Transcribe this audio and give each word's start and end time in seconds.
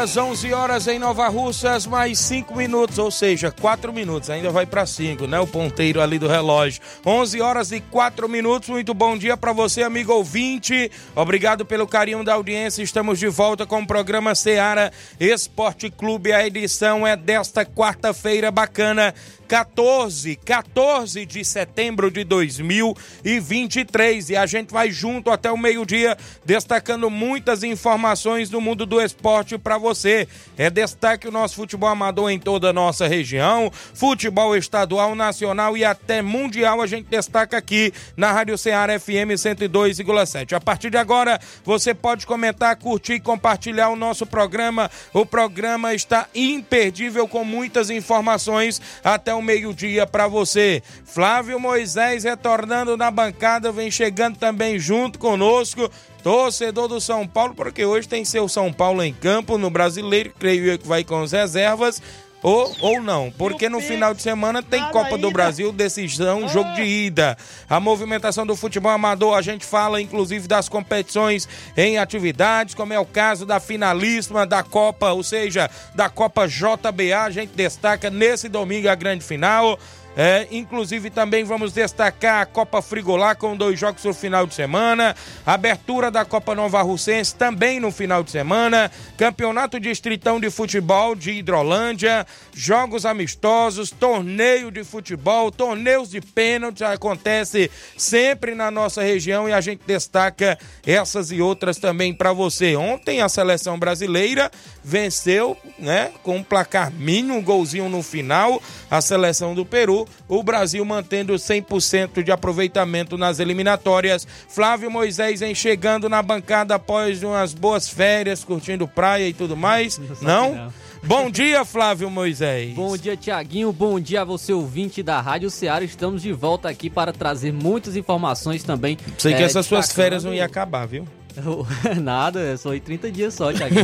Horas, 0.00 0.16
11 0.16 0.52
horas 0.54 0.88
em 0.88 0.98
Nova 0.98 1.28
Russas, 1.28 1.86
mais 1.86 2.18
5 2.20 2.56
minutos, 2.56 2.98
ou 2.98 3.10
seja, 3.10 3.50
4 3.50 3.92
minutos, 3.92 4.30
ainda 4.30 4.48
vai 4.50 4.64
para 4.64 4.86
5, 4.86 5.26
né? 5.26 5.38
O 5.38 5.46
ponteiro 5.46 6.00
ali 6.00 6.18
do 6.18 6.26
relógio. 6.26 6.80
11 7.04 7.40
horas 7.42 7.70
e 7.70 7.80
4 7.82 8.26
minutos, 8.26 8.70
muito 8.70 8.94
bom 8.94 9.18
dia 9.18 9.36
para 9.36 9.52
você, 9.52 9.82
amigo 9.82 10.10
ouvinte. 10.14 10.90
Obrigado 11.14 11.66
pelo 11.66 11.86
carinho 11.86 12.24
da 12.24 12.32
audiência. 12.32 12.82
Estamos 12.82 13.18
de 13.18 13.28
volta 13.28 13.66
com 13.66 13.82
o 13.82 13.86
programa 13.86 14.34
Seara 14.34 14.90
Esporte 15.18 15.90
Clube. 15.90 16.32
A 16.32 16.46
edição 16.46 17.06
é 17.06 17.14
desta 17.14 17.66
quarta-feira 17.66 18.50
bacana, 18.50 19.14
14, 19.50 20.36
14 20.36 21.26
de 21.26 21.44
setembro 21.44 22.08
de 22.08 22.22
2023. 22.22 24.30
E 24.30 24.36
a 24.36 24.46
gente 24.46 24.72
vai 24.72 24.92
junto 24.92 25.28
até 25.28 25.50
o 25.50 25.58
meio-dia, 25.58 26.16
destacando 26.44 27.10
muitas 27.10 27.64
informações 27.64 28.48
do 28.48 28.60
mundo 28.60 28.86
do 28.86 29.00
esporte 29.00 29.58
para 29.58 29.76
você. 29.76 30.28
É 30.56 30.70
destaque 30.70 31.26
o 31.26 31.32
nosso 31.32 31.56
futebol 31.56 31.88
amador 31.88 32.30
em 32.30 32.38
toda 32.38 32.70
a 32.70 32.72
nossa 32.72 33.08
região, 33.08 33.72
futebol 33.92 34.56
estadual, 34.56 35.16
nacional 35.16 35.76
e 35.76 35.84
até 35.84 36.22
mundial. 36.22 36.80
A 36.80 36.86
gente 36.86 37.08
destaca 37.08 37.56
aqui 37.56 37.92
na 38.16 38.30
Rádio 38.30 38.56
Ceará 38.56 39.00
FM 39.00 39.34
102,7. 39.34 40.52
A 40.52 40.60
partir 40.60 40.90
de 40.90 40.96
agora, 40.96 41.40
você 41.64 41.92
pode 41.92 42.24
comentar, 42.24 42.76
curtir 42.76 43.14
e 43.14 43.20
compartilhar 43.20 43.88
o 43.88 43.96
nosso 43.96 44.24
programa. 44.24 44.88
O 45.12 45.26
programa 45.26 45.92
está 45.92 46.28
imperdível 46.32 47.26
com 47.26 47.42
muitas 47.42 47.90
informações 47.90 48.80
até 49.02 49.34
o 49.34 49.39
meio-dia 49.42 50.06
para 50.06 50.28
você. 50.28 50.82
Flávio 51.04 51.58
Moisés 51.58 52.24
retornando 52.24 52.96
na 52.96 53.10
bancada, 53.10 53.72
vem 53.72 53.90
chegando 53.90 54.36
também 54.36 54.78
junto 54.78 55.18
conosco. 55.18 55.90
Torcedor 56.22 56.88
do 56.88 57.00
São 57.00 57.26
Paulo, 57.26 57.54
porque 57.54 57.84
hoje 57.84 58.06
tem 58.06 58.24
seu 58.24 58.48
São 58.48 58.72
Paulo 58.72 59.02
em 59.02 59.12
campo 59.12 59.56
no 59.56 59.70
brasileiro, 59.70 60.32
creio 60.38 60.66
eu 60.66 60.78
que 60.78 60.86
vai 60.86 61.02
com 61.02 61.22
as 61.22 61.32
reservas. 61.32 62.02
Ou, 62.42 62.74
ou 62.80 63.02
não, 63.02 63.30
porque 63.30 63.68
no 63.68 63.80
final 63.80 64.14
de 64.14 64.22
semana 64.22 64.62
tem 64.62 64.82
Copa 64.90 65.18
do 65.18 65.30
Brasil, 65.30 65.70
decisão, 65.72 66.48
jogo 66.48 66.72
de 66.72 66.82
ida. 66.82 67.36
A 67.68 67.78
movimentação 67.78 68.46
do 68.46 68.56
futebol 68.56 68.90
amador, 68.90 69.36
a 69.36 69.42
gente 69.42 69.64
fala 69.64 70.00
inclusive 70.00 70.48
das 70.48 70.66
competições 70.66 71.46
em 71.76 71.98
atividades, 71.98 72.74
como 72.74 72.94
é 72.94 72.98
o 72.98 73.04
caso 73.04 73.44
da 73.44 73.60
finalíssima 73.60 74.46
da 74.46 74.62
Copa, 74.62 75.12
ou 75.12 75.22
seja, 75.22 75.70
da 75.94 76.08
Copa 76.08 76.48
JBA. 76.48 77.24
A 77.24 77.30
gente 77.30 77.50
destaca 77.54 78.08
nesse 78.08 78.48
domingo 78.48 78.88
a 78.88 78.94
grande 78.94 79.22
final. 79.22 79.78
É, 80.16 80.48
inclusive 80.50 81.08
também 81.08 81.44
vamos 81.44 81.72
destacar 81.72 82.42
a 82.42 82.46
Copa 82.46 82.82
Frigolá 82.82 83.34
com 83.34 83.56
dois 83.56 83.78
jogos 83.78 84.04
no 84.04 84.12
final 84.12 84.44
de 84.44 84.54
semana, 84.54 85.14
abertura 85.46 86.10
da 86.10 86.24
Copa 86.24 86.52
Nova 86.52 86.82
Russense 86.82 87.34
também 87.34 87.78
no 87.78 87.92
final 87.92 88.22
de 88.24 88.32
semana, 88.32 88.90
Campeonato 89.16 89.78
Distritão 89.78 90.40
de 90.40 90.50
Futebol 90.50 91.14
de 91.14 91.30
Hidrolândia, 91.30 92.26
jogos 92.52 93.06
amistosos, 93.06 93.92
torneio 93.92 94.70
de 94.72 94.82
futebol, 94.82 95.50
torneios 95.52 96.10
de 96.10 96.20
pênalti 96.20 96.82
acontece 96.82 97.70
sempre 97.96 98.54
na 98.56 98.68
nossa 98.68 99.02
região 99.02 99.48
e 99.48 99.52
a 99.52 99.60
gente 99.60 99.82
destaca 99.86 100.58
essas 100.84 101.30
e 101.30 101.40
outras 101.40 101.78
também 101.78 102.12
para 102.12 102.32
você. 102.32 102.74
Ontem 102.74 103.20
a 103.20 103.28
seleção 103.28 103.78
brasileira 103.78 104.50
venceu, 104.82 105.56
né, 105.78 106.10
com 106.24 106.36
um 106.36 106.42
placar 106.42 106.92
mínimo, 106.92 107.36
um 107.36 107.42
golzinho 107.42 107.88
no 107.88 108.02
final, 108.02 108.60
a 108.90 109.00
seleção 109.00 109.54
do 109.54 109.64
Peru 109.64 110.00
o 110.28 110.42
Brasil 110.42 110.84
mantendo 110.84 111.34
100% 111.34 112.22
de 112.22 112.32
aproveitamento 112.32 113.16
nas 113.16 113.38
eliminatórias. 113.38 114.26
Flávio 114.48 114.90
Moisés 114.90 115.42
em 115.42 115.54
chegando 115.54 116.08
na 116.08 116.22
bancada 116.22 116.74
após 116.74 117.22
umas 117.22 117.54
boas 117.54 117.88
férias, 117.88 118.44
curtindo 118.44 118.86
praia 118.86 119.28
e 119.28 119.32
tudo 119.32 119.56
mais. 119.56 119.98
Não? 120.20 120.54
não? 120.54 120.72
Bom 121.02 121.30
dia, 121.30 121.64
Flávio 121.64 122.10
Moisés. 122.10 122.74
Bom 122.74 122.96
dia, 122.96 123.16
Tiaguinho. 123.16 123.72
Bom 123.72 123.98
dia 123.98 124.20
a 124.20 124.24
você, 124.24 124.52
ouvinte 124.52 125.02
da 125.02 125.20
Rádio 125.20 125.50
Ceará. 125.50 125.84
Estamos 125.84 126.22
de 126.22 126.32
volta 126.32 126.68
aqui 126.68 126.90
para 126.90 127.12
trazer 127.12 127.52
muitas 127.52 127.96
informações 127.96 128.62
também. 128.62 128.98
Sei 129.16 129.34
que 129.34 129.42
é, 129.42 129.46
essas 129.46 129.64
suas 129.64 129.90
férias 129.90 130.24
não 130.24 130.34
iam 130.34 130.44
acabar, 130.44 130.86
viu? 130.86 131.06
Nada, 132.02 132.56
só 132.56 132.74
em 132.74 132.80
30 132.80 133.10
dias 133.10 133.34
só, 133.34 133.52
Thiago. 133.52 133.74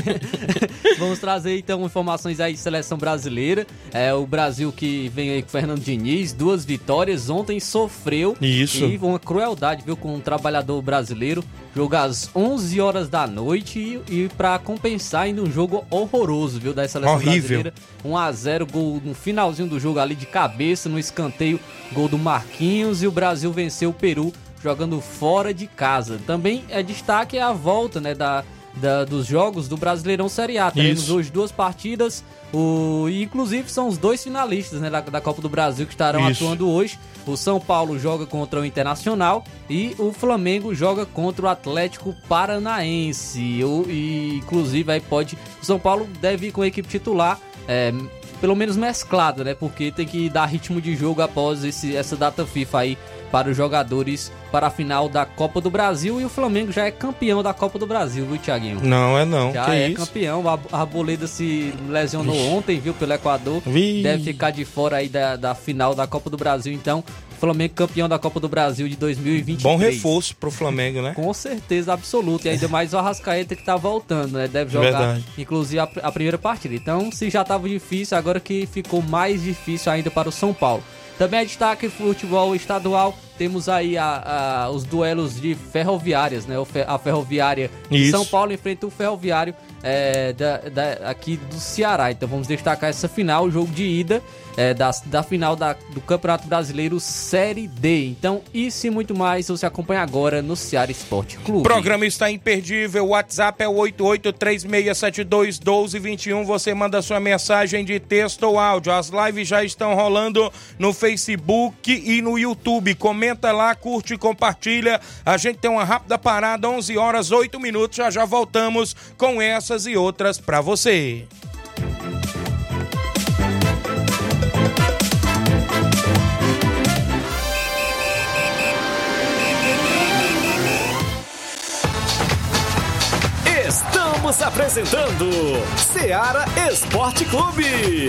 Vamos 0.98 1.18
trazer 1.18 1.58
então 1.58 1.84
informações 1.84 2.40
aí 2.40 2.52
de 2.52 2.58
seleção 2.58 2.98
brasileira. 2.98 3.66
É 3.92 4.12
o 4.12 4.26
Brasil 4.26 4.72
que 4.72 5.08
vem 5.08 5.30
aí 5.30 5.42
com 5.42 5.48
o 5.48 5.50
Fernando 5.50 5.80
Diniz, 5.80 6.32
duas 6.32 6.64
vitórias. 6.64 7.28
Ontem 7.30 7.60
sofreu. 7.60 8.36
Isso. 8.40 8.84
E 8.84 8.98
uma 8.98 9.18
crueldade, 9.18 9.82
viu, 9.84 9.96
com 9.96 10.14
um 10.14 10.20
trabalhador 10.20 10.80
brasileiro. 10.82 11.44
Jogo 11.74 11.94
às 11.94 12.30
11 12.34 12.80
horas 12.80 13.08
da 13.08 13.26
noite 13.26 13.78
e, 14.08 14.24
e 14.24 14.28
para 14.30 14.58
compensar 14.58 15.22
ainda 15.22 15.42
um 15.42 15.52
jogo 15.52 15.84
horroroso, 15.90 16.58
viu, 16.58 16.72
da 16.72 16.88
seleção 16.88 17.16
Horrível. 17.16 17.32
brasileira. 17.32 17.74
1 18.02 18.16
a 18.16 18.32
0 18.32 18.66
gol 18.66 19.02
no 19.04 19.14
finalzinho 19.14 19.68
do 19.68 19.78
jogo 19.78 19.98
ali 19.98 20.14
de 20.14 20.24
cabeça, 20.24 20.88
no 20.88 20.98
escanteio, 20.98 21.60
gol 21.92 22.08
do 22.08 22.16
Marquinhos 22.16 23.02
e 23.02 23.06
o 23.06 23.10
Brasil 23.10 23.52
venceu 23.52 23.90
o 23.90 23.92
Peru 23.92 24.32
jogando 24.66 25.00
fora 25.00 25.54
de 25.54 25.68
casa. 25.68 26.18
Também 26.26 26.64
é 26.68 26.82
destaque 26.82 27.38
a 27.38 27.52
volta 27.52 28.00
né, 28.00 28.14
da, 28.16 28.42
da, 28.74 29.04
dos 29.04 29.24
jogos 29.24 29.68
do 29.68 29.76
Brasileirão 29.76 30.28
Série 30.28 30.58
A. 30.58 30.72
Teremos 30.72 31.04
Isso. 31.04 31.16
hoje 31.16 31.30
duas 31.30 31.52
partidas, 31.52 32.24
o, 32.52 33.06
e 33.08 33.22
inclusive 33.22 33.70
são 33.70 33.86
os 33.86 33.96
dois 33.96 34.24
finalistas 34.24 34.80
né, 34.80 34.90
da, 34.90 35.00
da 35.00 35.20
Copa 35.20 35.40
do 35.40 35.48
Brasil 35.48 35.86
que 35.86 35.92
estarão 35.92 36.28
Isso. 36.28 36.44
atuando 36.44 36.68
hoje. 36.68 36.98
O 37.24 37.36
São 37.36 37.60
Paulo 37.60 37.96
joga 37.96 38.26
contra 38.26 38.60
o 38.60 38.64
Internacional 38.64 39.44
e 39.70 39.94
o 39.98 40.12
Flamengo 40.12 40.74
joga 40.74 41.06
contra 41.06 41.46
o 41.46 41.48
Atlético 41.48 42.12
Paranaense. 42.28 43.62
O, 43.62 43.84
e 43.88 44.38
inclusive 44.38 44.90
aí 44.90 45.00
pode. 45.00 45.38
O 45.62 45.64
São 45.64 45.78
Paulo 45.78 46.08
deve 46.20 46.48
ir 46.48 46.52
com 46.52 46.62
a 46.62 46.66
equipe 46.66 46.88
titular. 46.88 47.38
É, 47.68 47.92
pelo 48.40 48.54
menos 48.54 48.76
mesclado, 48.76 49.42
né? 49.42 49.54
Porque 49.54 49.90
tem 49.90 50.06
que 50.06 50.28
dar 50.28 50.46
ritmo 50.46 50.80
de 50.80 50.94
jogo 50.94 51.22
após 51.22 51.64
esse, 51.64 51.96
essa 51.96 52.16
data 52.16 52.44
FIFA 52.44 52.78
aí 52.78 52.98
para 53.30 53.50
os 53.50 53.56
jogadores 53.56 54.32
para 54.50 54.68
a 54.68 54.70
final 54.70 55.08
da 55.08 55.24
Copa 55.26 55.60
do 55.60 55.70
Brasil 55.70 56.20
e 56.20 56.24
o 56.24 56.28
Flamengo 56.28 56.72
já 56.72 56.86
é 56.86 56.90
campeão 56.90 57.42
da 57.42 57.52
Copa 57.52 57.78
do 57.78 57.86
Brasil, 57.86 58.24
viu, 58.24 58.38
Thiaguinho? 58.38 58.80
Não, 58.82 59.18
é 59.18 59.24
não. 59.24 59.52
Já 59.52 59.64
que 59.64 59.70
é 59.72 59.88
isso? 59.88 60.06
campeão. 60.06 60.44
A 60.48 60.80
Arboleda 60.80 61.26
se 61.26 61.72
lesionou 61.88 62.34
Vixe. 62.34 62.48
ontem, 62.48 62.80
viu, 62.80 62.94
pelo 62.94 63.12
Equador. 63.12 63.60
Vixe. 63.66 64.02
Deve 64.02 64.24
ficar 64.24 64.50
de 64.50 64.64
fora 64.64 64.96
aí 64.96 65.08
da, 65.08 65.36
da 65.36 65.54
final 65.54 65.94
da 65.94 66.06
Copa 66.06 66.30
do 66.30 66.36
Brasil, 66.36 66.72
então. 66.72 67.04
Flamengo 67.38 67.74
campeão 67.74 68.08
da 68.08 68.18
Copa 68.18 68.40
do 68.40 68.48
Brasil 68.48 68.88
de 68.88 68.96
2023. 68.96 69.62
Bom 69.62 69.76
reforço 69.76 70.34
pro 70.36 70.50
Flamengo, 70.50 71.02
né? 71.02 71.12
Com 71.14 71.32
certeza 71.34 71.92
absoluta. 71.92 72.48
E 72.48 72.52
ainda 72.52 72.66
mais 72.66 72.94
o 72.94 72.98
Arrascaeta 72.98 73.54
que 73.54 73.62
tá 73.62 73.76
voltando, 73.76 74.38
né? 74.38 74.48
Deve 74.48 74.72
jogar, 74.72 74.90
Verdade. 74.90 75.24
inclusive, 75.36 75.78
a, 75.78 75.88
a 76.02 76.10
primeira 76.10 76.38
partida. 76.38 76.74
Então, 76.74 77.12
se 77.12 77.28
já 77.28 77.44
tava 77.44 77.68
difícil, 77.68 78.16
agora 78.16 78.40
que 78.40 78.66
ficou 78.66 79.02
mais 79.02 79.42
difícil 79.42 79.92
ainda 79.92 80.10
para 80.10 80.28
o 80.28 80.32
São 80.32 80.54
Paulo. 80.54 80.82
Também 81.18 81.40
é 81.40 81.44
destaque 81.44 81.88
futebol 81.88 82.54
estadual. 82.54 83.16
Temos 83.38 83.68
aí 83.68 83.98
a, 83.98 84.64
a, 84.64 84.70
os 84.70 84.84
duelos 84.84 85.40
de 85.40 85.54
ferroviárias, 85.54 86.46
né? 86.46 86.56
A 86.86 86.98
ferroviária 86.98 87.70
de 87.90 88.10
São 88.10 88.24
Paulo 88.24 88.52
enfrenta 88.52 88.86
o 88.86 88.90
ferroviário 88.90 89.54
é, 89.82 90.32
da, 90.32 90.58
da, 90.58 91.10
aqui 91.10 91.36
do 91.36 91.56
Ceará. 91.56 92.10
Então 92.10 92.28
vamos 92.28 92.46
destacar 92.46 92.90
essa 92.90 93.08
final, 93.08 93.44
o 93.44 93.50
jogo 93.50 93.72
de 93.72 93.84
ida. 93.84 94.22
é, 94.56 94.72
da, 94.72 94.90
da 95.04 95.22
final 95.22 95.54
da, 95.54 95.76
do 95.90 96.00
Campeonato 96.00 96.48
Brasileiro 96.48 96.98
Série 96.98 97.68
D. 97.68 98.06
Então, 98.06 98.40
isso 98.54 98.86
e 98.86 98.90
muito 98.90 99.14
mais 99.14 99.48
você 99.48 99.66
acompanha 99.66 100.00
agora 100.00 100.40
no 100.40 100.56
Ceará 100.56 100.90
Esporte 100.90 101.36
Clube. 101.38 101.60
O 101.60 101.62
programa 101.62 102.06
está 102.06 102.30
imperdível. 102.30 103.04
O 103.04 103.08
WhatsApp 103.08 103.62
é 103.62 103.68
o 103.68 103.74
8836721221. 103.74 106.42
Você 106.44 106.72
manda 106.72 107.02
sua 107.02 107.20
mensagem 107.20 107.84
de 107.84 108.00
texto 108.00 108.44
ou 108.44 108.58
áudio. 108.58 108.92
As 108.92 109.10
lives 109.10 109.46
já 109.46 109.62
estão 109.62 109.94
rolando 109.94 110.50
no 110.78 110.94
Facebook 110.94 111.92
e 111.92 112.22
no 112.22 112.38
YouTube. 112.38 112.94
Comenta 112.94 113.25
lá, 113.52 113.74
curte 113.74 114.14
e 114.14 114.18
compartilha. 114.18 115.00
A 115.24 115.36
gente 115.36 115.58
tem 115.58 115.70
uma 115.70 115.84
rápida 115.84 116.18
parada, 116.18 116.68
11 116.68 116.96
horas 116.96 117.30
8 117.30 117.58
minutos. 117.58 117.96
Já 117.96 118.10
já 118.10 118.24
voltamos 118.24 118.94
com 119.16 119.40
essas 119.40 119.86
e 119.86 119.96
outras 119.96 120.38
para 120.38 120.60
você. 120.60 121.26
Estamos 133.68 134.42
apresentando 134.42 135.30
Seara 135.92 136.44
Esporte 136.70 137.24
Clube. 137.26 138.08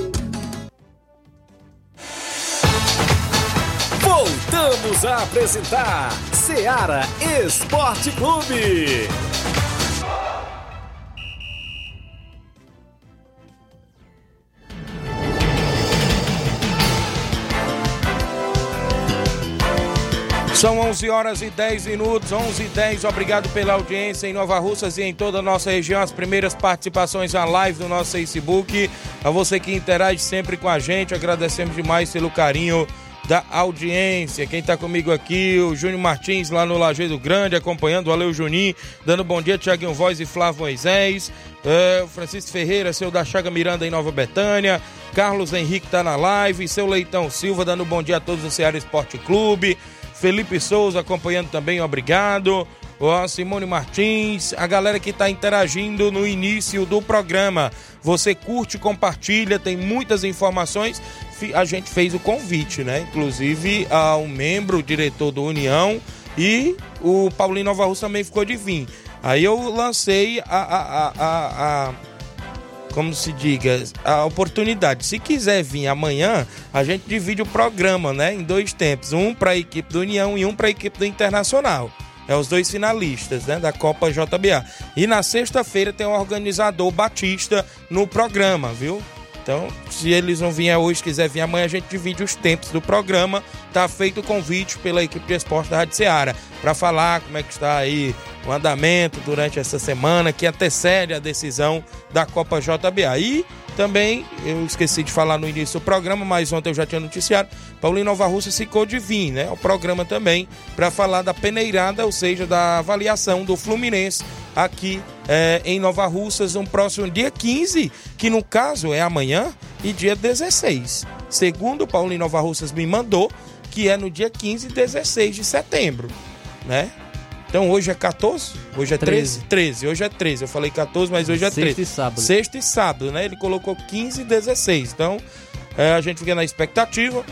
Voltamos 4.61 5.03
a 5.05 5.23
apresentar 5.23 6.11
Seara 6.31 7.01
Esporte 7.43 8.11
Clube. 8.11 9.07
São 20.53 20.79
11 20.79 21.09
horas 21.09 21.41
e 21.41 21.49
10 21.49 21.87
minutos, 21.87 22.31
11 22.31 22.61
e 22.61 22.67
10. 22.67 23.03
Obrigado 23.05 23.49
pela 23.49 23.73
audiência 23.73 24.27
em 24.27 24.33
Nova 24.33 24.59
Russas 24.59 24.99
e 24.99 25.01
em 25.01 25.13
toda 25.13 25.39
a 25.39 25.41
nossa 25.41 25.71
região. 25.71 25.99
As 25.99 26.11
primeiras 26.11 26.53
participações 26.53 27.33
na 27.33 27.45
live 27.45 27.81
no 27.81 27.89
nosso 27.89 28.11
Facebook. 28.11 28.91
A 29.23 29.31
você 29.31 29.59
que 29.59 29.73
interage 29.73 30.19
sempre 30.19 30.55
com 30.55 30.69
a 30.69 30.77
gente, 30.77 31.15
agradecemos 31.15 31.75
demais 31.75 32.11
pelo 32.11 32.29
carinho 32.29 32.87
da 33.31 33.45
audiência. 33.49 34.45
Quem 34.45 34.59
está 34.59 34.75
comigo 34.75 35.09
aqui, 35.09 35.57
o 35.57 35.73
Júnior 35.73 36.01
Martins, 36.01 36.49
lá 36.49 36.65
no 36.65 36.77
Lajeado 36.77 37.17
Grande, 37.17 37.55
acompanhando. 37.55 38.07
Valeu, 38.07 38.33
Juninho. 38.33 38.75
Dando 39.05 39.23
bom 39.23 39.41
dia, 39.41 39.57
Tiaguinho 39.57 39.93
Voz 39.93 40.19
e 40.19 40.25
Flávio 40.25 40.63
Moisés. 40.63 41.31
É, 41.63 42.05
Francisco 42.13 42.51
Ferreira, 42.51 42.91
seu 42.91 43.09
da 43.09 43.23
Chaga 43.23 43.49
Miranda 43.49 43.87
em 43.87 43.89
Nova 43.89 44.11
Betânia. 44.11 44.81
Carlos 45.13 45.53
Henrique 45.53 45.85
está 45.85 46.03
na 46.03 46.17
live. 46.17 46.67
Seu 46.67 46.85
Leitão 46.85 47.29
Silva, 47.29 47.63
dando 47.63 47.85
bom 47.85 48.03
dia 48.03 48.17
a 48.17 48.19
todos 48.19 48.43
do 48.43 48.51
Ceará 48.51 48.77
Esporte 48.77 49.17
Clube. 49.17 49.77
Felipe 50.13 50.59
Souza 50.59 50.99
acompanhando 50.99 51.49
também, 51.49 51.79
obrigado. 51.79 52.67
Ó, 53.01 53.27
Simone 53.27 53.65
Martins, 53.65 54.53
a 54.55 54.67
galera 54.67 54.99
que 54.99 55.09
está 55.09 55.27
interagindo 55.27 56.11
no 56.11 56.25
início 56.25 56.85
do 56.85 57.01
programa. 57.01 57.71
Você 58.03 58.35
curte, 58.35 58.77
compartilha, 58.77 59.57
tem 59.57 59.75
muitas 59.75 60.23
informações. 60.23 61.01
A 61.55 61.65
gente 61.65 61.89
fez 61.89 62.13
o 62.13 62.19
convite, 62.19 62.83
né? 62.83 63.07
Inclusive 63.09 63.87
ao 63.89 64.27
membro, 64.27 64.77
o 64.77 64.83
diretor 64.83 65.31
do 65.31 65.43
União 65.43 65.99
e 66.37 66.77
o 67.01 67.31
Paulinho 67.31 67.65
Nova 67.65 67.85
Rússia 67.85 68.07
também 68.07 68.23
ficou 68.23 68.45
de 68.45 68.55
vir. 68.55 68.87
Aí 69.23 69.43
eu 69.43 69.57
lancei 69.69 70.39
a, 70.41 70.61
a, 70.61 71.07
a, 71.07 71.87
a 71.87 71.93
como 72.93 73.15
se 73.15 73.31
diga, 73.31 73.83
a 74.05 74.25
oportunidade. 74.25 75.07
Se 75.07 75.17
quiser 75.17 75.63
vir 75.63 75.87
amanhã, 75.87 76.45
a 76.71 76.83
gente 76.83 77.05
divide 77.07 77.41
o 77.41 77.45
programa, 77.47 78.13
né, 78.13 78.35
em 78.35 78.43
dois 78.43 78.73
tempos, 78.73 79.11
um 79.11 79.33
para 79.33 79.51
a 79.51 79.57
equipe 79.57 79.91
do 79.91 80.01
União 80.01 80.37
e 80.37 80.45
um 80.45 80.53
para 80.53 80.67
a 80.67 80.69
equipe 80.69 80.99
do 80.99 81.05
Internacional. 81.05 81.91
É 82.31 82.35
os 82.35 82.47
dois 82.47 82.71
finalistas, 82.71 83.45
né, 83.45 83.59
da 83.59 83.73
Copa 83.73 84.09
JBA. 84.09 84.65
E 84.95 85.05
na 85.05 85.21
sexta-feira 85.21 85.91
tem 85.91 86.07
o 86.07 86.11
organizador 86.11 86.89
Batista 86.89 87.65
no 87.89 88.07
programa, 88.07 88.71
viu? 88.71 89.01
Então, 89.43 89.67
se 89.89 90.11
eles 90.11 90.39
não 90.39 90.49
vierem 90.49 90.81
hoje, 90.81 91.03
quiser 91.03 91.27
vir 91.27 91.41
amanhã, 91.41 91.65
a 91.65 91.67
gente 91.67 91.89
divide 91.89 92.23
os 92.23 92.33
tempos 92.33 92.69
do 92.69 92.79
programa. 92.79 93.43
Tá 93.73 93.85
feito 93.89 94.21
o 94.21 94.23
convite 94.23 94.77
pela 94.77 95.03
equipe 95.03 95.27
de 95.27 95.33
esporte 95.33 95.69
da 95.69 95.77
Rádio 95.77 95.97
Ceará 95.97 96.33
para 96.61 96.73
falar 96.73 97.19
como 97.19 97.37
é 97.37 97.43
que 97.43 97.51
está 97.51 97.77
aí 97.77 98.15
o 98.47 98.51
andamento 98.51 99.19
durante 99.25 99.59
essa 99.59 99.77
semana 99.77 100.31
que 100.31 100.45
antecede 100.45 101.13
a 101.13 101.19
decisão 101.19 101.83
da 102.13 102.25
Copa 102.25 102.61
JBA. 102.61 103.17
E 103.19 103.45
também, 103.75 104.25
eu 104.45 104.65
esqueci 104.65 105.03
de 105.03 105.11
falar 105.11 105.37
no 105.37 105.47
início 105.47 105.79
do 105.79 105.83
programa, 105.83 106.25
mas 106.25 106.51
ontem 106.51 106.69
eu 106.69 106.73
já 106.73 106.85
tinha 106.85 106.99
noticiado, 106.99 107.49
Paulinho 107.79 108.05
Nova 108.05 108.25
Rússia 108.27 108.51
ficou 108.51 108.85
de 108.85 108.99
vir, 108.99 109.31
né? 109.31 109.49
O 109.49 109.57
programa 109.57 110.05
também 110.05 110.47
para 110.75 110.91
falar 110.91 111.21
da 111.21 111.33
peneirada, 111.33 112.05
ou 112.05 112.11
seja, 112.11 112.45
da 112.45 112.79
avaliação 112.79 113.43
do 113.43 113.55
Fluminense 113.55 114.23
aqui 114.55 115.01
é, 115.27 115.61
em 115.63 115.79
Nova 115.79 116.05
Russas 116.07 116.55
no 116.55 116.67
próximo 116.67 117.09
dia 117.09 117.31
15, 117.31 117.91
que 118.17 118.29
no 118.29 118.43
caso 118.43 118.93
é 118.93 119.01
amanhã, 119.01 119.53
e 119.83 119.93
dia 119.93 120.15
16. 120.15 121.05
Segundo 121.29 121.87
Paulinho 121.87 122.19
Nova 122.19 122.39
Russas 122.39 122.71
me 122.71 122.85
mandou, 122.85 123.31
que 123.71 123.87
é 123.87 123.97
no 123.97 124.09
dia 124.09 124.29
15 124.29 124.67
e 124.67 124.71
16 124.71 125.35
de 125.35 125.43
setembro, 125.43 126.07
né? 126.65 126.91
Então 127.51 127.69
hoje 127.69 127.91
é 127.91 127.93
14? 127.93 128.53
Hoje 128.77 128.93
é 128.93 128.97
13? 128.97 129.41
13. 129.41 129.45
13. 129.49 129.87
Hoje 129.87 130.03
é 130.05 130.09
13. 130.09 130.43
Eu 130.45 130.47
falei 130.47 130.71
14, 130.71 131.11
mas 131.11 131.27
hoje 131.27 131.43
é 131.43 131.49
13. 131.49 131.75
Sexta 131.75 131.81
e 131.81 131.85
sábado. 131.85 132.21
Sexta 132.21 132.57
e 132.57 132.61
sábado, 132.61 133.11
né? 133.11 133.25
Ele 133.25 133.35
colocou 133.35 133.75
15 133.75 134.21
e 134.21 134.23
16. 134.23 134.93
Então 134.93 135.17
é, 135.77 135.91
a 135.91 135.99
gente 135.99 136.19
fica 136.19 136.33
na 136.33 136.45
expectativa. 136.45 137.25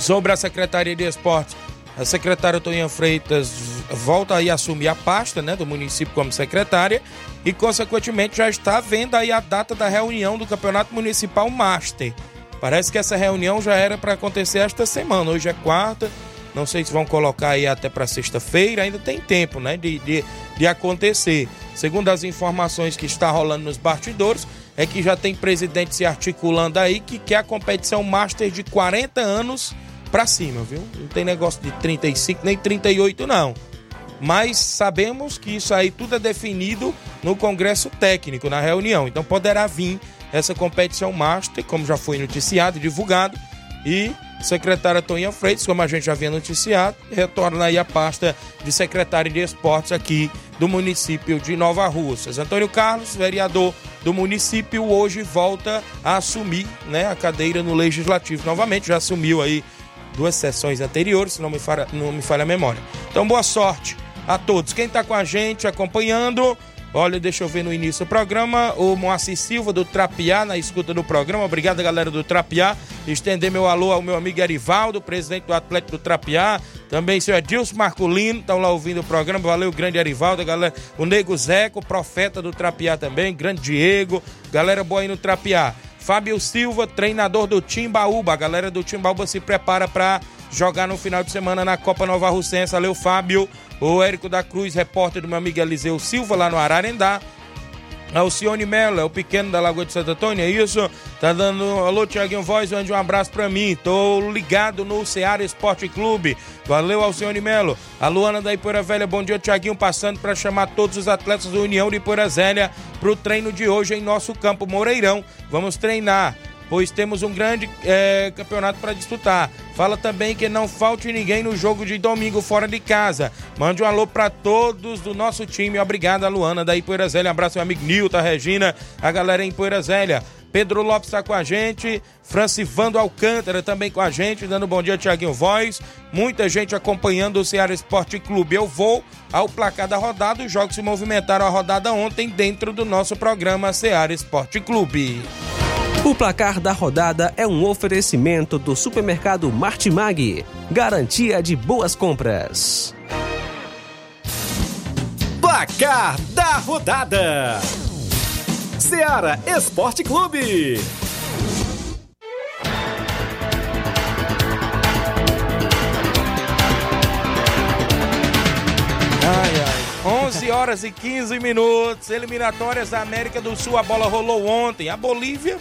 Sobre 0.00 0.32
a 0.32 0.36
Secretaria 0.36 0.96
de 0.96 1.04
Esportes, 1.04 1.56
a 1.96 2.04
secretária 2.04 2.60
Toninha 2.60 2.88
Freitas 2.88 3.50
volta 3.88 4.34
aí 4.34 4.50
a 4.50 4.54
assumir 4.54 4.88
a 4.88 4.96
pasta 4.96 5.40
né, 5.40 5.54
do 5.54 5.64
município 5.64 6.12
como 6.12 6.30
secretária 6.32 7.00
e, 7.44 7.52
consequentemente, 7.52 8.36
já 8.36 8.50
está 8.50 8.80
vendo 8.80 9.14
aí 9.14 9.30
a 9.30 9.38
data 9.38 9.76
da 9.76 9.88
reunião 9.88 10.36
do 10.36 10.44
Campeonato 10.44 10.92
Municipal 10.92 11.48
Master. 11.48 12.12
Parece 12.60 12.90
que 12.90 12.98
essa 12.98 13.16
reunião 13.16 13.62
já 13.62 13.74
era 13.74 13.96
para 13.96 14.14
acontecer 14.14 14.58
esta 14.58 14.84
semana. 14.84 15.30
Hoje 15.30 15.48
é 15.48 15.52
quarta, 15.54 16.10
não 16.56 16.64
sei 16.64 16.82
se 16.82 16.90
vão 16.90 17.04
colocar 17.04 17.50
aí 17.50 17.66
até 17.66 17.90
para 17.90 18.06
sexta-feira, 18.06 18.82
ainda 18.82 18.98
tem 18.98 19.20
tempo 19.20 19.60
né, 19.60 19.76
de, 19.76 19.98
de, 19.98 20.24
de 20.56 20.66
acontecer. 20.66 21.46
Segundo 21.74 22.08
as 22.08 22.24
informações 22.24 22.96
que 22.96 23.04
está 23.04 23.30
rolando 23.30 23.64
nos 23.64 23.76
bastidores, 23.76 24.48
é 24.74 24.86
que 24.86 25.02
já 25.02 25.14
tem 25.14 25.34
presidente 25.34 25.94
se 25.94 26.06
articulando 26.06 26.78
aí 26.78 26.98
que 27.00 27.18
quer 27.18 27.36
a 27.36 27.42
competição 27.42 28.02
Master 28.02 28.50
de 28.50 28.64
40 28.64 29.20
anos 29.20 29.74
para 30.10 30.26
cima, 30.26 30.62
viu? 30.62 30.82
Não 30.98 31.08
tem 31.08 31.26
negócio 31.26 31.60
de 31.60 31.70
35 31.72 32.40
nem 32.42 32.56
38 32.56 33.26
não. 33.26 33.52
Mas 34.18 34.56
sabemos 34.56 35.36
que 35.36 35.56
isso 35.56 35.74
aí 35.74 35.90
tudo 35.90 36.16
é 36.16 36.18
definido 36.18 36.94
no 37.22 37.36
Congresso 37.36 37.90
Técnico, 37.90 38.48
na 38.48 38.62
reunião. 38.62 39.06
Então 39.06 39.22
poderá 39.22 39.66
vir 39.66 40.00
essa 40.32 40.54
competição 40.54 41.12
Master, 41.12 41.62
como 41.64 41.84
já 41.84 41.98
foi 41.98 42.16
noticiado 42.16 42.78
e 42.78 42.80
divulgado, 42.80 43.38
e 43.86 44.12
secretária 44.42 45.00
Toninha 45.00 45.30
Freitas, 45.30 45.64
como 45.64 45.80
a 45.80 45.86
gente 45.86 46.04
já 46.04 46.12
havia 46.12 46.28
noticiado, 46.28 46.96
retorna 47.10 47.66
aí 47.66 47.78
a 47.78 47.84
pasta 47.84 48.36
de 48.64 48.72
secretário 48.72 49.32
de 49.32 49.38
esportes 49.38 49.92
aqui 49.92 50.28
do 50.58 50.66
município 50.66 51.38
de 51.38 51.56
Nova 51.56 51.86
Russas. 51.86 52.38
Antônio 52.38 52.68
Carlos, 52.68 53.14
vereador 53.14 53.72
do 54.02 54.12
município, 54.12 54.84
hoje 54.84 55.22
volta 55.22 55.82
a 56.02 56.16
assumir 56.16 56.66
né, 56.88 57.06
a 57.06 57.14
cadeira 57.14 57.62
no 57.62 57.74
Legislativo 57.74 58.44
novamente, 58.44 58.88
já 58.88 58.96
assumiu 58.96 59.40
aí 59.40 59.62
duas 60.16 60.34
sessões 60.34 60.80
anteriores, 60.80 61.34
se 61.34 61.42
não 61.42 61.50
me 61.50 61.60
falha, 61.60 61.86
não 61.92 62.10
me 62.10 62.22
falha 62.22 62.42
a 62.42 62.46
memória. 62.46 62.82
Então, 63.10 63.26
boa 63.26 63.42
sorte 63.42 63.96
a 64.26 64.36
todos. 64.36 64.72
Quem 64.72 64.86
está 64.86 65.04
com 65.04 65.14
a 65.14 65.22
gente 65.22 65.66
acompanhando, 65.66 66.58
Olha, 66.94 67.20
deixa 67.20 67.44
eu 67.44 67.48
ver 67.48 67.62
no 67.62 67.72
início 67.72 68.06
do 68.06 68.08
programa, 68.08 68.72
o 68.74 68.96
Moacir 68.96 69.36
Silva 69.36 69.70
do 69.72 69.84
Trapiá, 69.84 70.44
na 70.44 70.56
escuta 70.56 70.94
do 70.94 71.04
programa. 71.04 71.44
Obrigado, 71.44 71.82
galera 71.82 72.10
do 72.10 72.24
Trapiá. 72.24 72.74
Estender 73.06 73.50
meu 73.50 73.66
alô 73.66 73.92
ao 73.92 74.00
meu 74.00 74.16
amigo 74.16 74.40
Erivaldo, 74.40 75.00
presidente 75.00 75.44
do 75.44 75.52
Atlético 75.52 75.92
do 75.92 75.98
Trapiá. 75.98 76.58
Também 76.88 77.20
seu 77.20 77.36
Edilson 77.36 77.76
Marculino, 77.76 78.40
estão 78.40 78.58
lá 78.58 78.70
ouvindo 78.70 79.00
o 79.00 79.04
programa. 79.04 79.40
Valeu, 79.40 79.70
grande 79.70 79.98
Erivaldo, 79.98 80.42
galera. 80.44 80.72
O 80.96 81.04
Nego 81.04 81.36
Zeco, 81.36 81.84
profeta 81.84 82.40
do 82.40 82.50
Trapiá 82.50 82.96
também. 82.96 83.34
Grande 83.34 83.60
Diego, 83.60 84.22
galera 84.50 84.82
boa 84.82 85.02
aí 85.02 85.08
no 85.08 85.16
Trapiá. 85.16 85.74
Fábio 85.98 86.38
Silva, 86.38 86.86
treinador 86.86 87.46
do 87.46 87.60
Timbaúba. 87.60 88.32
A 88.32 88.36
galera 88.36 88.70
do 88.70 88.82
Timbaúba 88.82 89.26
se 89.26 89.40
prepara 89.40 89.88
para 89.88 90.20
jogar 90.52 90.86
no 90.86 90.96
final 90.96 91.24
de 91.24 91.32
semana 91.32 91.64
na 91.64 91.76
Copa 91.76 92.06
Nova 92.06 92.30
Russense. 92.30 92.72
Valeu, 92.72 92.94
Fábio. 92.94 93.48
O 93.80 94.02
Érico 94.02 94.28
da 94.28 94.42
Cruz, 94.42 94.74
repórter 94.74 95.22
do 95.22 95.28
meu 95.28 95.36
amigo 95.36 95.60
Eliseu 95.60 95.98
Silva, 95.98 96.36
lá 96.36 96.50
no 96.50 96.56
Ararendá. 96.56 97.20
Alcione 98.14 98.64
Mello, 98.64 99.00
é 99.00 99.04
o 99.04 99.10
pequeno 99.10 99.50
da 99.50 99.60
Lagoa 99.60 99.84
de 99.84 99.92
Santo 99.92 100.12
Antônio, 100.12 100.42
é 100.42 100.48
isso? 100.48 100.90
Tá 101.20 101.32
dando 101.32 101.64
alô, 101.64 102.06
Tiaguinho 102.06 102.42
Voz, 102.42 102.70
mande 102.70 102.90
um 102.90 102.96
abraço 102.96 103.30
pra 103.30 103.48
mim. 103.48 103.76
Tô 103.82 104.30
ligado 104.30 104.84
no 104.84 105.04
Ceará 105.04 105.44
Esporte 105.44 105.88
Clube. 105.88 106.36
Valeu, 106.64 107.02
Alcione 107.02 107.40
Melo. 107.40 107.76
A 108.00 108.08
Luana 108.08 108.40
da 108.40 108.54
Ipoeira 108.54 108.82
Velha, 108.82 109.06
bom 109.06 109.22
dia, 109.22 109.38
Tiaguinho, 109.38 109.76
passando 109.76 110.18
para 110.20 110.34
chamar 110.34 110.68
todos 110.68 110.96
os 110.96 111.08
atletas 111.08 111.46
da 111.46 111.58
União 111.58 111.90
de 111.90 111.96
Ipoeira 111.96 112.28
Velha 112.28 112.70
pro 113.00 113.16
treino 113.16 113.52
de 113.52 113.68
hoje 113.68 113.94
em 113.94 114.00
nosso 114.00 114.34
campo 114.34 114.66
Moreirão. 114.66 115.22
Vamos 115.50 115.76
treinar 115.76 116.36
pois 116.68 116.90
temos 116.90 117.22
um 117.22 117.32
grande 117.32 117.68
é, 117.84 118.32
campeonato 118.34 118.78
para 118.80 118.92
disputar. 118.92 119.50
Fala 119.76 119.94
também 119.94 120.34
que 120.34 120.48
não 120.48 120.66
falte 120.66 121.12
ninguém 121.12 121.42
no 121.42 121.54
jogo 121.54 121.84
de 121.84 121.98
domingo 121.98 122.40
fora 122.40 122.66
de 122.66 122.80
casa. 122.80 123.30
Mande 123.58 123.82
um 123.82 123.86
alô 123.86 124.06
para 124.06 124.30
todos 124.30 125.00
do 125.00 125.12
nosso 125.12 125.44
time. 125.44 125.78
Obrigado, 125.78 126.26
Luana 126.30 126.64
da 126.64 126.74
Ipoeira 126.74 127.06
Zélia. 127.06 127.30
Abraço, 127.30 127.58
meu 127.58 127.62
amigo 127.62 127.84
Nilton, 127.84 128.22
Regina, 128.22 128.74
a 129.02 129.12
galera 129.12 129.44
em 129.44 129.50
Ipoeira 129.50 129.82
Zélia. 129.82 130.22
Pedro 130.50 130.80
Lopes 130.80 131.08
está 131.08 131.22
com 131.22 131.34
a 131.34 131.42
gente, 131.42 132.02
Francivando 132.22 132.98
Alcântara 132.98 133.62
também 133.62 133.90
com 133.90 134.00
a 134.00 134.08
gente, 134.08 134.46
dando 134.46 134.66
bom 134.66 134.82
dia, 134.82 134.96
Tiaguinho 134.96 135.34
Voz. 135.34 135.82
Muita 136.10 136.48
gente 136.48 136.74
acompanhando 136.74 137.38
o 137.38 137.44
Ceará 137.44 137.74
Esporte 137.74 138.18
Clube. 138.18 138.56
Eu 138.56 138.66
vou 138.66 139.04
ao 139.30 139.46
placar 139.46 139.86
da 139.86 139.98
rodada. 139.98 140.42
Os 140.42 140.50
jogos 140.50 140.74
se 140.74 140.80
movimentaram 140.80 141.44
a 141.44 141.50
rodada 141.50 141.92
ontem 141.92 142.30
dentro 142.30 142.72
do 142.72 142.86
nosso 142.86 143.14
programa 143.14 143.74
Ceará 143.74 144.14
Esporte 144.14 144.58
Clube. 144.58 145.20
O 146.06 146.14
placar 146.14 146.60
da 146.60 146.70
rodada 146.70 147.34
é 147.36 147.44
um 147.44 147.64
oferecimento 147.64 148.60
do 148.60 148.76
supermercado 148.76 149.50
Martimag. 149.50 150.46
Garantia 150.70 151.42
de 151.42 151.56
boas 151.56 151.96
compras. 151.96 152.94
Placar 155.40 156.16
da 156.30 156.58
rodada: 156.58 157.60
Seara 158.78 159.40
Esporte 159.48 160.04
Clube. 160.04 160.80
Ai, 169.24 169.50
ai. 169.60 170.24
11 170.28 170.50
horas 170.52 170.84
e 170.84 170.92
15 170.92 171.40
minutos. 171.40 172.10
Eliminatórias 172.10 172.90
da 172.90 173.02
América 173.02 173.40
do 173.40 173.56
Sul. 173.56 173.76
A 173.76 173.82
bola 173.82 174.06
rolou 174.06 174.46
ontem. 174.46 174.88
A 174.88 174.96
Bolívia 174.96 175.58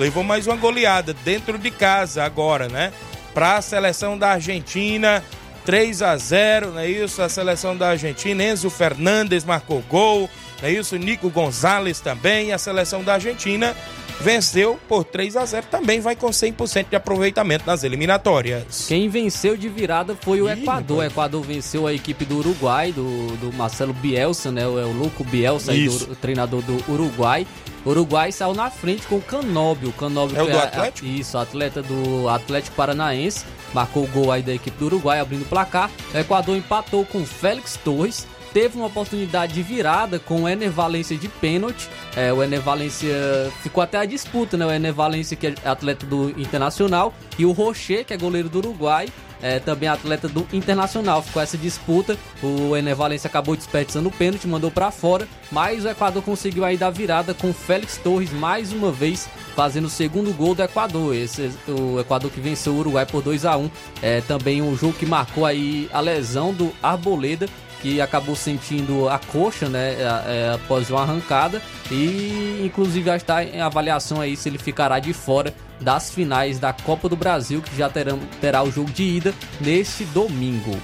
levou 0.00 0.24
mais 0.24 0.46
uma 0.46 0.56
goleada 0.56 1.12
dentro 1.12 1.58
de 1.58 1.70
casa 1.70 2.24
agora, 2.24 2.68
né? 2.68 2.90
Para 3.34 3.56
a 3.56 3.62
seleção 3.62 4.16
da 4.16 4.30
Argentina, 4.30 5.22
3 5.66 6.00
a 6.00 6.16
0, 6.16 6.70
não 6.72 6.80
é 6.80 6.88
isso? 6.88 7.20
A 7.20 7.28
seleção 7.28 7.76
da 7.76 7.90
Argentina, 7.90 8.42
Enzo 8.42 8.70
Fernandes 8.70 9.44
marcou 9.44 9.84
gol, 9.90 10.30
não 10.62 10.68
é 10.70 10.72
isso? 10.72 10.96
Nico 10.96 11.28
Gonzalez 11.28 12.00
também, 12.00 12.50
a 12.50 12.56
seleção 12.56 13.04
da 13.04 13.12
Argentina 13.14 13.76
venceu 14.20 14.78
por 14.88 15.04
3 15.04 15.36
a 15.36 15.44
0 15.44 15.66
também 15.70 16.00
vai 16.00 16.14
com 16.14 16.28
100% 16.28 16.88
de 16.90 16.96
aproveitamento 16.96 17.66
nas 17.66 17.82
eliminatórias. 17.84 18.86
Quem 18.86 19.08
venceu 19.08 19.56
de 19.56 19.68
virada 19.68 20.16
foi 20.20 20.40
o 20.40 20.48
Ih, 20.48 20.52
Equador. 20.52 20.98
O 20.98 21.02
Equador 21.02 21.42
venceu 21.42 21.86
a 21.86 21.92
equipe 21.92 22.24
do 22.24 22.38
Uruguai, 22.38 22.92
do, 22.92 23.36
do 23.36 23.52
Marcelo 23.52 23.92
Bielsa, 23.92 24.52
né? 24.52 24.66
O, 24.66 24.78
é 24.78 24.84
o 24.84 24.92
Louco 24.92 25.24
Bielsa, 25.24 25.72
do, 25.72 26.12
o 26.12 26.16
treinador 26.16 26.62
do 26.62 26.92
Uruguai. 26.92 27.46
O 27.84 27.90
Uruguai 27.90 28.30
saiu 28.30 28.54
na 28.54 28.70
frente 28.70 29.06
com 29.06 29.16
o 29.16 29.22
Canóbio. 29.22 29.88
O 29.88 29.92
Canóbio 29.92 30.36
é 30.36 30.42
o 30.42 30.46
do 30.46 30.58
Atlético? 30.58 31.06
A, 31.06 31.10
isso, 31.10 31.38
atleta 31.38 31.82
do 31.82 32.28
Atlético 32.28 32.76
Paranaense. 32.76 33.44
Marcou 33.72 34.04
o 34.04 34.08
gol 34.08 34.32
aí 34.32 34.42
da 34.42 34.52
equipe 34.52 34.76
do 34.78 34.86
Uruguai, 34.86 35.20
abrindo 35.20 35.42
o 35.42 35.46
placar. 35.46 35.90
O 36.12 36.18
Equador 36.18 36.56
empatou 36.56 37.06
com 37.06 37.22
o 37.22 37.26
Félix 37.26 37.78
Torres. 37.82 38.26
Teve 38.52 38.76
uma 38.76 38.86
oportunidade 38.86 39.52
de 39.52 39.62
virada 39.62 40.18
com 40.18 40.42
o 40.42 40.48
Ener 40.48 40.70
Valência 40.70 41.16
de 41.16 41.28
pênalti. 41.28 41.88
É, 42.16 42.32
o 42.32 42.42
Ener 42.42 42.60
Valência 42.60 43.14
ficou 43.62 43.82
até 43.82 43.98
a 43.98 44.04
disputa, 44.04 44.56
né? 44.56 44.66
O 44.66 44.72
Ener 44.72 44.92
Valência, 44.92 45.36
que 45.36 45.46
é 45.46 45.54
atleta 45.64 46.04
do 46.04 46.30
Internacional, 46.30 47.14
e 47.38 47.46
o 47.46 47.52
Rocher, 47.52 48.04
que 48.04 48.12
é 48.12 48.16
goleiro 48.16 48.48
do 48.48 48.58
Uruguai, 48.58 49.08
é, 49.40 49.60
também 49.60 49.88
atleta 49.88 50.28
do 50.28 50.46
Internacional. 50.52 51.22
Ficou 51.22 51.40
essa 51.40 51.56
disputa. 51.56 52.18
O 52.42 52.76
Ener 52.76 52.96
Valencia 52.96 53.28
acabou 53.28 53.54
desperdiçando 53.54 54.08
o 54.08 54.12
pênalti, 54.12 54.48
mandou 54.48 54.70
para 54.70 54.90
fora. 54.90 55.28
Mas 55.52 55.84
o 55.84 55.88
Equador 55.88 56.22
conseguiu 56.22 56.64
aí 56.64 56.76
dar 56.76 56.90
virada 56.90 57.32
com 57.32 57.52
Félix 57.52 57.98
Torres 57.98 58.32
mais 58.32 58.72
uma 58.72 58.90
vez 58.90 59.28
fazendo 59.54 59.84
o 59.84 59.90
segundo 59.90 60.32
gol 60.32 60.56
do 60.56 60.62
Equador. 60.62 61.14
Esse 61.14 61.52
o 61.68 62.00
Equador 62.00 62.30
que 62.30 62.40
venceu 62.40 62.72
o 62.72 62.78
Uruguai 62.78 63.06
por 63.06 63.22
2 63.22 63.44
a 63.44 63.56
1 63.56 63.70
é, 64.02 64.20
Também 64.22 64.60
um 64.60 64.76
jogo 64.76 64.94
que 64.94 65.06
marcou 65.06 65.46
aí 65.46 65.88
a 65.92 66.00
lesão 66.00 66.52
do 66.52 66.72
Arboleda 66.82 67.48
que 67.80 68.00
acabou 68.00 68.36
sentindo 68.36 69.08
a 69.08 69.18
coxa, 69.18 69.68
né, 69.68 69.96
é, 70.00 70.52
após 70.54 70.90
uma 70.90 71.02
arrancada 71.02 71.62
e 71.90 72.62
inclusive 72.64 73.06
já 73.06 73.16
está 73.16 73.42
em 73.44 73.60
avaliação 73.60 74.20
aí 74.20 74.36
se 74.36 74.48
ele 74.48 74.58
ficará 74.58 74.98
de 74.98 75.12
fora 75.12 75.54
das 75.80 76.10
finais 76.10 76.58
da 76.58 76.72
Copa 76.72 77.08
do 77.08 77.16
Brasil, 77.16 77.62
que 77.62 77.76
já 77.76 77.88
terá, 77.88 78.62
o 78.62 78.70
jogo 78.70 78.90
de 78.90 79.02
ida 79.02 79.34
neste 79.60 80.04
domingo. 80.04 80.78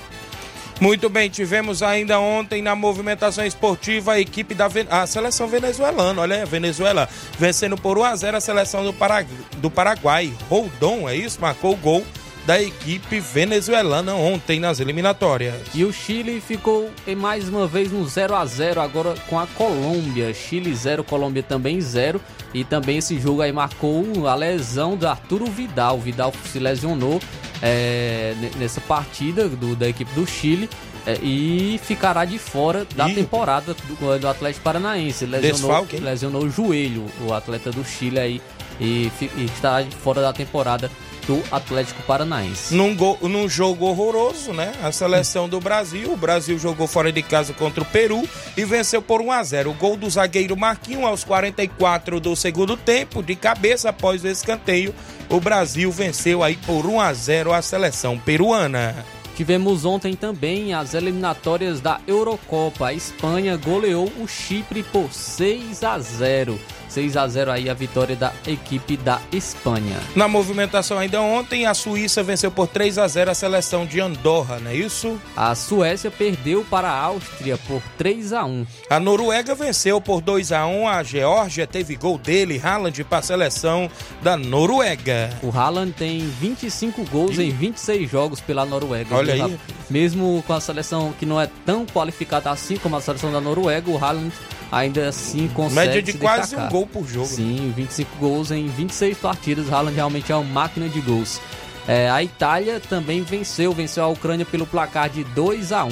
Muito 0.80 1.08
bem, 1.08 1.30
tivemos 1.30 1.82
ainda 1.82 2.20
ontem 2.20 2.60
na 2.60 2.74
movimentação 2.74 3.46
esportiva 3.46 4.12
a 4.12 4.20
equipe 4.20 4.54
da 4.54 4.68
a 4.90 5.06
seleção 5.06 5.48
venezuelana. 5.48 6.20
Olha, 6.20 6.44
Venezuela 6.44 7.08
vencendo 7.38 7.78
por 7.78 7.96
1 7.96 8.04
a 8.04 8.16
0 8.16 8.36
a 8.36 8.40
seleção 8.40 8.84
do, 8.84 8.92
Parag... 8.92 9.26
do 9.56 9.70
Paraguai. 9.70 10.32
Roldon, 10.50 11.08
é 11.08 11.16
isso? 11.16 11.40
Marcou 11.40 11.72
o 11.72 11.76
gol 11.76 12.04
da 12.46 12.62
equipe 12.62 13.18
venezuelana 13.18 14.14
ontem 14.14 14.60
nas 14.60 14.78
eliminatórias. 14.78 15.56
E 15.74 15.84
o 15.84 15.92
Chile 15.92 16.40
ficou 16.40 16.88
mais 17.16 17.48
uma 17.48 17.66
vez 17.66 17.90
no 17.90 18.06
0 18.06 18.36
a 18.36 18.46
0 18.46 18.80
agora 18.80 19.14
com 19.28 19.38
a 19.38 19.48
Colômbia. 19.48 20.32
Chile 20.32 20.72
0, 20.72 21.02
Colômbia 21.02 21.42
também 21.42 21.80
0. 21.80 22.20
E 22.54 22.62
também 22.62 22.98
esse 22.98 23.18
jogo 23.18 23.42
aí 23.42 23.52
marcou 23.52 24.28
a 24.28 24.34
lesão 24.36 24.96
do 24.96 25.08
Arturo 25.08 25.46
Vidal. 25.46 25.96
O 25.96 26.00
Vidal 26.00 26.32
se 26.50 26.60
lesionou 26.60 27.20
é, 27.60 28.32
nessa 28.56 28.80
partida 28.80 29.48
do, 29.48 29.74
da 29.74 29.88
equipe 29.88 30.12
do 30.14 30.24
Chile. 30.24 30.70
É, 31.04 31.18
e 31.22 31.80
ficará 31.82 32.24
de 32.24 32.38
fora 32.38 32.86
da 32.96 33.08
Ih. 33.08 33.14
temporada 33.14 33.74
do, 33.74 34.18
do, 34.18 34.28
Atlético 34.28 34.62
Paranaense. 34.62 35.26
Lesionou, 35.26 35.86
lesionou 36.00 36.44
o 36.44 36.50
joelho, 36.50 37.06
o 37.26 37.32
atleta 37.32 37.70
do 37.70 37.84
Chile 37.84 38.18
aí, 38.18 38.42
e, 38.80 39.10
e 39.36 39.44
está 39.44 39.84
fora 40.02 40.20
da 40.20 40.32
temporada 40.32 40.90
do 41.26 41.42
Atlético 41.50 42.02
Paranaense. 42.02 42.75
Num, 42.75 42.95
go, 42.95 43.18
num 43.23 43.49
jogo 43.49 43.87
horroroso, 43.87 44.52
né? 44.52 44.73
A 44.83 44.92
seleção 44.92 45.49
do 45.49 45.61
Brasil. 45.61 46.12
O 46.12 46.16
Brasil 46.16 46.59
jogou 46.59 46.87
fora 46.87 47.12
de 47.12 47.23
casa 47.23 47.52
contra 47.52 47.83
o 47.83 47.87
Peru 47.87 48.26
e 48.56 48.64
venceu 48.64 49.02
por 49.02 49.21
1 49.21 49.33
a 49.33 49.42
0 49.42 49.71
O 49.71 49.75
gol 49.75 49.97
do 49.97 50.09
zagueiro 50.09 50.56
Marquinhos 50.56 51.04
aos 51.04 51.25
44 51.25 52.21
do 52.21 52.35
segundo 52.37 52.76
tempo, 52.76 53.23
de 53.23 53.35
cabeça 53.35 53.90
após 53.90 54.23
o 54.25 54.28
escanteio. 54.28 54.95
O 55.28 55.40
Brasil 55.40 55.90
venceu 55.90 56.42
aí 56.42 56.56
por 56.56 56.87
1 56.87 57.00
a 57.00 57.12
0 57.12 57.52
a 57.52 57.61
seleção 57.61 58.18
peruana. 58.18 58.95
Tivemos 59.37 59.85
ontem 59.85 60.14
também 60.14 60.73
as 60.73 60.95
eliminatórias 60.95 61.78
da 61.78 62.00
Eurocopa. 62.06 62.87
A 62.87 62.95
Espanha 62.95 63.54
goleou 63.59 64.11
o 64.18 64.26
Chipre 64.26 64.83
por 64.83 65.12
6 65.12 65.85
a 65.85 65.99
0. 65.99 66.59
6 66.96 67.14
a 67.18 67.28
0 67.28 67.52
aí 67.52 67.68
a 67.68 67.74
vitória 67.74 68.16
da 68.16 68.32
equipe 68.46 68.96
da 68.96 69.20
Espanha. 69.30 69.98
Na 70.14 70.26
movimentação 70.26 70.98
ainda 70.98 71.20
ontem, 71.20 71.66
a 71.66 71.74
Suíça 71.74 72.22
venceu 72.22 72.50
por 72.50 72.66
3 72.66 72.96
a 72.96 73.06
0 73.06 73.32
a 73.32 73.34
seleção 73.34 73.84
de 73.84 74.00
Andorra, 74.00 74.58
não 74.58 74.70
é 74.70 74.74
isso? 74.74 75.20
A 75.36 75.54
Suécia 75.54 76.10
perdeu 76.10 76.64
para 76.64 76.88
a 76.88 76.98
Áustria 76.98 77.58
por 77.58 77.82
3 77.98 78.32
a 78.32 78.46
1. 78.46 78.66
A 78.88 78.98
Noruega 78.98 79.54
venceu 79.54 80.00
por 80.00 80.22
2 80.22 80.52
a 80.52 80.66
1 80.66 80.88
a 80.88 81.02
Geórgia, 81.02 81.66
teve 81.66 81.96
gol 81.96 82.16
dele, 82.16 82.58
Haaland, 82.64 83.04
para 83.04 83.18
a 83.18 83.22
seleção 83.22 83.90
da 84.22 84.34
Noruega. 84.34 85.28
O 85.42 85.50
Haaland 85.50 85.92
tem 85.92 86.20
25 86.20 87.04
gols 87.10 87.38
em 87.38 87.50
26 87.50 88.10
jogos 88.10 88.40
pela 88.40 88.64
Noruega. 88.64 89.14
Olha 89.14 89.34
aí. 89.34 89.58
Mesmo 89.90 90.42
com 90.46 90.54
a 90.54 90.60
seleção 90.62 91.12
que 91.18 91.26
não 91.26 91.38
é 91.38 91.46
tão 91.66 91.84
qualificada 91.84 92.50
assim 92.50 92.78
como 92.78 92.96
a 92.96 93.02
seleção 93.02 93.30
da 93.30 93.40
Noruega, 93.40 93.90
o 93.90 94.02
Haaland 94.02 94.32
ainda 94.70 95.08
assim 95.08 95.49
consegue 95.49 95.87
Média 95.87 96.02
de 96.02 96.12
se 96.12 96.18
quase 96.18 96.42
destacar. 96.42 96.66
um 96.66 96.70
gol 96.70 96.87
por 96.87 97.06
jogo. 97.06 97.26
Sim, 97.26 97.73
25 97.76 98.16
gols 98.18 98.50
em 98.50 98.66
26 98.66 99.18
partidas. 99.18 99.73
Haaland 99.73 99.94
realmente 99.94 100.32
é 100.32 100.37
uma 100.37 100.44
máquina 100.44 100.88
de 100.88 101.00
gols. 101.00 101.40
É, 101.88 102.11
a 102.11 102.23
Itália 102.23 102.80
também 102.80 103.23
venceu, 103.23 103.73
venceu 103.73 104.04
a 104.04 104.08
Ucrânia 104.08 104.44
pelo 104.44 104.66
placar 104.66 105.08
de 105.08 105.23
2 105.25 105.73
a 105.73 105.85
1. 105.85 105.90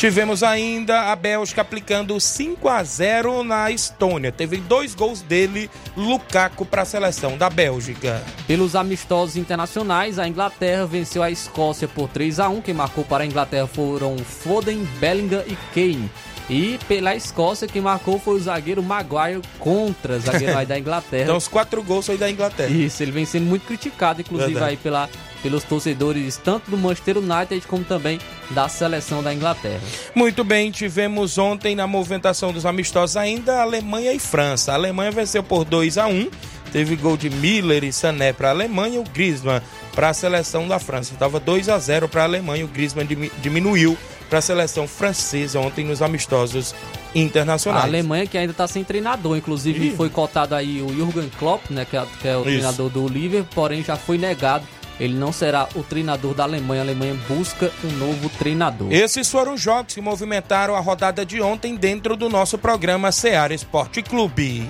Tivemos 0.00 0.42
ainda 0.42 1.12
a 1.12 1.14
Bélgica 1.14 1.60
aplicando 1.60 2.18
5 2.18 2.66
a 2.70 2.82
0 2.82 3.44
na 3.44 3.70
Estônia. 3.70 4.32
Teve 4.32 4.56
dois 4.56 4.94
gols 4.94 5.20
dele, 5.20 5.68
Lukaku, 5.94 6.64
para 6.64 6.80
a 6.80 6.86
seleção 6.86 7.36
da 7.36 7.50
Bélgica. 7.50 8.22
Pelos 8.46 8.74
amistosos 8.74 9.36
internacionais, 9.36 10.18
a 10.18 10.26
Inglaterra 10.26 10.86
venceu 10.86 11.22
a 11.22 11.30
Escócia 11.30 11.86
por 11.86 12.08
3 12.08 12.40
a 12.40 12.48
1. 12.48 12.62
Quem 12.62 12.72
marcou 12.72 13.04
para 13.04 13.24
a 13.24 13.26
Inglaterra 13.26 13.66
foram 13.66 14.16
Foden, 14.16 14.88
Bellingham 14.98 15.44
e 15.46 15.54
Kane. 15.74 16.10
E 16.50 16.78
pela 16.88 17.14
Escócia, 17.14 17.68
quem 17.68 17.80
marcou 17.80 18.18
foi 18.18 18.34
o 18.34 18.40
zagueiro 18.40 18.82
Maguire 18.82 19.40
contra, 19.60 20.18
zagueiro 20.18 20.58
aí 20.58 20.66
da 20.66 20.76
Inglaterra. 20.80 21.22
Então, 21.22 21.36
os 21.36 21.46
quatro 21.46 21.80
gols 21.82 22.10
aí 22.10 22.18
da 22.18 22.28
Inglaterra. 22.28 22.68
Isso, 22.70 23.02
ele 23.02 23.12
vem 23.12 23.24
sendo 23.24 23.46
muito 23.46 23.64
criticado, 23.66 24.20
inclusive 24.20 24.50
Verdade. 24.54 24.72
aí 24.72 24.76
pela, 24.76 25.08
pelos 25.44 25.62
torcedores 25.62 26.36
tanto 26.42 26.68
do 26.68 26.76
Manchester 26.76 27.18
United 27.18 27.64
como 27.68 27.84
também 27.84 28.18
da 28.50 28.68
seleção 28.68 29.22
da 29.22 29.32
Inglaterra. 29.32 29.80
Muito 30.12 30.42
bem, 30.42 30.72
tivemos 30.72 31.38
ontem 31.38 31.76
na 31.76 31.86
movimentação 31.86 32.52
dos 32.52 32.66
amistosos 32.66 33.16
ainda 33.16 33.62
Alemanha 33.62 34.12
e 34.12 34.18
França. 34.18 34.72
A 34.72 34.74
Alemanha 34.74 35.12
venceu 35.12 35.42
por 35.44 35.64
2 35.64 35.98
a 35.98 36.06
1 36.08 36.28
Teve 36.72 36.94
gol 36.94 37.16
de 37.16 37.28
Miller 37.30 37.82
e 37.82 37.92
Sané 37.92 38.32
para 38.32 38.48
a 38.48 38.50
Alemanha 38.52 38.94
e 38.96 38.98
o 39.00 39.02
Griezmann 39.04 39.60
para 39.92 40.10
a 40.10 40.14
seleção 40.14 40.68
da 40.68 40.78
França. 40.78 41.12
Estava 41.12 41.40
2 41.40 41.68
a 41.68 41.76
0 41.80 42.08
para 42.08 42.20
a 42.22 42.24
Alemanha. 42.24 42.64
O 42.64 42.68
Griezmann 42.68 43.04
dimi- 43.06 43.32
diminuiu 43.42 43.98
para 44.30 44.38
a 44.38 44.42
seleção 44.42 44.86
francesa 44.86 45.58
ontem 45.58 45.84
nos 45.84 46.00
amistosos 46.00 46.74
internacionais. 47.14 47.84
A 47.84 47.86
Alemanha 47.86 48.26
que 48.26 48.38
ainda 48.38 48.52
está 48.52 48.66
sem 48.68 48.84
treinador, 48.84 49.36
inclusive 49.36 49.88
Ih. 49.88 49.96
foi 49.96 50.08
cotado 50.08 50.54
aí 50.54 50.80
o 50.80 50.88
Jürgen 50.88 51.28
Klopp, 51.38 51.68
né, 51.68 51.84
que 51.84 51.96
é, 51.96 52.06
que 52.22 52.28
é 52.28 52.36
o 52.36 52.40
Isso. 52.40 52.44
treinador 52.44 52.88
do 52.88 53.08
Liverpool, 53.08 53.50
porém 53.52 53.82
já 53.82 53.96
foi 53.96 54.16
negado. 54.16 54.64
Ele 55.00 55.14
não 55.14 55.32
será 55.32 55.66
o 55.74 55.82
treinador 55.82 56.34
da 56.34 56.44
Alemanha. 56.44 56.82
A 56.82 56.84
Alemanha 56.84 57.18
busca 57.26 57.72
um 57.82 57.90
novo 57.96 58.28
treinador. 58.38 58.92
Esses 58.92 59.30
foram 59.30 59.54
os 59.54 59.60
jogos 59.60 59.94
que 59.94 60.00
movimentaram 60.00 60.76
a 60.76 60.80
rodada 60.80 61.24
de 61.24 61.40
ontem 61.40 61.74
dentro 61.74 62.16
do 62.16 62.28
nosso 62.28 62.58
programa 62.58 63.10
Seara 63.10 63.54
Esporte 63.54 64.02
Clube. 64.02 64.68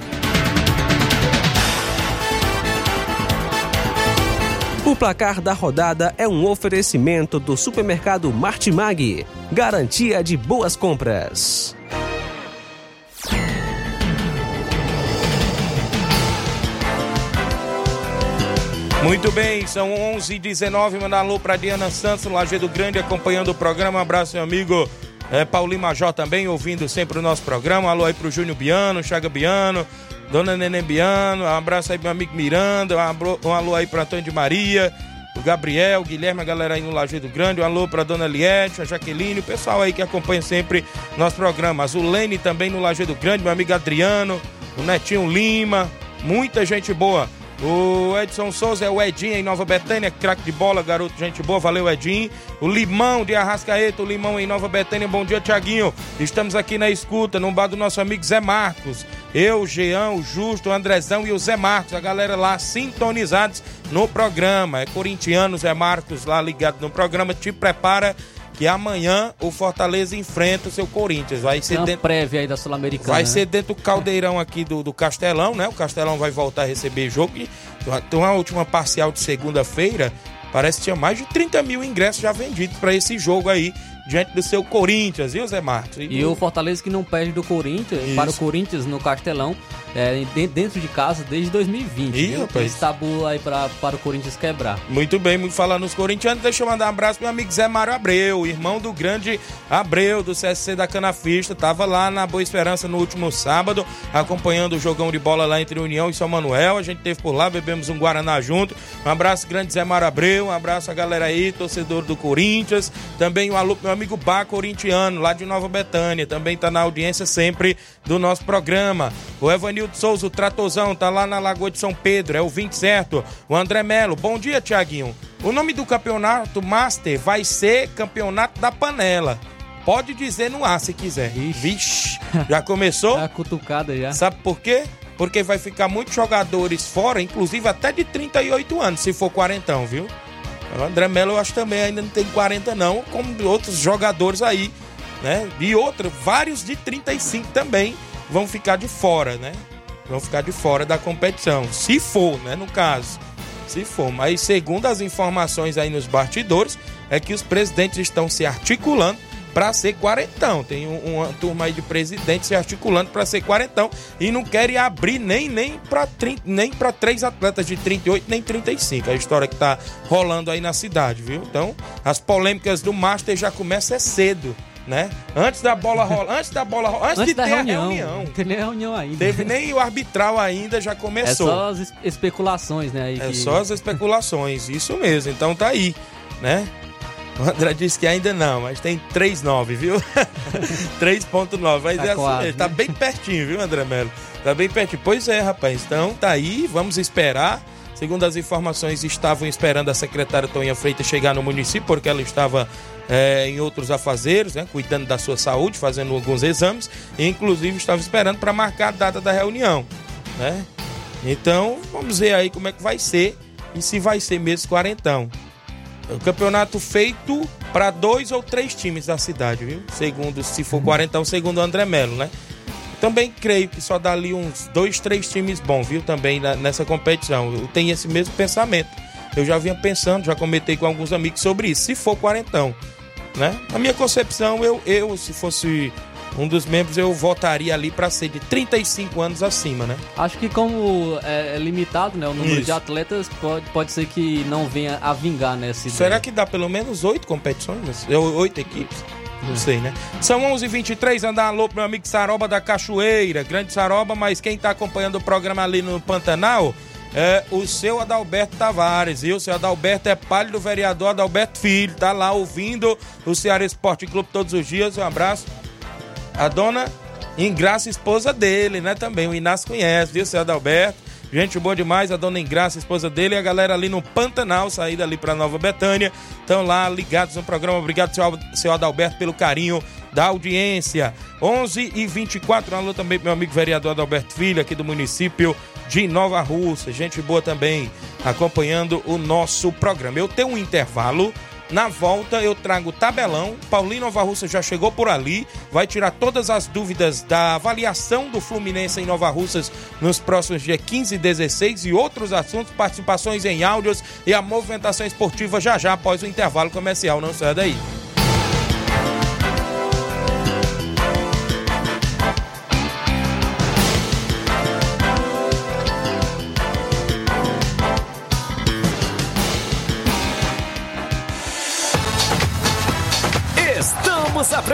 O 4.85 4.97
placar 4.97 5.43
da 5.43 5.53
rodada 5.53 6.15
é 6.17 6.27
um 6.27 6.47
oferecimento 6.47 7.39
do 7.39 7.55
supermercado 7.55 8.33
Martimag, 8.33 9.27
garantia 9.53 10.25
de 10.25 10.39
boas 10.39 10.75
compras. 10.75 11.77
Muito 19.03 19.31
bem, 19.33 19.67
são 19.67 19.93
11 19.93 20.35
h 20.35 20.43
19 20.43 20.99
Mandar 20.99 21.21
alô 21.21 21.39
para 21.39 21.57
Diana 21.57 21.91
Santos, 21.91 22.25
Lajeado 22.25 22.69
Grande, 22.69 22.99
acompanhando 22.99 23.51
o 23.51 23.55
programa. 23.55 23.99
Um 23.99 24.03
abraço, 24.03 24.37
meu 24.37 24.43
amigo 24.43 24.89
é, 25.31 25.45
Paulinho 25.45 25.81
Major 25.81 26.13
também, 26.13 26.49
ouvindo 26.49 26.89
sempre 26.89 27.19
o 27.19 27.23
nosso 27.23 27.43
programa. 27.43 27.91
Alô 27.91 28.05
aí 28.07 28.15
pro 28.15 28.31
Júnior 28.31 28.57
Biano, 28.57 29.03
Chaga 29.05 29.29
Biano, 29.29 29.87
Dona 30.31 30.57
Neném 30.57 30.83
Biano. 30.83 31.45
Um 31.45 31.49
abraço 31.49 31.93
aí 31.93 31.99
pro 31.99 32.05
meu 32.05 32.13
amigo 32.13 32.35
Miranda. 32.35 32.97
Um 32.97 33.01
abro- 33.01 33.41
Um 33.45 33.53
alô 33.53 33.75
aí 33.75 33.87
pro 33.87 34.01
Antônio 34.01 34.25
de 34.25 34.31
Maria, 34.31 34.93
o 35.37 35.41
Gabriel, 35.43 36.01
o 36.01 36.05
Guilherme, 36.05 36.41
a 36.41 36.45
galera 36.45 36.75
aí 36.75 36.81
no 36.81 36.91
Lajeado 36.91 37.29
Grande. 37.29 37.61
Um 37.61 37.65
alô 37.65 37.89
pra 37.89 38.03
Dona 38.05 38.27
Liette, 38.27 38.81
a 38.81 38.85
Jaqueline, 38.85 39.41
o 39.41 39.43
pessoal 39.43 39.83
aí 39.83 39.93
que 39.93 40.03
acompanha 40.03 40.43
sempre 40.43 40.85
nosso 41.17 41.37
programa. 41.37 41.85
A 41.85 41.87
Zulene 41.87 42.39
também 42.39 42.71
no 42.71 42.81
Lajeado 42.81 43.15
Grande, 43.15 43.43
meu 43.43 43.53
amigo 43.53 43.73
Adriano, 43.73 44.41
o 44.79 44.83
Netinho 44.83 45.31
Lima, 45.31 45.91
muita 46.23 46.65
gente 46.65 46.93
boa. 46.95 47.29
O 47.63 48.19
Edson 48.19 48.51
Souza 48.51 48.87
é 48.87 48.89
o 48.89 49.03
Edinho 49.03 49.35
em 49.35 49.43
Nova 49.43 49.67
Betânia, 49.67 50.11
craque 50.11 50.41
de 50.43 50.51
bola, 50.51 50.83
garoto, 50.83 51.13
gente 51.19 51.43
boa, 51.43 51.61
valeu 51.61 51.87
Edinho. 51.91 52.31
O 52.59 52.67
Limão 52.67 53.23
de 53.23 53.35
Arrascaeta, 53.35 54.03
o 54.03 54.07
Limão 54.07 54.41
em 54.41 54.47
Nova 54.47 54.67
Betânia, 54.67 55.07
bom 55.07 55.27
dia 55.27 55.43
Tiaguinho. 55.43 55.93
Estamos 56.19 56.55
aqui 56.55 56.79
na 56.79 56.89
escuta, 56.89 57.39
no 57.39 57.53
bar 57.53 57.67
do 57.67 57.77
nosso 57.77 58.01
amigo 58.01 58.25
Zé 58.25 58.41
Marcos. 58.41 59.05
Eu, 59.35 59.61
o 59.61 59.67
Jean, 59.67 60.13
o 60.13 60.23
Justo, 60.23 60.71
o 60.71 60.73
Andrezão 60.73 61.27
e 61.27 61.33
o 61.33 61.39
Zé 61.39 61.55
Marcos, 61.55 61.93
a 61.93 62.01
galera 62.01 62.35
lá 62.35 62.59
sintonizados 62.59 63.63
no 63.93 64.09
programa. 64.09 64.81
É 64.81 64.87
corintiano, 64.87 65.59
Zé 65.59 65.75
Marcos 65.75 66.25
lá 66.25 66.41
ligado 66.41 66.81
no 66.81 66.89
programa, 66.89 67.35
te 67.35 67.53
prepara 67.53 68.17
que 68.61 68.69
amanhã 68.69 69.33
o 69.41 69.51
Fortaleza 69.51 70.15
enfrenta 70.15 70.69
o 70.69 70.71
seu 70.71 70.87
Corinthians. 70.87 71.41
Vai 71.41 71.63
ser 71.63 71.79
uma 71.79 71.87
dentro 71.87 72.03
prévia 72.03 72.41
aí 72.41 72.47
da 72.47 72.59
Sul-Americana. 72.59 73.11
Vai 73.11 73.23
né? 73.23 73.27
ser 73.27 73.47
dentro 73.47 73.75
do 73.75 73.81
caldeirão 73.81 74.39
aqui 74.39 74.65
do, 74.65 74.83
do 74.83 74.93
Castelão, 74.93 75.55
né? 75.55 75.67
O 75.67 75.73
Castelão 75.73 76.19
vai 76.19 76.31
voltar 76.31 76.65
a 76.65 76.67
receber 76.67 77.09
jogo. 77.09 77.39
E 77.39 77.49
tem 78.11 78.19
uma 78.19 78.33
última 78.33 78.63
parcial 78.67 79.11
de 79.11 79.19
segunda-feira. 79.19 80.13
Parece 80.53 80.77
que 80.77 80.85
tinha 80.85 80.97
mais 80.97 81.17
de 81.17 81.25
30 81.25 81.63
mil 81.63 81.83
ingressos 81.83 82.21
já 82.21 82.33
vendidos 82.33 82.77
para 82.77 82.95
esse 82.95 83.19
jogo 83.19 83.49
aí, 83.49 83.73
diante 84.09 84.33
do 84.35 84.43
seu 84.43 84.63
Corinthians, 84.65 85.33
viu, 85.33 85.47
Zé 85.47 85.61
Marcos? 85.61 85.97
E 85.99 86.25
o 86.25 86.35
Fortaleza 86.35 86.83
que 86.83 86.91
não 86.91 87.03
perde 87.05 87.33
do 87.33 87.43
Corinthians, 87.43 88.03
Isso. 88.05 88.15
para 88.17 88.31
o 88.31 88.35
Corinthians 88.35 88.87
no 88.87 88.99
Castelão, 88.99 89.57
é, 89.95 90.23
de- 90.35 90.47
dentro 90.47 90.81
de 90.81 90.89
casa 90.89 91.25
desde 91.29 91.51
2020. 91.51 92.17
Ih, 92.17 92.37
rapaz. 92.37 92.67
Esse 92.67 92.79
tabu 92.81 93.27
aí 93.27 93.39
pra, 93.39 93.69
para 93.81 93.97
o 93.97 93.99
Corinthians 93.99 94.37
quebrar. 94.37 94.79
Muito 94.89 95.19
bem, 95.19 95.37
muito 95.39 95.55
falando 95.55 95.83
nos 95.83 95.95
corintianos. 95.95 96.43
Deixa 96.43 96.63
eu 96.63 96.67
mandar 96.69 96.87
um 96.87 96.91
abraço 96.91 97.19
pro 97.19 97.25
meu 97.27 97.31
amigo 97.31 97.51
Zé 97.51 97.67
Mário 97.69 97.93
Abreu, 97.95 98.47
irmão 98.47 98.79
do 98.79 98.93
grande 98.93 99.41
Abreu, 99.69 100.23
do 100.23 100.33
CSC 100.33 100.77
da 100.77 100.87
Canafista. 100.87 101.55
Tava 101.55 101.85
lá 101.85 102.11
na 102.11 102.27
Boa 102.27 102.43
Esperança 102.43 102.87
no 102.87 102.99
último 102.99 103.31
sábado, 103.33 103.85
acompanhando 104.13 104.75
o 104.77 104.79
jogão 104.79 105.11
de 105.11 105.19
bola 105.19 105.45
lá 105.47 105.61
entre 105.61 105.79
União 105.81 106.09
e 106.09 106.15
São 106.15 106.29
Manuel. 106.29 106.77
A 106.77 106.83
gente 106.83 106.99
teve 107.03 107.21
por 107.21 107.33
lá, 107.33 107.51
bebemos 107.51 107.89
um 107.89 107.99
Guaraná 107.99 108.41
junto. 108.41 108.75
Um 109.05 109.09
abraço 109.11 109.47
grande 109.49 109.73
Zé 109.73 109.85
Mário 109.85 110.07
Abreu, 110.07 110.47
um 110.47 110.51
abraço 110.53 110.91
a 110.91 110.95
galera 110.95 111.25
aí, 111.27 111.51
torcedor 111.53 112.05
do 112.05 112.15
Corinthians. 112.17 112.93
Também 113.19 113.51
um 113.51 113.57
alô 113.57 113.75
pro 113.75 113.90
meu 113.91 113.95
amigo 113.95 114.17
Bá 114.17 114.45
Corintiano, 114.45 115.21
lá 115.21 115.33
de 115.33 115.45
Nova 115.45 115.69
Betânia. 115.69 116.25
Também 116.25 116.57
tá 116.57 116.71
na 116.71 116.81
audiência 116.81 117.27
sempre 117.27 117.77
do 118.05 118.21
nosso 118.21 118.45
programa. 118.45 119.13
O 119.41 119.51
Evanildo 119.51 119.97
Souza, 119.97 120.27
o 120.27 120.31
Tratozão, 120.31 120.95
tá 120.95 121.11
lá 121.11 121.27
na 121.27 121.41
Lagoa 121.41 121.71
de 121.73 121.79
São 121.79 121.93
Pedro, 121.93 122.39
é 122.39 122.41
o 122.41 122.49
20 122.49 122.73
certo. 122.73 123.25
O 123.49 123.57
André 123.57 123.83
Melo, 123.83 124.15
bom 124.15 124.39
dia, 124.39 124.61
Tiaguinho. 124.61 125.15
O 125.43 125.51
nome 125.51 125.73
do 125.73 125.85
campeonato 125.85 126.63
Master 126.63 127.19
vai 127.19 127.43
ser 127.43 127.89
Campeonato 127.89 128.61
da 128.61 128.71
Panela. 128.71 129.41
Pode 129.85 130.15
dizer 130.15 130.51
no 130.51 130.65
ar 130.65 130.79
se 130.79 130.93
quiser. 130.93 131.31
Vixe, 131.31 132.21
já 132.49 132.63
começou? 132.63 133.17
Tá 133.17 133.29
cutucada 133.29 133.97
já. 133.97 134.13
Sabe 134.13 134.37
por 134.45 134.61
quê? 134.61 134.85
Porque 135.17 135.43
vai 135.43 135.59
ficar 135.59 135.89
muitos 135.89 136.15
jogadores 136.15 136.87
fora, 136.87 137.21
inclusive 137.21 137.67
até 137.67 137.91
de 137.91 138.05
38 138.05 138.81
anos, 138.81 139.01
se 139.01 139.13
for 139.13 139.31
quarentão, 139.31 139.85
viu? 139.85 140.07
O 140.79 140.83
André 140.83 141.09
Melo 141.09 141.33
eu 141.33 141.39
acho 141.39 141.53
também 141.53 141.81
ainda 141.81 142.03
não 142.03 142.09
tem 142.09 142.25
40 142.25 142.75
não, 142.75 143.03
como 143.11 143.45
outros 143.45 143.77
jogadores 143.77 144.41
aí, 144.43 144.71
né? 145.23 145.49
E 145.59 145.75
outros, 145.75 146.13
vários 146.25 146.65
de 146.65 146.77
35 146.77 147.49
também 147.49 147.97
vão 148.31 148.47
ficar 148.47 148.77
de 148.77 148.87
fora, 148.87 149.37
né? 149.37 149.53
Vão 150.09 150.21
ficar 150.21 150.43
de 150.43 150.53
fora 150.53 150.85
da 150.85 150.99
competição, 150.99 151.71
se 151.73 152.01
for, 152.01 152.39
né, 152.43 152.57
no 152.57 152.67
caso. 152.67 153.19
Se 153.67 153.85
for, 153.85 154.11
mas 154.11 154.41
segundo 154.41 154.87
as 154.87 155.01
informações 155.01 155.79
aí 155.79 155.91
nos 155.91 156.07
bastidores, 156.07 156.77
é 157.09 157.21
que 157.21 157.33
os 157.33 157.43
presidentes 157.43 157.99
estão 157.99 158.29
se 158.29 158.45
articulando 158.45 159.19
para 159.55 159.73
ser 159.73 159.95
quarentão. 159.95 160.63
Tem 160.65 160.87
um- 160.87 161.17
uma 161.17 161.27
turma 161.41 161.65
aí 161.67 161.73
de 161.73 161.83
presidente 161.83 162.47
se 162.47 162.55
articulando 162.55 163.11
para 163.11 163.25
ser 163.27 163.41
quarentão 163.43 163.91
e 164.19 164.31
não 164.31 164.45
querem 164.45 164.77
abrir 164.77 165.19
nem, 165.19 165.49
nem 165.49 165.79
para 165.89 166.09
nem 166.45 166.71
três 166.99 167.25
atletas 167.25 167.67
de 167.67 167.77
38 167.77 168.25
nem 168.29 168.43
35. 168.43 169.11
A 169.11 169.15
história 169.15 169.47
que 169.49 169.57
tá 169.57 169.79
rolando 170.09 170.51
aí 170.51 170.61
na 170.61 170.73
cidade, 170.73 171.23
viu? 171.23 171.43
Então, 171.43 171.75
as 172.05 172.19
polêmicas 172.19 172.81
do 172.83 172.93
Master 172.93 173.37
já 173.37 173.51
começam 173.51 173.97
é 173.97 174.01
cedo, 174.01 174.55
né? 174.87 175.11
Antes 175.37 175.61
da 175.63 175.75
bola 175.75 176.05
rolar, 176.05 176.35
antes 176.39 176.51
da 176.51 176.65
bola 176.65 176.89
rolar, 176.89 177.09
antes, 177.09 177.19
Antes 177.21 177.35
de 177.35 177.43
ter 177.43 177.49
reunião. 177.49 177.83
a 177.83 177.87
reunião. 177.89 178.19
Não 178.25 178.33
tem 178.33 178.45
nem 178.45 178.57
reunião 178.59 178.95
ainda. 178.95 179.17
Teve 179.19 179.45
nem 179.45 179.73
o 179.73 179.79
arbitral 179.79 180.39
ainda, 180.39 180.81
já 180.81 180.93
É 180.93 180.95
começou. 180.95 181.49
só 181.49 181.71
as 181.71 181.79
es- 181.79 181.93
especulações, 182.03 182.93
né? 182.93 183.03
aí 183.05 183.21
É 183.21 183.29
que- 183.29 183.37
só 183.37 183.59
as 183.61 183.71
especulações, 183.71 184.69
isso 184.69 184.97
mesmo. 184.97 185.33
Então 185.33 185.55
tá 185.55 185.69
aí, 185.69 185.95
né? 186.41 186.67
O 187.45 187.49
André 187.49 187.73
disse 187.73 187.99
que 187.99 188.07
ainda 188.07 188.35
não, 188.35 188.61
mas 188.63 188.81
tem 188.81 189.01
3,9, 189.15 189.65
viu? 189.75 189.97
3,9. 191.01 191.81
Mas 191.83 191.97
Tá 191.97 192.05
é 192.05 192.07
assim, 192.11 192.15
quase, 192.15 192.53
tá 192.53 192.69
né? 192.69 192.75
bem 192.75 192.87
pertinho, 192.93 193.47
viu, 193.47 193.61
André 193.61 193.85
Melo? 193.85 194.11
Tá 194.45 194.55
bem 194.55 194.69
pertinho. 194.69 195.01
Pois 195.03 195.27
é, 195.29 195.41
rapaz. 195.41 195.83
Então 195.85 196.13
tá 196.15 196.31
aí, 196.31 196.69
vamos 196.71 196.99
esperar. 196.99 197.63
Segundo 197.95 198.25
as 198.25 198.35
informações, 198.37 199.05
estavam 199.05 199.47
esperando 199.47 199.91
a 199.91 199.95
secretária 199.95 200.49
Toninha 200.49 200.75
Freitas 200.75 201.07
chegar 201.07 201.35
no 201.35 201.43
município, 201.43 201.87
porque 201.87 202.09
ela 202.09 202.23
estava 202.23 202.67
é, 203.09 203.47
em 203.49 203.61
outros 203.61 203.91
afazeres, 203.91 204.55
né? 204.55 204.67
Cuidando 204.73 205.07
da 205.07 205.19
sua 205.19 205.37
saúde, 205.37 205.79
fazendo 205.79 206.15
alguns 206.15 206.43
exames. 206.43 206.89
E, 207.19 207.27
inclusive, 207.27 207.77
estava 207.77 208.01
esperando 208.01 208.39
para 208.39 208.53
marcar 208.55 208.89
a 208.89 208.93
data 208.93 209.21
da 209.21 209.33
reunião, 209.33 209.85
né? 210.39 210.65
Então, 211.25 211.79
vamos 211.93 212.19
ver 212.19 212.33
aí 212.33 212.49
como 212.49 212.69
é 212.69 212.73
que 212.73 212.83
vai 212.83 212.99
ser 212.99 213.37
e 213.75 213.83
se 213.83 213.99
vai 214.01 214.19
ser 214.19 214.41
mesmo 214.41 214.69
quarentão. 214.69 215.31
O 216.15 216.19
campeonato 216.19 216.79
feito 216.81 217.49
para 217.73 217.91
dois 217.91 218.33
ou 218.33 218.43
três 218.43 218.75
times 218.75 219.07
da 219.07 219.17
cidade, 219.19 219.65
viu? 219.65 219.83
Segundo, 219.93 220.43
se 220.43 220.65
for 220.65 220.83
quarentão, 220.83 221.25
segundo 221.25 221.59
o 221.59 221.61
André 221.61 221.85
Melo, 221.85 222.17
né? 222.17 222.29
Também 223.01 223.31
creio 223.41 223.69
que 223.69 223.81
só 223.81 223.99
dá 223.99 224.13
ali 224.13 224.35
uns 224.35 224.69
dois, 224.75 225.01
três 225.01 225.29
times 225.31 225.59
bons, 225.61 225.87
viu? 225.89 226.03
Também 226.03 226.39
na- 226.41 226.55
nessa 226.57 226.85
competição. 226.85 227.53
Eu 227.55 227.67
tenho 227.69 227.93
esse 227.93 228.07
mesmo 228.09 228.35
pensamento. 228.35 228.89
Eu 229.37 229.45
já 229.45 229.57
vinha 229.59 229.75
pensando, 229.75 230.25
já 230.27 230.35
comentei 230.35 230.77
com 230.77 230.85
alguns 230.87 231.13
amigos 231.13 231.41
sobre 231.41 231.69
isso. 231.69 231.83
Se 231.83 231.95
for 231.95 232.17
quarentão, 232.17 232.75
né? 233.37 233.59
Na 233.73 233.79
minha 233.79 233.95
concepção, 233.95 234.63
eu, 234.65 234.83
eu 234.85 235.17
se 235.17 235.33
fosse 235.33 235.93
um 236.39 236.47
dos 236.47 236.65
membros, 236.67 236.97
eu 236.97 237.13
votaria 237.13 237.75
ali 237.75 237.91
para 237.91 238.09
ser 238.11 238.29
de 238.29 238.41
35 238.41 239.21
anos 239.21 239.43
acima, 239.43 239.87
né? 239.87 239.97
Acho 240.17 240.39
que 240.39 240.49
como 240.49 241.19
é, 241.23 241.57
é 241.57 241.59
limitado, 241.59 242.17
né? 242.17 242.29
O 242.29 242.35
número 242.35 242.57
Isso. 242.57 242.65
de 242.65 242.73
atletas 242.73 243.29
pode, 243.41 243.67
pode 243.71 243.93
ser 243.93 244.07
que 244.07 244.45
não 244.45 244.67
venha 244.69 244.99
a 245.03 245.13
vingar 245.13 245.57
nessa 245.57 245.89
ideia. 245.89 245.97
Será 245.97 246.21
que 246.21 246.31
dá 246.31 246.47
pelo 246.47 246.69
menos 246.69 247.05
oito 247.05 247.27
competições? 247.27 248.07
É, 248.09 248.17
Oito 248.17 248.61
equipes? 248.61 249.05
Não 249.43 249.57
sei, 249.57 249.79
né? 249.79 249.93
São 250.21 250.41
11h23, 250.43 251.29
andar 251.29 251.47
alô 251.47 251.67
pro 251.67 251.77
meu 251.77 251.85
amigo 251.85 252.07
Saroba 252.07 252.47
da 252.47 252.61
Cachoeira. 252.61 253.43
Grande 253.43 253.73
Saroba, 253.73 254.15
mas 254.15 254.41
quem 254.41 254.57
tá 254.59 254.71
acompanhando 254.71 255.17
o 255.17 255.21
programa 255.21 255.63
ali 255.63 255.83
no 255.83 256.01
Pantanal 256.01 256.75
é 257.15 257.45
o 257.51 257.67
seu 257.67 258.01
Adalberto 258.01 258.57
Tavares. 258.57 259.25
E 259.25 259.33
o 259.33 259.41
seu 259.41 259.55
Adalberto 259.55 260.09
é 260.09 260.15
pai 260.15 260.47
do 260.47 260.61
vereador 260.61 261.09
Adalberto 261.09 261.59
Filho. 261.59 261.95
Tá 261.95 262.13
lá 262.13 262.33
ouvindo 262.33 262.97
o 263.25 263.35
Ceará 263.35 263.65
Esporte 263.65 264.07
Clube 264.07 264.29
todos 264.33 264.53
os 264.53 264.67
dias. 264.67 264.99
Um 264.99 265.03
abraço. 265.03 265.47
A 266.35 266.49
dona 266.49 266.87
Ingraça, 267.39 267.89
esposa 267.89 268.33
dele, 268.33 268.81
né? 268.81 268.95
Também. 268.95 269.27
O 269.29 269.35
Inácio 269.35 269.69
conhece, 269.69 270.13
viu, 270.13 270.27
seu 270.27 270.41
Adalberto? 270.41 271.11
Gente 271.33 271.61
boa 271.61 271.77
demais, 271.77 272.11
a 272.11 272.17
dona 272.17 272.41
Ingraça, 272.41 272.79
esposa 272.79 273.09
dele, 273.09 273.37
e 273.37 273.39
a 273.39 273.43
galera 273.43 273.73
ali 273.73 273.89
no 273.89 274.03
Pantanal, 274.03 274.69
saída 274.69 275.05
ali 275.05 275.17
pra 275.17 275.33
Nova 275.33 275.59
Betânia. 275.59 276.13
Estão 276.41 276.67
lá 276.67 276.89
ligados 276.89 277.37
no 277.37 277.43
programa. 277.43 277.79
Obrigado, 277.79 278.13
seu, 278.55 278.73
Adalberto, 278.73 279.17
pelo 279.17 279.33
carinho 279.33 279.83
da 280.13 280.27
audiência. 280.27 281.15
11 281.41 281.93
e 281.95 282.07
24 282.07 282.75
alô 282.75 282.93
também 282.93 283.19
meu 283.19 283.33
amigo 283.33 283.53
vereador 283.53 283.93
Adalberto 283.93 284.35
Filho, 284.35 284.61
aqui 284.61 284.75
do 284.75 284.85
município 284.85 285.57
de 285.89 286.09
Nova 286.09 286.41
Russa. 286.41 286.91
Gente 286.91 287.23
boa 287.23 287.41
também, 287.41 287.89
acompanhando 288.25 289.01
o 289.07 289.17
nosso 289.17 289.71
programa. 289.71 290.19
Eu 290.19 290.27
tenho 290.27 290.49
um 290.49 290.59
intervalo. 290.59 291.33
Na 291.71 291.89
volta 291.89 292.43
eu 292.43 292.55
trago 292.55 292.91
o 292.91 292.93
tabelão. 292.93 293.57
Paulinho 293.71 294.03
Nova 294.03 294.23
Russa 294.23 294.49
já 294.49 294.61
chegou 294.61 294.91
por 294.91 295.09
ali. 295.09 295.47
Vai 295.71 295.87
tirar 295.87 296.11
todas 296.11 296.51
as 296.51 296.67
dúvidas 296.67 297.23
da 297.23 297.55
avaliação 297.55 298.29
do 298.29 298.41
Fluminense 298.41 299.01
em 299.01 299.07
Nova 299.07 299.31
Russas 299.31 299.71
nos 300.01 300.19
próximos 300.19 300.63
dias 300.63 300.81
15 300.85 301.15
e 301.15 301.19
16 301.19 301.87
e 301.87 301.93
outros 301.93 302.33
assuntos, 302.33 302.73
participações 302.73 303.45
em 303.45 303.63
áudios 303.63 304.03
e 304.27 304.35
a 304.35 304.43
movimentação 304.43 305.07
esportiva 305.07 305.61
já 305.61 305.79
já 305.79 305.93
após 305.93 306.23
o 306.23 306.27
intervalo 306.27 306.71
comercial. 306.71 307.21
Não 307.21 307.33
saia 307.33 307.55
daí. 307.55 307.77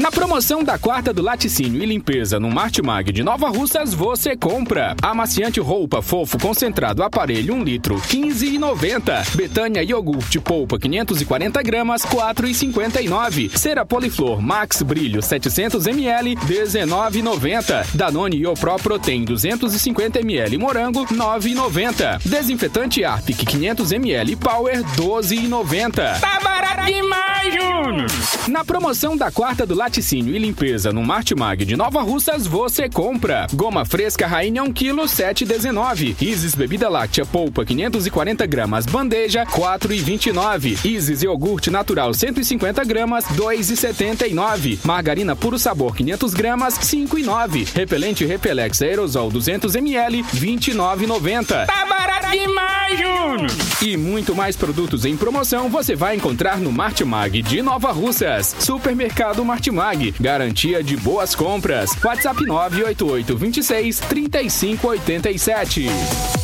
Na 0.00 0.10
promoção 0.10 0.64
da 0.64 0.78
quarta 0.78 1.12
do 1.12 1.20
laticínio 1.20 1.82
e 1.82 1.84
limpeza 1.84 2.40
no 2.40 2.48
Martimag 2.50 3.12
de 3.12 3.22
Nova 3.22 3.50
Russas, 3.50 3.92
você 3.92 4.34
compra. 4.34 4.96
Amaciante 5.02 5.60
roupa 5.60 6.00
fofo 6.00 6.38
concentrado 6.38 7.02
aparelho 7.02 7.52
1 7.52 7.62
litro, 7.62 7.96
15,90. 7.96 9.36
Betânia 9.36 9.82
iogurte 9.82 10.40
polpa 10.40 10.78
540 10.78 11.62
gramas, 11.62 12.00
4,59. 12.06 13.54
Cera 13.54 13.84
Poliflor 13.84 14.40
Max 14.40 14.80
Brilho 14.80 15.20
700 15.20 15.86
ml, 15.86 16.34
19,90. 16.34 17.94
Danone 17.94 18.38
Iopro 18.38 18.76
Protein 18.76 19.26
250 19.26 20.18
ml 20.20 20.56
morango, 20.56 21.04
9,90. 21.08 22.22
Desinfetante 22.24 23.04
Arpic 23.04 23.44
500 23.44 23.92
ml 23.92 24.36
Power, 24.36 24.82
12,90. 24.96 26.20
Tá 26.20 26.40
barato 26.42 26.86
demais, 26.86 27.52
Júnior! 27.52 28.06
Na 28.48 28.64
promoção 28.64 29.14
da 29.14 29.30
quarta 29.30 29.66
do 29.66 29.74
laticínio 29.74 29.89
e 29.98 30.38
limpeza 30.38 30.92
no 30.92 31.02
Martimag 31.02 31.64
de 31.64 31.76
Nova 31.76 32.00
Russas, 32.02 32.46
você 32.46 32.88
compra. 32.88 33.46
Goma 33.52 33.84
fresca 33.84 34.26
Rainha 34.26 34.62
1 34.62 34.72
kg, 34.72 35.02
7,19. 35.02 36.14
Isis 36.20 36.54
bebida 36.54 36.88
láctea 36.88 37.26
polpa 37.26 37.64
540 37.64 38.46
gramas, 38.46 38.86
bandeja, 38.86 39.44
4,29. 39.44 40.86
Isis 40.86 41.22
iogurte 41.22 41.70
natural 41.70 42.14
150 42.14 42.84
gramas, 42.84 43.24
2,79. 43.36 44.78
Margarina 44.84 45.34
puro 45.34 45.58
sabor 45.58 45.96
500 45.96 46.34
gramas, 46.34 46.78
5,9. 46.78 47.74
Repelente 47.74 48.24
Repelex 48.24 48.82
aerosol 48.82 49.30
200 49.30 49.74
ml, 49.74 50.22
29,90. 50.22 51.66
Tá 51.66 51.84
demais, 52.28 52.98
Júnior! 52.98 53.50
E 53.82 53.96
muito 53.96 54.34
mais 54.34 54.56
produtos 54.56 55.04
em 55.04 55.16
promoção 55.16 55.68
você 55.68 55.96
vai 55.96 56.16
encontrar 56.16 56.58
no 56.58 56.70
Martimag 56.70 57.42
de 57.42 57.62
Nova 57.62 57.92
Russas. 57.92 58.54
Supermercado 58.58 59.44
Martimag, 59.44 60.14
garantia 60.20 60.82
de 60.82 60.96
boas 60.96 61.34
compras. 61.34 61.90
WhatsApp 62.02 62.44
988 62.44 63.36
26 63.36 64.00
3587. 64.00 66.39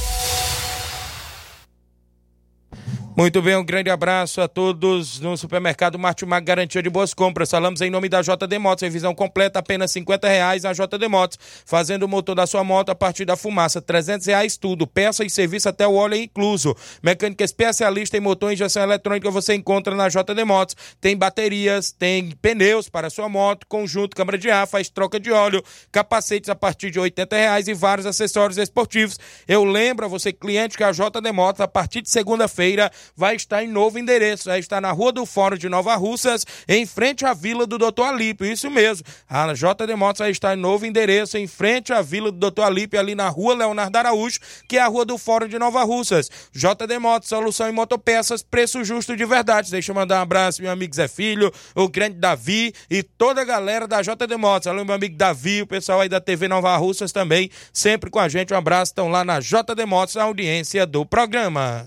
Muito 3.17 3.41
bem, 3.41 3.57
um 3.57 3.65
grande 3.65 3.89
abraço 3.89 4.43
a 4.43 4.47
todos 4.47 5.21
no 5.21 5.39
supermercado 5.39 5.99
Martimag, 5.99 6.45
garantia 6.45 6.83
de 6.83 6.91
boas 6.91 7.15
compras. 7.15 7.51
Falamos 7.51 7.81
em 7.81 7.89
nome 7.89 8.11
da 8.11 8.21
JD 8.21 8.59
Motos, 8.59 8.83
revisão 8.83 9.15
completa, 9.15 9.59
apenas 9.59 9.91
50 9.93 10.29
reais 10.29 10.67
a 10.67 10.75
JD 10.75 11.09
Motos, 11.09 11.39
fazendo 11.65 12.03
o 12.03 12.09
motor 12.09 12.35
da 12.35 12.47
sua 12.47 12.63
moto 12.63 12.91
a 12.91 12.95
partir 12.95 13.25
da 13.25 13.35
fumaça, 13.35 13.81
300 13.81 14.27
reais 14.27 14.59
tudo, 14.59 14.87
peça 14.87 15.25
e 15.25 15.31
serviço 15.31 15.67
até 15.67 15.89
o 15.89 15.95
óleo 15.95 16.15
incluso. 16.15 16.77
Mecânica 17.03 17.43
especialista 17.43 18.19
em 18.19 18.21
motor 18.21 18.51
e 18.51 18.53
injeção 18.53 18.83
eletrônica 18.83 19.31
você 19.31 19.55
encontra 19.55 19.95
na 19.95 20.11
JD 20.11 20.45
Motos. 20.45 20.77
Tem 21.01 21.17
baterias, 21.17 21.93
tem 21.93 22.33
pneus 22.43 22.91
para 22.91 23.09
sua 23.09 23.31
moto, 23.31 23.67
conjunto, 23.67 24.15
câmara 24.15 24.37
de 24.37 24.51
ar, 24.51 24.69
faz 24.69 24.91
troca 24.91 25.19
de 25.19 25.33
óleo, 25.33 25.65
capacetes 25.91 26.51
a 26.51 26.55
partir 26.55 26.91
de 26.91 27.01
80 27.01 27.35
reais 27.35 27.67
e 27.67 27.73
vários 27.73 28.05
acessórios 28.05 28.59
esportivos. 28.59 29.19
Eu 29.49 29.65
lembro 29.65 30.05
a 30.05 30.09
você, 30.09 30.35
cliente, 30.35 30.77
que 30.77 30.85
a 30.85 30.93
JD 30.93 31.33
Motos, 31.33 31.63
a 31.63 31.67
partir 31.67 32.03
de 32.03 32.11
segunda-feira, 32.11 32.93
vai 33.15 33.37
estar 33.37 33.63
em 33.63 33.69
novo 33.69 33.99
endereço, 33.99 34.49
vai 34.49 34.59
estar 34.59 34.81
na 34.81 34.93
Rua 34.93 35.13
do 35.13 35.27
Fórum 35.27 35.57
de 35.57 35.69
Nova 35.69 35.95
Russas, 35.97 36.45
em 36.69 36.87
frente 36.87 37.25
à 37.25 37.35
Vila 37.35 37.67
do 37.67 37.79
Doutor 37.79 38.05
Alípio, 38.05 38.47
isso 38.47 38.71
mesmo. 38.71 39.07
A 39.29 39.53
JD 39.53 39.95
Motos 39.97 40.21
vai 40.21 40.31
estar 40.31 40.57
em 40.57 40.61
novo 40.61 40.87
endereço, 40.87 41.39
em 41.39 41.47
frente 41.47 41.93
à 41.93 42.03
Vila 42.03 42.31
do 42.31 42.39
Doutor 42.39 42.63
Alípio, 42.63 42.99
ali 42.99 43.15
na 43.15 43.29
Rua 43.29 43.55
Leonardo 43.55 43.97
Araújo, 43.97 44.39
que 44.69 44.77
é 44.77 44.81
a 44.81 44.87
Rua 44.87 45.05
do 45.05 45.19
Fórum 45.19 45.49
de 45.49 45.59
Nova 45.59 45.83
Russas. 45.85 46.31
JD 46.53 46.99
Motos, 46.99 47.29
solução 47.29 47.69
em 47.69 47.73
motopeças, 47.73 48.43
preço 48.43 48.83
justo 48.85 49.17
de 49.17 49.25
verdade. 49.25 49.71
Deixa 49.71 49.91
eu 49.91 49.95
mandar 49.95 50.19
um 50.19 50.23
abraço, 50.23 50.63
meu 50.63 50.71
amigo 50.71 50.95
Zé 50.95 51.09
Filho, 51.09 51.53
o 51.75 51.89
grande 51.89 52.19
Davi 52.19 52.73
e 52.91 53.03
toda 53.03 53.41
a 53.41 53.45
galera 53.45 53.87
da 53.87 54.03
JD 54.03 54.37
Motos. 54.37 54.67
Alô, 54.67 54.85
meu 54.85 54.95
amigo 54.95 55.17
Davi, 55.17 55.63
o 55.63 55.67
pessoal 55.67 56.01
aí 56.01 56.09
da 56.09 56.21
TV 56.21 56.49
Nova 56.49 56.77
Russas 56.77 57.13
também, 57.13 57.51
sempre 57.73 58.11
com 58.11 58.19
a 58.19 58.29
gente. 58.29 58.53
Um 58.53 58.57
abraço, 58.57 58.91
estão 58.91 59.09
lá 59.09 59.25
na 59.25 59.41
JD 59.41 59.85
Motos, 59.87 60.17
a 60.17 60.25
audiência 60.25 60.87
do 60.87 61.05
programa. 61.05 61.87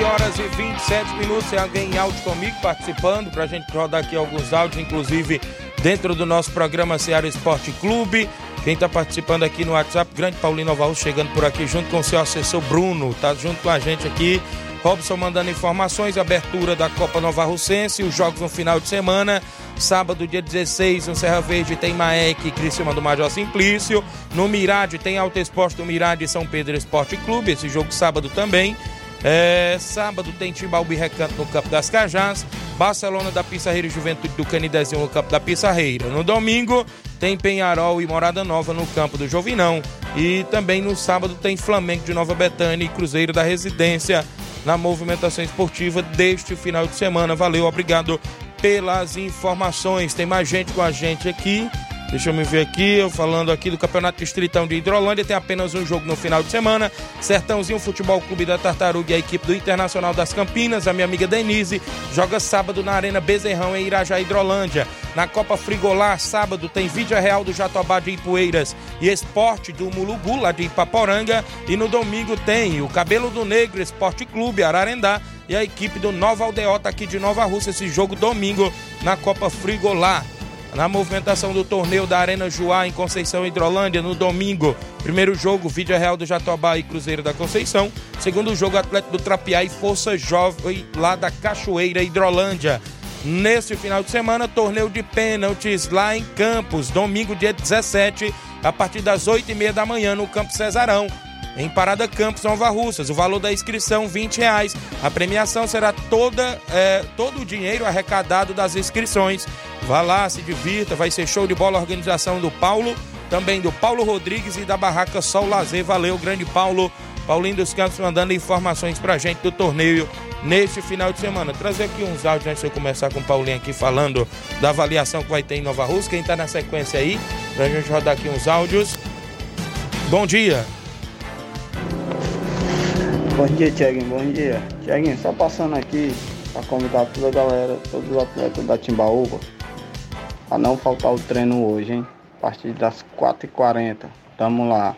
11 0.00 0.04
horas 0.04 0.38
e 0.38 0.42
27 0.42 1.14
minutos. 1.16 1.50
Tem 1.50 1.58
alguém 1.58 1.90
em 1.90 1.98
áudio 1.98 2.20
comigo 2.22 2.56
participando 2.62 3.30
para 3.30 3.44
a 3.44 3.46
gente 3.46 3.70
rodar 3.70 4.02
aqui 4.02 4.16
alguns 4.16 4.52
áudios, 4.52 4.82
inclusive 4.82 5.40
dentro 5.82 6.14
do 6.14 6.24
nosso 6.24 6.50
programa 6.52 6.98
Ceará 6.98 7.28
Esporte 7.28 7.70
Clube. 7.72 8.28
Quem 8.64 8.74
está 8.74 8.88
participando 8.88 9.42
aqui 9.42 9.64
no 9.64 9.72
WhatsApp, 9.72 10.10
grande 10.14 10.36
Paulino 10.38 10.72
Oval, 10.72 10.94
chegando 10.94 11.32
por 11.32 11.44
aqui 11.44 11.66
junto 11.66 11.90
com 11.90 11.98
o 11.98 12.04
seu 12.04 12.18
assessor 12.18 12.60
Bruno, 12.62 13.14
tá 13.20 13.34
junto 13.34 13.60
com 13.62 13.68
a 13.68 13.78
gente 13.78 14.06
aqui. 14.06 14.40
Robson 14.82 15.16
mandando 15.16 15.50
informações, 15.50 16.16
abertura 16.16 16.74
da 16.74 16.88
Copa 16.88 17.20
Nova 17.20 17.44
Russense, 17.44 18.02
os 18.02 18.14
jogos 18.14 18.40
no 18.40 18.48
final 18.48 18.80
de 18.80 18.88
semana. 18.88 19.42
Sábado, 19.76 20.26
dia 20.26 20.40
16, 20.40 21.08
no 21.08 21.14
Serra 21.14 21.40
Verde 21.40 21.76
tem 21.76 21.92
Maek 21.92 22.48
e 22.48 22.50
Criciúma 22.50 22.94
do 22.94 23.02
Major 23.02 23.30
Simplício. 23.30 24.02
No 24.34 24.48
Mirade 24.48 24.98
tem 24.98 25.18
Alto 25.18 25.38
Esporte 25.38 25.76
do 25.76 25.84
Mirade 25.84 26.24
e 26.24 26.28
São 26.28 26.46
Pedro 26.46 26.76
Esporte 26.76 27.18
Clube, 27.18 27.52
esse 27.52 27.68
jogo 27.68 27.92
sábado 27.92 28.30
também. 28.30 28.74
É, 29.22 29.76
sábado 29.78 30.32
tem 30.38 30.52
Timbalbi 30.52 30.94
Recanto 30.94 31.34
no 31.34 31.46
Campo 31.46 31.68
das 31.68 31.90
Cajás, 31.90 32.46
Barcelona 32.78 33.30
da 33.30 33.44
Pissarreira 33.44 33.86
e 33.86 33.90
Juventude 33.90 34.34
do 34.34 34.44
Canidezinho 34.44 35.02
no 35.02 35.08
Campo 35.08 35.30
da 35.30 35.38
Pissarreira. 35.38 36.06
No 36.06 36.24
domingo 36.24 36.86
tem 37.18 37.36
Penharol 37.36 38.00
e 38.00 38.06
Morada 38.06 38.42
Nova 38.42 38.72
no 38.72 38.86
Campo 38.88 39.18
do 39.18 39.28
Jovinão. 39.28 39.82
E 40.16 40.44
também 40.50 40.80
no 40.80 40.96
sábado 40.96 41.34
tem 41.34 41.56
Flamengo 41.56 42.04
de 42.04 42.14
Nova 42.14 42.34
Betânia 42.34 42.84
e 42.84 42.88
Cruzeiro 42.88 43.32
da 43.32 43.42
Residência 43.42 44.24
na 44.64 44.76
movimentação 44.76 45.44
esportiva 45.44 46.02
deste 46.02 46.56
final 46.56 46.86
de 46.86 46.94
semana. 46.94 47.36
Valeu, 47.36 47.66
obrigado 47.66 48.18
pelas 48.60 49.16
informações. 49.16 50.14
Tem 50.14 50.26
mais 50.26 50.48
gente 50.48 50.72
com 50.72 50.82
a 50.82 50.90
gente 50.90 51.28
aqui. 51.28 51.68
Deixa 52.10 52.30
eu 52.30 52.34
me 52.34 52.42
ver 52.42 52.62
aqui, 52.62 52.98
eu 52.98 53.08
falando 53.08 53.52
aqui 53.52 53.70
do 53.70 53.78
Campeonato 53.78 54.18
Distritão 54.18 54.66
de 54.66 54.74
Hidrolândia, 54.74 55.24
tem 55.24 55.36
apenas 55.36 55.74
um 55.74 55.86
jogo 55.86 56.04
no 56.04 56.16
final 56.16 56.42
de 56.42 56.50
semana. 56.50 56.90
Sertãozinho 57.20 57.78
Futebol 57.78 58.20
Clube 58.20 58.44
da 58.44 58.58
Tartaruga 58.58 59.12
e 59.12 59.14
a 59.14 59.18
equipe 59.18 59.46
do 59.46 59.54
Internacional 59.54 60.12
das 60.12 60.32
Campinas, 60.32 60.88
a 60.88 60.92
minha 60.92 61.04
amiga 61.04 61.28
Denise, 61.28 61.80
joga 62.12 62.40
sábado 62.40 62.82
na 62.82 62.94
Arena 62.94 63.20
Bezerrão 63.20 63.76
em 63.76 63.86
Irajá, 63.86 64.18
Hidrolândia. 64.18 64.88
Na 65.14 65.28
Copa 65.28 65.56
Frigolar, 65.56 66.18
sábado, 66.18 66.68
tem 66.68 66.88
Vídea 66.88 67.20
Real 67.20 67.44
do 67.44 67.52
Jatobá 67.52 68.00
de 68.00 68.10
Ipueiras 68.10 68.74
e 69.00 69.08
Esporte 69.08 69.70
do 69.70 69.88
Mulugu, 69.94 70.40
lá 70.40 70.50
de 70.50 70.64
Ipaporanga. 70.64 71.44
E 71.68 71.76
no 71.76 71.86
domingo 71.86 72.36
tem 72.38 72.82
o 72.82 72.88
Cabelo 72.88 73.30
do 73.30 73.44
Negro 73.44 73.80
Esporte 73.80 74.26
Clube, 74.26 74.64
Ararendá, 74.64 75.20
e 75.48 75.54
a 75.54 75.62
equipe 75.62 76.00
do 76.00 76.10
Nova 76.10 76.44
Aldeota 76.44 76.88
aqui 76.88 77.06
de 77.06 77.20
Nova 77.20 77.44
Rússia, 77.44 77.70
esse 77.70 77.88
jogo 77.88 78.16
domingo 78.16 78.72
na 79.04 79.16
Copa 79.16 79.48
Frigolar 79.48 80.24
na 80.74 80.88
movimentação 80.88 81.52
do 81.52 81.64
torneio 81.64 82.06
da 82.06 82.18
Arena 82.18 82.48
Juá 82.48 82.86
em 82.86 82.92
Conceição 82.92 83.46
Hidrolândia 83.46 84.02
no 84.02 84.14
domingo. 84.14 84.76
Primeiro 85.02 85.34
jogo, 85.34 85.68
Vídeo 85.68 85.98
Real 85.98 86.16
do 86.16 86.26
Jatobá 86.26 86.78
e 86.78 86.82
Cruzeiro 86.82 87.22
da 87.22 87.32
Conceição. 87.32 87.90
Segundo 88.18 88.54
jogo, 88.54 88.76
Atlético 88.76 89.16
do 89.16 89.22
Trapiá 89.22 89.64
e 89.64 89.68
Força 89.68 90.16
Jovem 90.16 90.86
lá 90.96 91.16
da 91.16 91.30
Cachoeira 91.30 92.02
Hidrolândia. 92.02 92.80
Neste 93.24 93.76
final 93.76 94.02
de 94.02 94.10
semana, 94.10 94.48
torneio 94.48 94.88
de 94.88 95.02
pênaltis 95.02 95.88
lá 95.88 96.16
em 96.16 96.24
Campos, 96.24 96.88
domingo, 96.88 97.36
dia 97.36 97.52
17, 97.52 98.34
a 98.62 98.72
partir 98.72 99.02
das 99.02 99.26
8h30 99.26 99.72
da 99.72 99.84
manhã, 99.84 100.14
no 100.14 100.26
Campo 100.26 100.52
Cesarão 100.52 101.06
em 101.56 101.68
Parada 101.68 102.06
Campos, 102.06 102.42
Nova 102.42 102.68
Russas. 102.68 103.10
O 103.10 103.14
valor 103.14 103.38
da 103.38 103.52
inscrição, 103.52 104.08
20 104.08 104.38
reais. 104.38 104.76
A 105.02 105.10
premiação 105.10 105.66
será 105.66 105.92
toda, 105.92 106.60
é, 106.70 107.04
todo 107.16 107.40
o 107.40 107.44
dinheiro 107.44 107.84
arrecadado 107.84 108.54
das 108.54 108.76
inscrições. 108.76 109.46
Vá 109.82 110.00
lá, 110.02 110.28
se 110.28 110.42
divirta, 110.42 110.94
vai 110.94 111.10
ser 111.10 111.26
show 111.26 111.46
de 111.46 111.54
bola 111.54 111.78
a 111.78 111.80
organização 111.80 112.40
do 112.40 112.50
Paulo, 112.50 112.94
também 113.28 113.60
do 113.60 113.72
Paulo 113.72 114.04
Rodrigues 114.04 114.56
e 114.56 114.64
da 114.64 114.76
Barraca 114.76 115.20
Sol 115.20 115.48
Lazer. 115.48 115.84
Valeu, 115.84 116.16
grande 116.18 116.44
Paulo. 116.44 116.90
Paulinho 117.26 117.56
dos 117.56 117.72
Campos 117.72 117.98
mandando 117.98 118.32
informações 118.32 118.98
pra 118.98 119.16
gente 119.18 119.38
do 119.38 119.52
torneio 119.52 120.08
neste 120.42 120.82
final 120.82 121.12
de 121.12 121.20
semana. 121.20 121.52
Trazer 121.52 121.84
aqui 121.84 122.02
uns 122.02 122.24
áudios 122.24 122.46
antes 122.48 122.60
de 122.60 122.66
eu 122.66 122.72
começar 122.72 123.12
com 123.12 123.20
o 123.20 123.22
Paulinho 123.22 123.56
aqui 123.56 123.72
falando 123.72 124.26
da 124.60 124.70
avaliação 124.70 125.22
que 125.22 125.30
vai 125.30 125.42
ter 125.42 125.56
em 125.56 125.62
Nova 125.62 125.84
Rússia. 125.84 126.10
Quem 126.10 126.22
tá 126.22 126.34
na 126.34 126.48
sequência 126.48 126.98
aí, 126.98 127.20
pra 127.54 127.68
gente 127.68 127.88
rodar 127.88 128.14
aqui 128.14 128.28
uns 128.28 128.48
áudios. 128.48 128.96
Bom 130.08 130.26
dia. 130.26 130.66
Bom 133.36 133.46
dia, 133.46 133.70
Tiaguinho. 133.70 134.06
Bom 134.06 134.32
dia. 134.32 134.62
Tiaguinho, 134.84 135.16
só 135.18 135.32
passando 135.32 135.76
aqui 135.76 136.12
para 136.52 136.62
convidar 136.64 137.06
toda 137.06 137.28
a 137.28 137.30
galera, 137.30 137.78
todos 137.90 138.10
os 138.10 138.16
atletas 138.16 138.64
da 138.66 138.76
Timbaúba, 138.76 139.38
a 140.50 140.58
não 140.58 140.76
faltar 140.76 141.12
o 141.14 141.18
treino 141.18 141.64
hoje, 141.64 141.92
hein? 141.94 142.06
A 142.38 142.40
partir 142.40 142.72
das 142.72 143.04
4h40. 143.18 144.06
Tamo 144.36 144.68
lá. 144.68 144.96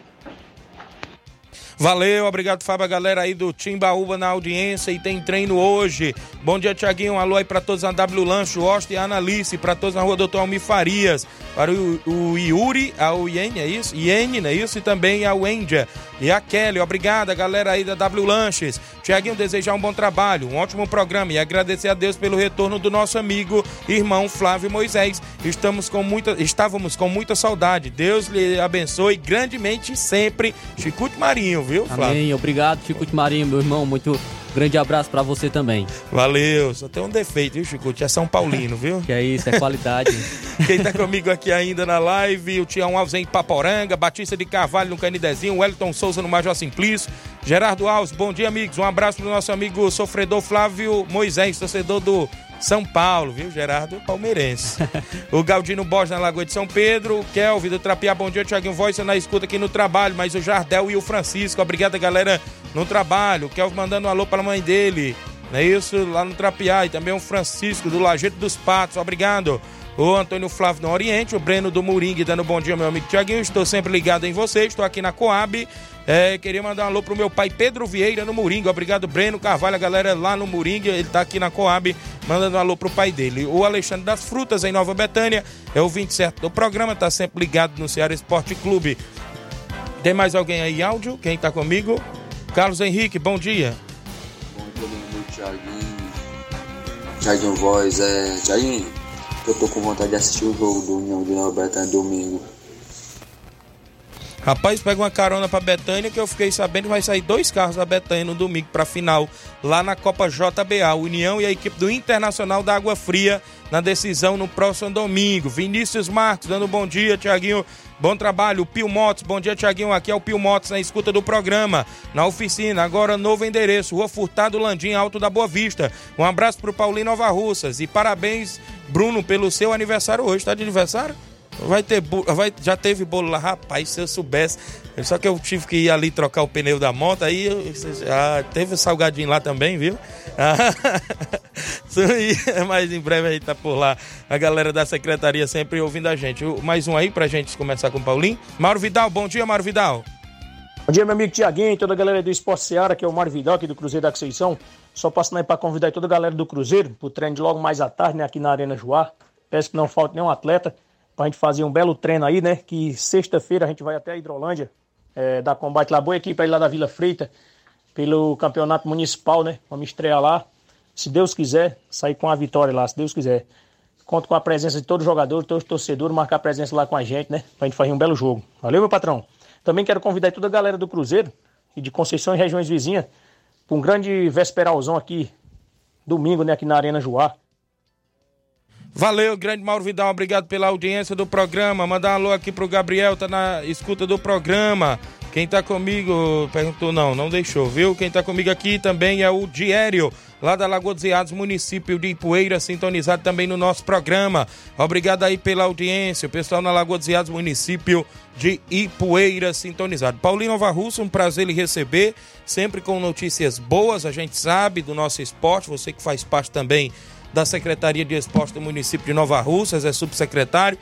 Valeu, 1.82 2.26
obrigado, 2.26 2.62
Fábio, 2.62 2.84
a 2.84 2.88
galera 2.88 3.22
aí 3.22 3.34
do 3.34 3.52
Timbaúba 3.52 4.16
na 4.16 4.28
audiência 4.28 4.92
e 4.92 5.00
tem 5.00 5.20
treino 5.20 5.58
hoje. 5.58 6.14
Bom 6.42 6.56
dia, 6.56 6.74
Tiaguinho. 6.74 7.14
Um 7.14 7.18
alô 7.18 7.34
aí 7.34 7.44
pra 7.44 7.60
todos 7.60 7.82
na 7.82 7.90
W 7.90 8.24
Lancho, 8.24 8.62
Osta 8.62 8.92
e 8.92 8.96
Analice, 8.96 9.58
pra 9.58 9.74
todos 9.74 9.96
na 9.96 10.02
rua 10.02 10.16
Doutor 10.16 10.38
Almir 10.38 10.60
Farias, 10.60 11.26
para 11.56 11.72
o, 11.72 12.00
o 12.06 12.38
Yuri, 12.38 12.94
a 12.96 13.12
Iene, 13.28 13.58
é 13.58 13.66
isso? 13.66 13.96
Iene, 13.96 14.40
não 14.40 14.50
é 14.50 14.54
isso? 14.54 14.78
E 14.78 14.80
também 14.80 15.24
a 15.24 15.34
Wendia 15.34 15.88
e 16.24 16.30
a 16.30 16.40
Kelly. 16.40 16.80
Obrigada, 16.80 17.34
galera 17.34 17.72
aí 17.72 17.84
da 17.84 17.94
W 17.94 18.24
Lanches. 18.24 18.80
Tiaguinho, 19.02 19.34
desejar 19.34 19.74
um 19.74 19.80
bom 19.80 19.92
trabalho, 19.92 20.48
um 20.48 20.56
ótimo 20.56 20.86
programa 20.86 21.32
e 21.32 21.38
agradecer 21.38 21.88
a 21.88 21.94
Deus 21.94 22.16
pelo 22.16 22.36
retorno 22.36 22.78
do 22.78 22.90
nosso 22.90 23.18
amigo 23.18 23.64
irmão 23.88 24.28
Flávio 24.28 24.70
Moisés. 24.70 25.20
Estamos 25.44 25.88
com 25.88 26.02
muita, 26.02 26.32
estávamos 26.42 26.96
com 26.96 27.08
muita 27.08 27.34
saudade. 27.34 27.90
Deus 27.90 28.26
lhe 28.26 28.60
abençoe 28.60 29.16
grandemente 29.16 29.96
sempre. 29.96 30.54
Chicute 30.76 31.18
Marinho, 31.18 31.62
viu, 31.62 31.86
Flávio? 31.86 32.04
Amém. 32.06 32.34
Obrigado, 32.34 32.84
Chicute 32.86 33.14
Marinho, 33.14 33.46
meu 33.46 33.58
irmão. 33.58 33.84
Muito 33.84 34.18
grande 34.54 34.78
abraço 34.78 35.10
pra 35.10 35.22
você 35.22 35.48
também. 35.50 35.86
Valeu. 36.10 36.74
Só 36.74 36.88
tem 36.88 37.02
um 37.02 37.08
defeito, 37.08 37.54
viu, 37.54 37.64
Chicute? 37.64 38.04
É 38.04 38.08
São 38.08 38.26
Paulino, 38.26 38.76
viu? 38.76 39.02
Que 39.06 39.12
é 39.12 39.22
isso, 39.22 39.48
é 39.48 39.58
qualidade. 39.58 40.16
Quem 40.66 40.78
tá 40.78 40.92
comigo 40.92 41.30
aqui 41.30 41.50
ainda 41.50 41.84
na 41.84 41.98
live, 41.98 42.60
o 42.60 42.66
Tião 42.66 42.96
Alves 42.96 43.14
em 43.14 43.24
Paporanga, 43.24 43.96
Batista 43.96 44.36
de 44.36 44.44
Carvalho 44.44 44.90
no 44.90 44.96
Canidezinho, 44.96 45.58
Wellington 45.58 45.92
Souza 45.92 46.22
no 46.22 46.28
Major 46.28 46.54
Simplício, 46.54 47.10
Gerardo 47.44 47.88
Alves, 47.88 48.12
bom 48.12 48.32
dia, 48.32 48.48
amigos. 48.48 48.78
Um 48.78 48.84
abraço 48.84 49.18
pro 49.18 49.28
nosso 49.28 49.50
amigo 49.50 49.90
sofredor 49.90 50.40
Flávio 50.40 51.06
Moisés, 51.10 51.58
torcedor 51.58 52.00
do 52.00 52.28
São 52.62 52.84
Paulo, 52.84 53.32
viu, 53.32 53.50
Gerardo? 53.50 54.00
Palmeirense. 54.06 54.78
o 55.32 55.42
Galdino 55.42 55.84
Borges 55.84 56.10
na 56.10 56.18
Lagoa 56.18 56.44
de 56.44 56.52
São 56.52 56.64
Pedro, 56.66 57.18
o 57.18 57.24
Kelvin 57.24 57.68
do 57.68 57.78
Trapiá, 57.78 58.14
bom 58.14 58.30
dia, 58.30 58.44
Tiaguinho 58.44 58.72
Voz, 58.72 58.96
na 58.98 59.16
escuta 59.16 59.46
aqui 59.46 59.58
no 59.58 59.68
trabalho, 59.68 60.14
mas 60.14 60.34
o 60.36 60.40
Jardel 60.40 60.88
e 60.88 60.96
o 60.96 61.00
Francisco, 61.00 61.60
obrigado, 61.60 61.98
galera, 61.98 62.40
no 62.72 62.86
trabalho. 62.86 63.48
O 63.48 63.50
Kelvin 63.50 63.74
mandando 63.74 64.06
um 64.06 64.10
alô 64.10 64.24
pra 64.24 64.44
mãe 64.44 64.60
dele, 64.60 65.16
não 65.50 65.58
é 65.58 65.64
isso? 65.64 66.04
Lá 66.04 66.24
no 66.24 66.34
Trapiá, 66.34 66.86
e 66.86 66.88
também 66.88 67.12
o 67.12 67.18
Francisco 67.18 67.90
do 67.90 67.98
Lajeito 67.98 68.36
dos 68.36 68.56
Patos, 68.56 68.96
obrigado. 68.96 69.60
O 69.96 70.14
Antônio 70.16 70.48
Flávio 70.48 70.82
no 70.82 70.90
Oriente, 70.90 71.36
o 71.36 71.38
Breno 71.38 71.70
do 71.70 71.82
Moringue 71.82 72.24
dando 72.24 72.42
bom 72.42 72.60
dia, 72.60 72.74
meu 72.76 72.88
amigo 72.88 73.06
Tiaguinho. 73.08 73.40
Estou 73.40 73.66
sempre 73.66 73.92
ligado 73.92 74.24
em 74.24 74.32
você, 74.32 74.64
estou 74.64 74.84
aqui 74.84 75.02
na 75.02 75.12
Coab. 75.12 75.68
É, 76.06 76.38
queria 76.38 76.62
mandar 76.62 76.84
um 76.84 76.86
alô 76.86 77.02
pro 77.02 77.14
meu 77.14 77.28
pai 77.28 77.50
Pedro 77.50 77.86
Vieira 77.86 78.24
no 78.24 78.32
Moringue. 78.32 78.68
Obrigado, 78.68 79.06
Breno 79.06 79.38
Carvalho, 79.38 79.76
a 79.76 79.78
galera 79.78 80.14
lá 80.14 80.34
no 80.34 80.46
Moringue. 80.46 80.88
Ele 80.88 81.04
tá 81.04 81.20
aqui 81.20 81.38
na 81.38 81.50
Coab, 81.50 81.94
mandando 82.26 82.56
um 82.56 82.60
alô 82.60 82.76
pro 82.76 82.88
pai 82.88 83.12
dele. 83.12 83.44
O 83.44 83.64
Alexandre 83.64 84.04
das 84.04 84.24
Frutas, 84.24 84.64
em 84.64 84.72
Nova 84.72 84.94
Betânia, 84.94 85.44
é 85.74 85.80
o 85.80 85.88
27 85.88 86.40
do 86.40 86.50
programa, 86.50 86.96
tá 86.96 87.10
sempre 87.10 87.40
ligado 87.44 87.78
no 87.78 87.88
Ceará 87.88 88.14
Esporte 88.14 88.54
Clube. 88.54 88.96
Tem 90.02 90.14
mais 90.14 90.34
alguém 90.34 90.62
aí, 90.62 90.82
áudio? 90.82 91.18
Quem 91.18 91.36
tá 91.36 91.52
comigo? 91.52 92.00
Carlos 92.54 92.80
Henrique, 92.80 93.18
bom 93.18 93.38
dia. 93.38 93.74
dia, 94.56 94.88
meu 95.12 95.22
Thiaguinho. 95.32 95.92
Thiaguinho 97.20 97.54
Voz, 97.54 98.00
é. 98.00 98.36
Thiaguinho, 98.44 98.86
eu 99.46 99.54
tô 99.54 99.68
com 99.68 99.80
vontade 99.80 100.10
de 100.10 100.16
assistir 100.16 100.44
o 100.44 100.56
jogo 100.56 100.80
do 100.82 100.98
União 100.98 101.22
de 101.22 101.56
Betânia 101.56 101.90
domingo. 101.90 102.40
Rapaz, 104.44 104.82
pega 104.82 105.00
uma 105.00 105.10
carona 105.10 105.48
pra 105.48 105.60
Betânia 105.60 106.10
que 106.10 106.18
eu 106.18 106.26
fiquei 106.26 106.50
sabendo 106.50 106.84
que 106.84 106.90
vai 106.90 107.00
sair 107.00 107.20
dois 107.20 107.52
carros 107.52 107.76
da 107.76 107.84
Betânia 107.84 108.24
no 108.24 108.34
domingo 108.34 108.66
pra 108.72 108.84
final 108.84 109.28
lá 109.62 109.84
na 109.84 109.94
Copa 109.94 110.28
JBA, 110.28 110.92
União 110.96 111.40
e 111.40 111.46
a 111.46 111.50
equipe 111.50 111.78
do 111.78 111.88
Internacional 111.88 112.60
da 112.60 112.74
Água 112.74 112.96
Fria 112.96 113.40
na 113.70 113.80
decisão 113.80 114.36
no 114.36 114.48
próximo 114.48 114.90
domingo. 114.90 115.48
Vinícius 115.48 116.08
Marcos 116.08 116.48
dando 116.48 116.66
bom 116.66 116.88
dia, 116.88 117.16
Tiaguinho. 117.16 117.64
Bom 118.00 118.16
trabalho, 118.16 118.66
Pio 118.66 118.88
Motos. 118.88 119.22
Bom 119.22 119.40
dia, 119.40 119.54
Tiaguinho. 119.54 119.92
Aqui 119.92 120.10
é 120.10 120.14
o 120.14 120.20
Pio 120.20 120.40
Motos 120.40 120.70
na 120.70 120.80
escuta 120.80 121.12
do 121.12 121.22
programa. 121.22 121.86
Na 122.12 122.26
oficina, 122.26 122.82
agora 122.82 123.16
novo 123.16 123.44
endereço, 123.44 123.94
Rua 123.94 124.08
Furtado 124.08 124.58
Landim, 124.58 124.92
Alto 124.92 125.20
da 125.20 125.30
Boa 125.30 125.46
Vista. 125.46 125.92
Um 126.18 126.24
abraço 126.24 126.58
pro 126.58 126.72
Paulinho 126.72 127.06
Nova 127.06 127.28
Russas 127.28 127.78
e 127.78 127.86
parabéns, 127.86 128.60
Bruno, 128.88 129.22
pelo 129.22 129.52
seu 129.52 129.72
aniversário 129.72 130.24
hoje. 130.24 130.44
Tá 130.44 130.52
de 130.52 130.64
aniversário? 130.64 131.14
Vai 131.60 131.82
ter 131.82 132.00
vai, 132.00 132.52
já 132.60 132.76
teve 132.76 133.04
bolo 133.04 133.28
lá, 133.28 133.38
rapaz, 133.38 133.88
se 133.88 134.00
eu 134.00 134.06
soubesse. 134.06 134.58
Só 135.02 135.16
que 135.16 135.26
eu 135.26 135.38
tive 135.38 135.66
que 135.66 135.76
ir 135.76 135.90
ali 135.90 136.10
trocar 136.10 136.42
o 136.42 136.48
pneu 136.48 136.78
da 136.78 136.92
moto, 136.92 137.22
aí 137.22 137.46
eu, 137.46 137.62
ah, 138.10 138.44
teve 138.52 138.76
salgadinho 138.76 139.28
lá 139.28 139.40
também, 139.40 139.78
viu? 139.78 139.98
mas 142.66 142.92
em 142.92 143.00
breve 143.00 143.28
a 143.28 143.32
gente 143.32 143.46
tá 143.46 143.54
por 143.54 143.74
lá. 143.74 143.96
A 144.28 144.36
galera 144.36 144.72
da 144.72 144.84
secretaria 144.84 145.46
sempre 145.46 145.80
ouvindo 145.80 146.08
a 146.08 146.16
gente. 146.16 146.44
Mais 146.62 146.88
um 146.88 146.96
aí 146.96 147.10
pra 147.10 147.26
gente 147.26 147.56
começar 147.56 147.90
com 147.90 147.98
o 147.98 148.02
Paulinho. 148.02 148.38
Mauro 148.58 148.80
Vidal, 148.80 149.08
bom 149.08 149.28
dia, 149.28 149.46
Mauro 149.46 149.62
Vidal. 149.62 150.04
Bom 150.84 150.92
dia, 150.92 151.04
meu 151.04 151.14
amigo 151.14 151.32
Tiaguinho, 151.32 151.76
toda 151.76 151.94
a 151.94 151.96
galera 151.96 152.22
do 152.22 152.30
Esporte 152.30 152.64
Seara, 152.64 152.96
que 152.96 153.04
é 153.04 153.08
o 153.08 153.12
Mário 153.12 153.30
Vidal, 153.30 153.54
aqui 153.54 153.68
do 153.68 153.74
Cruzeiro 153.74 154.02
da 154.02 154.10
Conceição. 154.10 154.58
Só 154.92 155.10
passando 155.10 155.38
aí 155.38 155.44
para 155.44 155.56
convidar 155.56 155.92
toda 155.92 156.06
a 156.06 156.10
galera 156.10 156.34
do 156.34 156.44
Cruzeiro 156.44 156.90
pro 156.98 157.08
treino 157.08 157.36
de 157.36 157.40
logo 157.40 157.60
mais 157.60 157.80
à 157.80 157.88
tarde, 157.88 158.18
né, 158.18 158.24
aqui 158.24 158.40
na 158.40 158.50
Arena 158.50 158.76
Joá. 158.76 159.12
Peço 159.48 159.70
que 159.70 159.76
não 159.76 159.86
falte 159.86 160.14
nenhum 160.14 160.28
atleta 160.28 160.74
para 161.14 161.26
a 161.26 161.28
gente 161.28 161.38
fazer 161.38 161.64
um 161.64 161.70
belo 161.70 161.94
treino 161.94 162.24
aí, 162.24 162.40
né? 162.40 162.56
Que 162.56 162.94
sexta-feira 162.94 163.64
a 163.64 163.68
gente 163.68 163.82
vai 163.82 163.94
até 163.94 164.12
a 164.12 164.16
Hidrolândia, 164.16 164.70
é, 165.14 165.42
dar 165.42 165.54
combate 165.54 165.90
lá. 165.90 166.00
Boa 166.00 166.16
equipe 166.16 166.40
aí 166.42 166.48
lá 166.48 166.58
da 166.58 166.68
Vila 166.68 166.88
Freita, 166.88 167.30
pelo 167.94 168.36
campeonato 168.36 168.88
municipal, 168.88 169.44
né? 169.44 169.58
Vamos 169.68 169.88
estrear 169.88 170.20
lá. 170.20 170.44
Se 170.94 171.08
Deus 171.08 171.34
quiser, 171.34 171.78
sair 171.90 172.14
com 172.14 172.28
a 172.28 172.34
vitória 172.34 172.74
lá, 172.74 172.86
se 172.86 172.96
Deus 172.96 173.12
quiser. 173.12 173.46
Conto 174.04 174.28
com 174.28 174.34
a 174.34 174.40
presença 174.40 174.80
de 174.80 174.86
todo 174.86 175.04
jogador, 175.04 175.44
todos 175.44 175.62
os 175.62 175.68
torcedores, 175.68 176.14
marcar 176.14 176.38
presença 176.38 176.74
lá 176.74 176.86
com 176.86 176.96
a 176.96 177.02
gente, 177.02 177.30
né? 177.30 177.44
Pra 177.58 177.66
gente 177.66 177.76
fazer 177.76 177.92
um 177.92 177.98
belo 177.98 178.14
jogo. 178.14 178.42
Valeu, 178.60 178.80
meu 178.80 178.88
patrão. 178.88 179.24
Também 179.64 179.84
quero 179.84 180.00
convidar 180.00 180.32
toda 180.32 180.46
a 180.46 180.50
galera 180.50 180.76
do 180.76 180.88
Cruzeiro 180.88 181.32
e 181.76 181.80
de 181.80 181.90
Conceição 181.90 182.34
e 182.34 182.38
regiões 182.38 182.68
vizinhas 182.68 183.06
para 183.66 183.76
um 183.76 183.80
grande 183.80 184.28
vesperalzão 184.28 184.96
aqui, 184.96 185.30
domingo, 186.06 186.42
né? 186.42 186.52
Aqui 186.52 186.64
na 186.64 186.76
Arena 186.76 187.00
Joá. 187.00 187.34
Valeu, 188.94 189.38
grande 189.38 189.64
Mauro 189.64 189.82
Vidal, 189.82 190.10
obrigado 190.10 190.46
pela 190.46 190.66
audiência 190.66 191.16
do 191.16 191.26
programa. 191.26 191.86
Mandar 191.86 192.10
um 192.10 192.14
alô 192.14 192.32
aqui 192.32 192.52
pro 192.52 192.68
Gabriel, 192.68 193.16
tá 193.16 193.26
na 193.26 193.64
escuta 193.64 194.06
do 194.06 194.18
programa. 194.18 195.00
Quem 195.32 195.48
tá 195.48 195.62
comigo, 195.62 196.50
perguntou 196.52 196.92
não, 196.92 197.14
não 197.14 197.30
deixou, 197.30 197.66
viu? 197.66 197.96
Quem 197.96 198.10
tá 198.10 198.22
comigo 198.22 198.50
aqui 198.50 198.78
também 198.78 199.22
é 199.22 199.30
o 199.30 199.46
Diério, 199.46 200.12
lá 200.42 200.56
da 200.56 200.66
Lagoa 200.66 200.92
dos 200.92 201.04
Iados, 201.04 201.32
município 201.32 201.98
de 201.98 202.08
Ipueira, 202.08 202.60
sintonizado 202.60 203.22
também 203.22 203.46
no 203.46 203.56
nosso 203.56 203.82
programa. 203.82 204.46
Obrigado 204.76 205.22
aí 205.22 205.38
pela 205.38 205.64
audiência, 205.64 206.26
o 206.26 206.30
pessoal 206.30 206.60
na 206.60 206.70
Lagoa 206.70 206.98
dos 206.98 207.08
Iados, 207.08 207.30
município 207.30 208.04
de 208.36 208.60
Ipueira, 208.70 209.54
sintonizado. 209.54 210.18
Paulinho 210.18 210.50
Nova 210.50 210.70
Russo, 210.70 211.00
um 211.00 211.08
prazer 211.08 211.46
lhe 211.46 211.54
receber, 211.54 212.14
sempre 212.44 212.82
com 212.82 213.00
notícias 213.00 213.58
boas, 213.58 214.04
a 214.04 214.12
gente 214.12 214.36
sabe, 214.36 214.82
do 214.82 214.94
nosso 214.94 215.22
esporte, 215.22 215.70
você 215.70 215.94
que 215.94 216.02
faz 216.02 216.22
parte 216.22 216.50
também 216.50 216.92
da 217.32 217.44
Secretaria 217.44 218.04
de 218.04 218.14
Esporte 218.14 218.54
do 218.54 218.60
município 218.60 219.06
de 219.06 219.12
Nova 219.12 219.40
Russas, 219.40 219.84
é 219.84 219.92
subsecretário, 219.92 220.78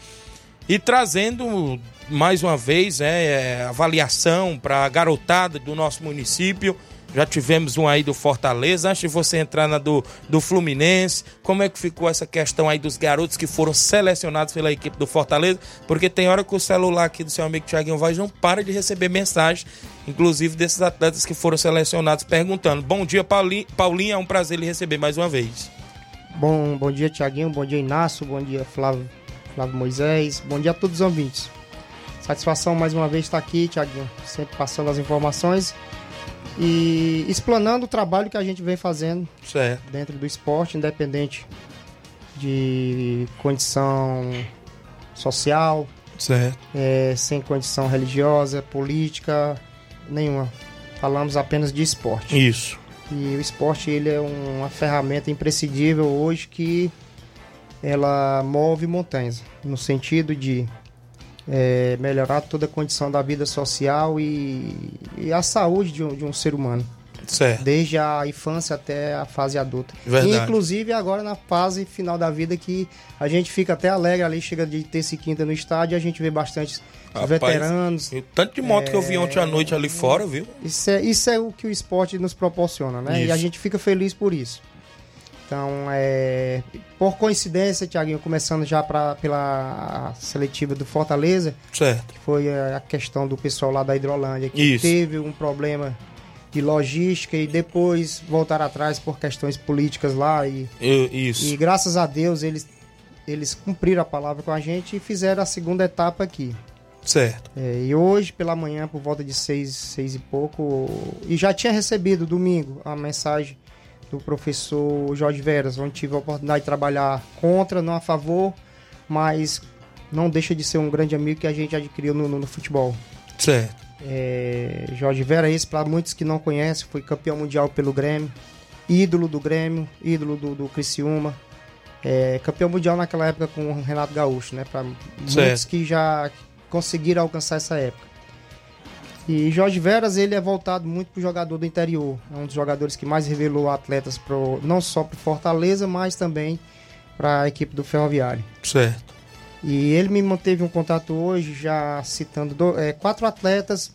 e 0.69 0.79
trazendo 0.79 1.81
mais 2.09 2.43
uma 2.43 2.57
vez 2.57 3.01
é, 3.01 3.65
avaliação 3.69 4.59
para 4.59 4.85
a 4.85 4.89
garotada 4.89 5.59
do 5.59 5.75
nosso 5.75 6.03
município. 6.03 6.77
Já 7.15 7.27
tivemos 7.27 7.77
um 7.77 7.89
aí 7.89 8.05
do 8.05 8.15
Fortaleza. 8.15 8.89
Antes 8.89 9.01
de 9.01 9.09
você 9.09 9.39
entrar 9.39 9.67
na 9.67 9.79
do, 9.79 10.05
do 10.29 10.41
Fluminense, 10.41 11.25
como 11.43 11.63
é 11.63 11.69
que 11.69 11.77
ficou 11.79 12.09
essa 12.09 12.25
questão 12.25 12.69
aí 12.69 12.79
dos 12.79 12.97
garotos 12.97 13.37
que 13.37 13.49
foram 13.49 13.75
selecionados 13.75 14.55
pela 14.55 14.71
equipe 14.71 14.97
do 14.97 15.09
Fortaleza? 15.09 15.59
Porque 15.89 16.09
tem 16.09 16.29
hora 16.29 16.45
que 16.45 16.55
o 16.55 16.61
celular 16.61 17.07
aqui 17.07 17.25
do 17.25 17.31
seu 17.31 17.45
amigo 17.45 17.67
Thiaguinho 17.67 17.99
Vaz 17.99 18.17
não 18.17 18.29
para 18.29 18.63
de 18.63 18.71
receber 18.71 19.09
mensagem, 19.09 19.67
inclusive 20.07 20.55
desses 20.55 20.83
atletas 20.83 21.27
que 21.27 21.35
foram 21.35 21.57
selecionados, 21.57 22.23
perguntando: 22.23 22.81
Bom 22.81 23.05
dia, 23.05 23.25
Paulinho. 23.25 23.67
Paulinho, 23.77 24.13
é 24.13 24.17
um 24.17 24.27
prazer 24.27 24.59
lhe 24.59 24.67
receber 24.67 24.99
mais 24.99 25.17
uma 25.17 25.29
vez. 25.29 25.80
Bom, 26.37 26.77
bom 26.77 26.91
dia, 26.91 27.11
Tiaguinho. 27.11 27.51
Bom 27.51 27.65
dia, 27.65 27.79
Inácio. 27.79 28.25
Bom 28.27 28.43
dia, 28.43 28.65
Flávio, 28.65 29.09
Flávio 29.55 29.77
Moisés. 29.77 30.43
Bom 30.47 30.61
dia 30.61 30.71
a 30.71 30.75
todos 30.75 30.97
os 30.97 31.01
ouvintes. 31.01 31.51
Satisfação 32.21 32.75
mais 32.75 32.95
uma 32.95 33.09
vez 33.09 33.27
estar 33.27 33.39
aqui, 33.39 33.69
Tiaguinho. 33.69 34.09
Sempre 34.25 34.57
passando 34.57 34.91
as 34.91 34.99
informações 34.99 35.75
e 36.59 37.25
explanando 37.29 37.87
o 37.87 37.89
trabalho 37.89 38.31
que 38.31 38.37
a 38.37 38.45
gente 38.45 38.63
vem 38.63 38.77
fazendo 38.77 39.29
certo. 39.43 39.83
dentro 39.91 40.17
do 40.17 40.27
esporte, 40.27 40.77
independente 40.77 41.47
de 42.37 43.27
condição 43.39 44.31
social, 45.15 45.87
certo. 46.19 46.59
É, 46.75 47.15
sem 47.17 47.41
condição 47.41 47.89
religiosa, 47.89 48.63
política, 48.63 49.61
nenhuma. 50.09 50.49
Falamos 51.01 51.37
apenas 51.37 51.73
de 51.73 51.83
esporte. 51.83 52.49
Isso. 52.49 52.79
E 53.11 53.37
o 53.37 53.41
esporte 53.41 53.91
ele 53.91 54.09
é 54.09 54.21
uma 54.21 54.69
ferramenta 54.69 55.31
imprescindível 55.31 56.07
hoje 56.07 56.47
que 56.47 56.91
ela 57.83 58.43
move 58.45 58.87
montanhas, 58.87 59.43
no 59.65 59.77
sentido 59.77 60.37
de 60.37 60.69
é, 61.49 61.97
melhorar 61.99 62.43
toda 62.43 62.67
a 62.67 62.69
condição 62.69 63.11
da 63.11 63.21
vida 63.23 63.45
social 63.45 64.21
e, 64.21 64.93
e 65.19 65.33
a 65.33 65.43
saúde 65.43 65.91
de 65.91 66.05
um, 66.05 66.15
de 66.15 66.25
um, 66.25 66.33
ser 66.33 66.55
humano. 66.55 66.87
Certo. 67.27 67.63
Desde 67.63 67.99
a 67.99 68.23
infância 68.27 68.75
até 68.75 69.15
a 69.15 69.25
fase 69.25 69.59
adulta. 69.59 69.95
Verdade. 70.07 70.45
Inclusive 70.45 70.93
agora 70.93 71.23
na 71.23 71.35
fase 71.35 71.85
final 71.85 72.17
da 72.17 72.31
vida 72.31 72.57
que 72.57 72.89
a 73.19 73.29
gente 73.29 73.51
fica 73.51 73.73
até 73.73 73.89
alegre 73.89 74.23
ali, 74.23 74.41
chega 74.41 74.67
de 74.67 74.83
terça 74.83 75.15
e 75.15 75.19
quinta 75.19 75.45
no 75.45 75.53
estádio 75.53 75.97
a 75.97 76.01
gente 76.01 76.21
vê 76.23 76.31
bastante 76.31 76.81
Rapaz, 77.13 77.29
veteranos. 77.29 78.11
Tanto 78.35 78.55
de 78.55 78.63
moto 78.63 78.89
é... 78.89 78.91
que 78.91 78.97
eu 78.97 79.03
vi 79.03 79.19
ontem 79.19 79.39
à 79.39 79.47
noite 79.47 79.75
ali 79.75 79.89
fora, 79.89 80.27
viu? 80.27 80.47
Isso 80.63 80.91
é, 80.91 81.01
isso 81.03 81.31
é 81.31 81.39
o 81.39 81.53
que 81.53 81.67
o 81.67 81.71
esporte 81.71 82.19
nos 82.19 82.35
proporciona, 82.35 83.01
né? 83.03 83.21
Isso. 83.21 83.29
E 83.29 83.33
a 83.33 83.37
gente 83.37 83.59
fica 83.59 83.79
feliz 83.79 84.15
por 84.15 84.33
isso. 84.33 84.63
Então, 85.51 85.89
é, 85.91 86.63
por 86.97 87.17
coincidência, 87.17 87.85
Tiaguinho, 87.85 88.21
começando 88.21 88.65
já 88.65 88.85
pra, 88.85 89.17
pela 89.17 90.15
seletiva 90.15 90.77
do 90.77 90.85
Fortaleza, 90.85 91.57
certo. 91.73 92.15
que 92.15 92.21
foi 92.21 92.49
a 92.49 92.79
questão 92.79 93.27
do 93.27 93.37
pessoal 93.37 93.73
lá 93.73 93.83
da 93.83 93.97
Hidrolândia, 93.97 94.49
que 94.49 94.63
isso. 94.63 94.83
teve 94.83 95.19
um 95.19 95.33
problema 95.33 95.99
de 96.51 96.61
logística 96.61 97.37
e 97.37 97.47
depois 97.47 98.23
voltar 98.29 98.61
atrás 98.61 98.99
por 98.99 99.19
questões 99.19 99.57
políticas 99.57 100.15
lá. 100.15 100.47
E, 100.47 100.69
isso. 100.81 101.45
e 101.45 101.57
graças 101.57 101.97
a 101.97 102.07
Deus 102.07 102.43
eles, 102.43 102.67
eles 103.27 103.55
cumpriram 103.55 104.03
a 104.03 104.05
palavra 104.05 104.43
com 104.43 104.51
a 104.51 104.61
gente 104.61 104.97
e 104.97 105.01
fizeram 105.01 105.43
a 105.43 105.47
segunda 105.47 105.85
etapa 105.85 106.25
aqui. 106.25 106.55
Certo. 107.05 107.51
É, 107.57 107.85
e 107.87 107.95
hoje, 107.95 108.33
pela 108.33 108.55
manhã, 108.55 108.87
por 108.87 109.01
volta 109.01 109.25
de 109.25 109.33
seis, 109.33 109.75
seis 109.75 110.15
e 110.15 110.19
pouco, 110.19 110.89
e 111.27 111.37
já 111.37 111.55
tinha 111.55 111.73
recebido 111.73 112.27
domingo 112.27 112.81
a 112.85 112.95
mensagem 112.95 113.57
do 114.11 114.19
professor 114.19 115.15
Jorge 115.15 115.41
Veras, 115.41 115.79
onde 115.79 115.93
tive 115.93 116.15
a 116.15 116.19
oportunidade 116.19 116.61
de 116.61 116.67
trabalhar 116.67 117.23
contra, 117.41 117.81
não 117.81 117.95
a 117.95 118.01
favor, 118.01 118.53
mas 119.09 119.63
não 120.13 120.29
deixa 120.29 120.55
de 120.55 120.65
ser 120.65 120.79
um 120.79 120.91
grande 120.91 121.15
amigo 121.15 121.41
que 121.41 121.47
a 121.47 121.53
gente 121.53 121.75
adquiriu 121.75 122.13
no, 122.13 122.29
no, 122.29 122.39
no 122.41 122.47
futebol. 122.47 122.95
Certo. 123.39 123.90
É, 124.03 124.87
Jorge 124.95 125.23
Vera, 125.23 125.51
esse 125.51 125.67
para 125.67 125.89
muitos 125.89 126.13
que 126.13 126.25
não 126.25 126.39
conhecem, 126.39 126.87
foi 126.91 127.03
campeão 127.03 127.37
mundial 127.37 127.69
pelo 127.69 127.93
Grêmio, 127.93 128.33
ídolo 128.89 129.29
do 129.29 129.39
Grêmio, 129.39 129.89
ídolo 130.03 130.37
do, 130.37 130.55
do 130.55 130.69
Criciúma, 130.69 131.35
é, 132.03 132.41
campeão 132.43 132.69
mundial 132.69 132.97
naquela 132.97 133.27
época 133.27 133.47
com 133.49 133.71
o 133.71 133.83
Renato 133.83 134.15
Gaúcho, 134.15 134.55
né? 134.55 134.65
Para 134.71 134.83
muitos 134.83 135.65
que 135.65 135.85
já 135.85 136.31
conseguiram 136.71 137.23
alcançar 137.23 137.57
essa 137.57 137.77
época. 137.77 138.09
E 139.29 139.51
Jorge 139.51 139.79
Veras, 139.79 140.17
ele 140.17 140.35
é 140.35 140.41
voltado 140.41 140.89
muito 140.89 141.09
para 141.09 141.19
o 141.19 141.23
jogador 141.23 141.59
do 141.59 141.67
interior. 141.67 142.19
É 142.35 142.37
um 142.37 142.47
dos 142.47 142.55
jogadores 142.55 142.97
que 142.97 143.07
mais 143.07 143.27
revelou 143.27 143.71
atletas 143.71 144.19
pro, 144.19 144.59
não 144.63 144.81
só 144.81 145.05
para 145.05 145.17
Fortaleza, 145.19 145.87
mas 145.87 146.17
também 146.17 146.59
para 147.17 147.43
a 147.43 147.49
equipe 147.49 147.77
do 147.77 147.85
Ferroviário. 147.85 148.43
Certo. 148.63 149.20
E 149.63 149.93
ele 149.93 150.09
me 150.09 150.23
manteve 150.23 150.63
um 150.63 150.69
contato 150.69 151.13
hoje, 151.13 151.53
já 151.55 152.03
citando 152.03 152.55
do, 152.55 152.79
é, 152.79 152.93
quatro 152.93 153.27
atletas, 153.27 153.93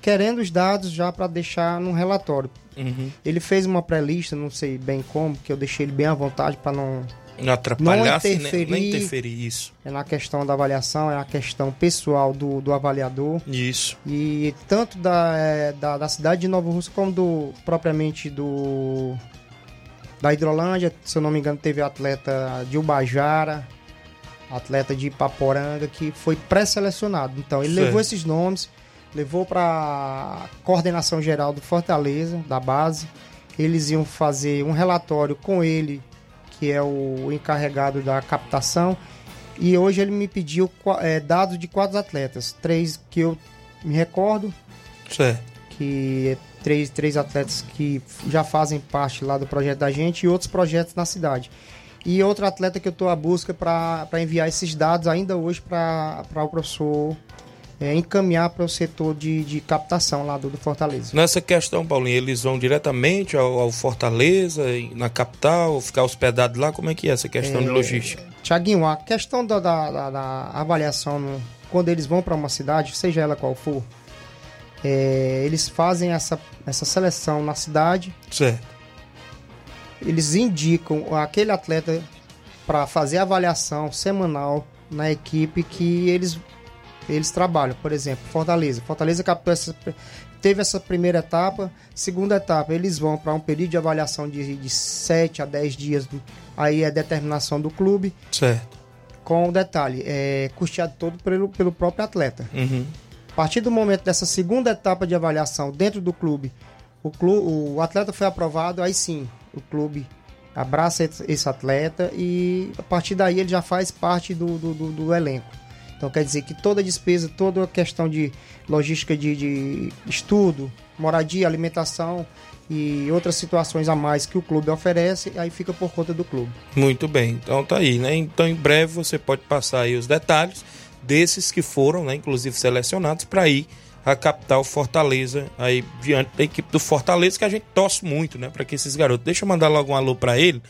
querendo 0.00 0.38
os 0.40 0.50
dados 0.50 0.90
já 0.90 1.12
para 1.12 1.26
deixar 1.26 1.80
num 1.80 1.92
relatório. 1.92 2.50
Uhum. 2.76 3.10
Ele 3.24 3.38
fez 3.40 3.66
uma 3.66 3.82
pré-lista, 3.82 4.34
não 4.34 4.50
sei 4.50 4.78
bem 4.78 5.02
como, 5.12 5.36
que 5.36 5.52
eu 5.52 5.56
deixei 5.56 5.84
ele 5.86 5.92
bem 5.92 6.06
à 6.06 6.14
vontade 6.14 6.56
para 6.56 6.72
não 6.72 7.02
Não 7.38 7.52
atrapalhasse, 7.52 8.28
não 8.28 8.34
nem- 8.34 8.40
interferir, 8.48 8.70
nem 8.70 8.88
interferir, 8.88 9.46
isso. 9.46 9.72
É 9.84 9.90
na 9.90 10.02
questão 10.04 10.44
da 10.44 10.54
avaliação, 10.54 11.10
é 11.10 11.14
na 11.16 11.24
questão 11.24 11.70
pessoal 11.70 12.32
do, 12.32 12.60
do 12.60 12.72
avaliador. 12.72 13.40
Isso. 13.46 13.96
E 14.06 14.54
tanto 14.66 14.98
da, 14.98 15.34
é, 15.36 15.72
da, 15.72 15.98
da 15.98 16.08
cidade 16.08 16.40
de 16.42 16.48
Nova 16.48 16.70
Rússia 16.70 16.90
como 16.94 17.12
do 17.12 17.52
propriamente 17.64 18.28
do 18.30 19.14
da 20.20 20.32
Hidrolândia, 20.32 20.92
se 21.04 21.18
eu 21.18 21.22
não 21.22 21.30
me 21.30 21.38
engano, 21.38 21.58
teve 21.58 21.82
atleta 21.82 22.64
de 22.70 22.78
Ubajara, 22.78 23.66
atleta 24.56 24.94
de 24.94 25.08
Ipaporanga, 25.08 25.86
que 25.86 26.10
foi 26.12 26.36
pré-selecionado. 26.36 27.34
Então, 27.38 27.62
ele 27.62 27.74
Certo. 27.74 27.84
levou 27.86 28.00
esses 28.00 28.24
nomes, 28.24 28.68
levou 29.14 29.44
para 29.44 30.48
coordenação 30.62 31.20
geral 31.22 31.52
do 31.52 31.60
Fortaleza, 31.60 32.40
da 32.48 32.58
base. 32.60 33.08
Eles 33.58 33.90
iam 33.90 34.04
fazer 34.04 34.64
um 34.64 34.72
relatório 34.72 35.36
com 35.36 35.62
ele, 35.62 36.02
que 36.58 36.70
é 36.72 36.82
o 36.82 37.30
encarregado 37.32 38.02
da 38.02 38.20
captação. 38.22 38.96
E 39.58 39.78
hoje 39.78 40.00
ele 40.00 40.10
me 40.10 40.26
pediu 40.26 40.68
eh, 41.00 41.20
dados 41.20 41.56
de 41.58 41.68
quatro 41.68 41.96
atletas. 41.96 42.52
Três 42.60 42.98
que 43.08 43.20
eu 43.20 43.38
me 43.84 43.94
recordo, 43.94 44.52
Certo. 45.08 45.40
que 45.70 46.28
é 46.36 46.36
três, 46.64 46.90
três 46.90 47.16
atletas 47.16 47.64
que 47.74 48.02
já 48.28 48.42
fazem 48.42 48.80
parte 48.80 49.24
lá 49.24 49.38
do 49.38 49.46
projeto 49.46 49.78
da 49.78 49.90
gente 49.92 50.22
e 50.24 50.28
outros 50.28 50.50
projetos 50.50 50.94
na 50.96 51.04
cidade. 51.04 51.50
E 52.04 52.22
outro 52.22 52.44
atleta 52.46 52.78
que 52.78 52.86
eu 52.88 52.92
estou 52.92 53.08
à 53.08 53.16
busca 53.16 53.54
para 53.54 54.08
enviar 54.20 54.46
esses 54.48 54.74
dados 54.74 55.08
ainda 55.08 55.36
hoje 55.36 55.60
para 55.62 56.22
o 56.36 56.48
professor 56.48 57.16
eh, 57.80 57.94
encaminhar 57.94 58.50
para 58.50 58.64
o 58.64 58.68
setor 58.68 59.14
de, 59.14 59.42
de 59.42 59.60
captação 59.60 60.26
lá 60.26 60.36
do, 60.36 60.50
do 60.50 60.58
Fortaleza. 60.58 61.10
Nessa 61.14 61.40
questão, 61.40 61.84
Paulinho, 61.86 62.16
eles 62.18 62.42
vão 62.42 62.58
diretamente 62.58 63.36
ao, 63.38 63.58
ao 63.58 63.72
Fortaleza, 63.72 64.62
na 64.94 65.08
capital, 65.08 65.80
ficar 65.80 66.02
hospedados 66.04 66.58
lá? 66.58 66.72
Como 66.72 66.90
é 66.90 66.94
que 66.94 67.08
é 67.08 67.12
essa 67.12 67.28
questão 67.28 67.62
de 67.62 67.68
É, 67.68 67.72
logística? 67.72 68.22
Tiaguinho, 68.42 68.84
a 68.86 68.96
questão 68.96 69.44
da, 69.44 69.58
da, 69.58 69.90
da- 69.90 70.10
da 70.10 70.50
avaliação 70.52 71.18
no- 71.18 71.40
quando 71.70 71.88
eles 71.88 72.04
vão 72.04 72.20
para 72.20 72.34
uma 72.34 72.50
cidade, 72.50 72.94
seja 72.96 73.22
ela 73.22 73.34
qual 73.34 73.54
for, 73.54 73.82
é, 74.84 75.42
eles 75.46 75.68
fazem 75.68 76.12
essa, 76.12 76.38
essa 76.66 76.84
seleção 76.84 77.42
na 77.42 77.54
cidade, 77.54 78.14
Certo. 78.30 78.73
Eles 80.04 80.34
indicam 80.34 81.14
aquele 81.14 81.50
atleta 81.50 82.02
para 82.66 82.86
fazer 82.86 83.18
a 83.18 83.22
avaliação 83.22 83.92
semanal 83.92 84.66
na 84.90 85.10
equipe 85.10 85.62
que 85.62 86.08
eles, 86.08 86.38
eles 87.08 87.30
trabalham. 87.30 87.76
Por 87.80 87.92
exemplo, 87.92 88.24
Fortaleza. 88.30 88.82
Fortaleza 88.82 89.24
essa, 89.46 89.76
teve 90.40 90.60
essa 90.60 90.80
primeira 90.80 91.18
etapa. 91.18 91.70
Segunda 91.94 92.36
etapa, 92.36 92.72
eles 92.72 92.98
vão 92.98 93.16
para 93.16 93.34
um 93.34 93.40
período 93.40 93.70
de 93.70 93.76
avaliação 93.76 94.28
de, 94.28 94.56
de 94.56 94.70
7 94.70 95.42
a 95.42 95.46
10 95.46 95.76
dias. 95.76 96.08
Aí 96.56 96.82
é 96.82 96.90
determinação 96.90 97.60
do 97.60 97.70
clube. 97.70 98.14
Certo. 98.30 98.78
Com 99.22 99.48
o 99.48 99.52
detalhe, 99.52 100.02
é 100.04 100.50
custeado 100.54 100.94
todo 100.98 101.22
pelo, 101.22 101.48
pelo 101.48 101.72
próprio 101.72 102.04
atleta. 102.04 102.48
Uhum. 102.52 102.84
A 103.32 103.34
partir 103.34 103.62
do 103.62 103.70
momento 103.70 104.04
dessa 104.04 104.26
segunda 104.26 104.70
etapa 104.70 105.06
de 105.06 105.14
avaliação 105.14 105.72
dentro 105.72 106.00
do 106.00 106.12
clube, 106.12 106.52
o, 107.02 107.10
clu, 107.10 107.74
o 107.74 107.80
atleta 107.80 108.12
foi 108.12 108.26
aprovado, 108.26 108.82
aí 108.82 108.92
sim, 108.92 109.28
o 109.56 109.60
clube 109.70 110.06
abraça 110.54 111.08
esse 111.26 111.48
atleta 111.48 112.10
e 112.14 112.70
a 112.78 112.82
partir 112.82 113.14
daí 113.14 113.40
ele 113.40 113.48
já 113.48 113.60
faz 113.62 113.90
parte 113.90 114.34
do, 114.34 114.56
do, 114.58 114.72
do- 114.74 114.92
do 114.92 115.14
elenco. 115.14 115.46
Então 115.96 116.08
quer 116.10 116.24
dizer 116.24 116.42
que 116.42 116.54
toda 116.54 116.82
despesa, 116.82 117.28
toda 117.28 117.64
a 117.64 117.66
questão 117.66 118.08
de 118.08 118.30
logística 118.68 119.16
de, 119.16 119.34
de 119.34 119.92
estudo, 120.06 120.70
moradia, 120.98 121.46
alimentação 121.46 122.26
e 122.70 123.08
outras 123.10 123.34
situações 123.36 123.88
a 123.88 123.96
mais 123.96 124.26
que 124.26 124.38
o 124.38 124.42
clube 124.42 124.70
oferece, 124.70 125.32
aí 125.36 125.50
fica 125.50 125.72
por 125.72 125.90
conta 125.90 126.14
do 126.14 126.24
clube. 126.24 126.50
Muito 126.76 127.06
bem, 127.08 127.32
então 127.42 127.64
tá 127.64 127.78
aí, 127.78 127.98
né? 127.98 128.14
Então 128.14 128.46
em 128.46 128.54
breve 128.54 128.92
você 128.92 129.18
pode 129.18 129.42
passar 129.42 129.80
aí 129.82 129.96
os 129.96 130.06
detalhes 130.06 130.64
desses 131.02 131.50
que 131.50 131.60
foram, 131.62 132.04
né, 132.04 132.14
inclusive 132.14 132.56
selecionados 132.56 133.24
para 133.24 133.46
ir 133.48 133.66
à 134.04 134.14
capital 134.14 134.62
Fortaleza, 134.64 135.46
aí 135.58 135.84
diante 136.02 136.30
da 136.36 136.44
equipe 136.44 136.70
do 136.70 136.78
Fortaleza 136.78 137.38
que 137.38 137.44
a 137.44 137.48
gente 137.48 137.64
torce 137.74 138.04
muito, 138.04 138.38
né, 138.38 138.48
para 138.50 138.64
que 138.64 138.74
esses 138.74 138.94
garotos. 138.96 139.24
Deixa 139.24 139.44
eu 139.44 139.48
mandar 139.48 139.68
logo 139.68 139.92
um 139.92 139.96
alô 139.96 140.14
para 140.14 140.38
ele. 140.38 140.62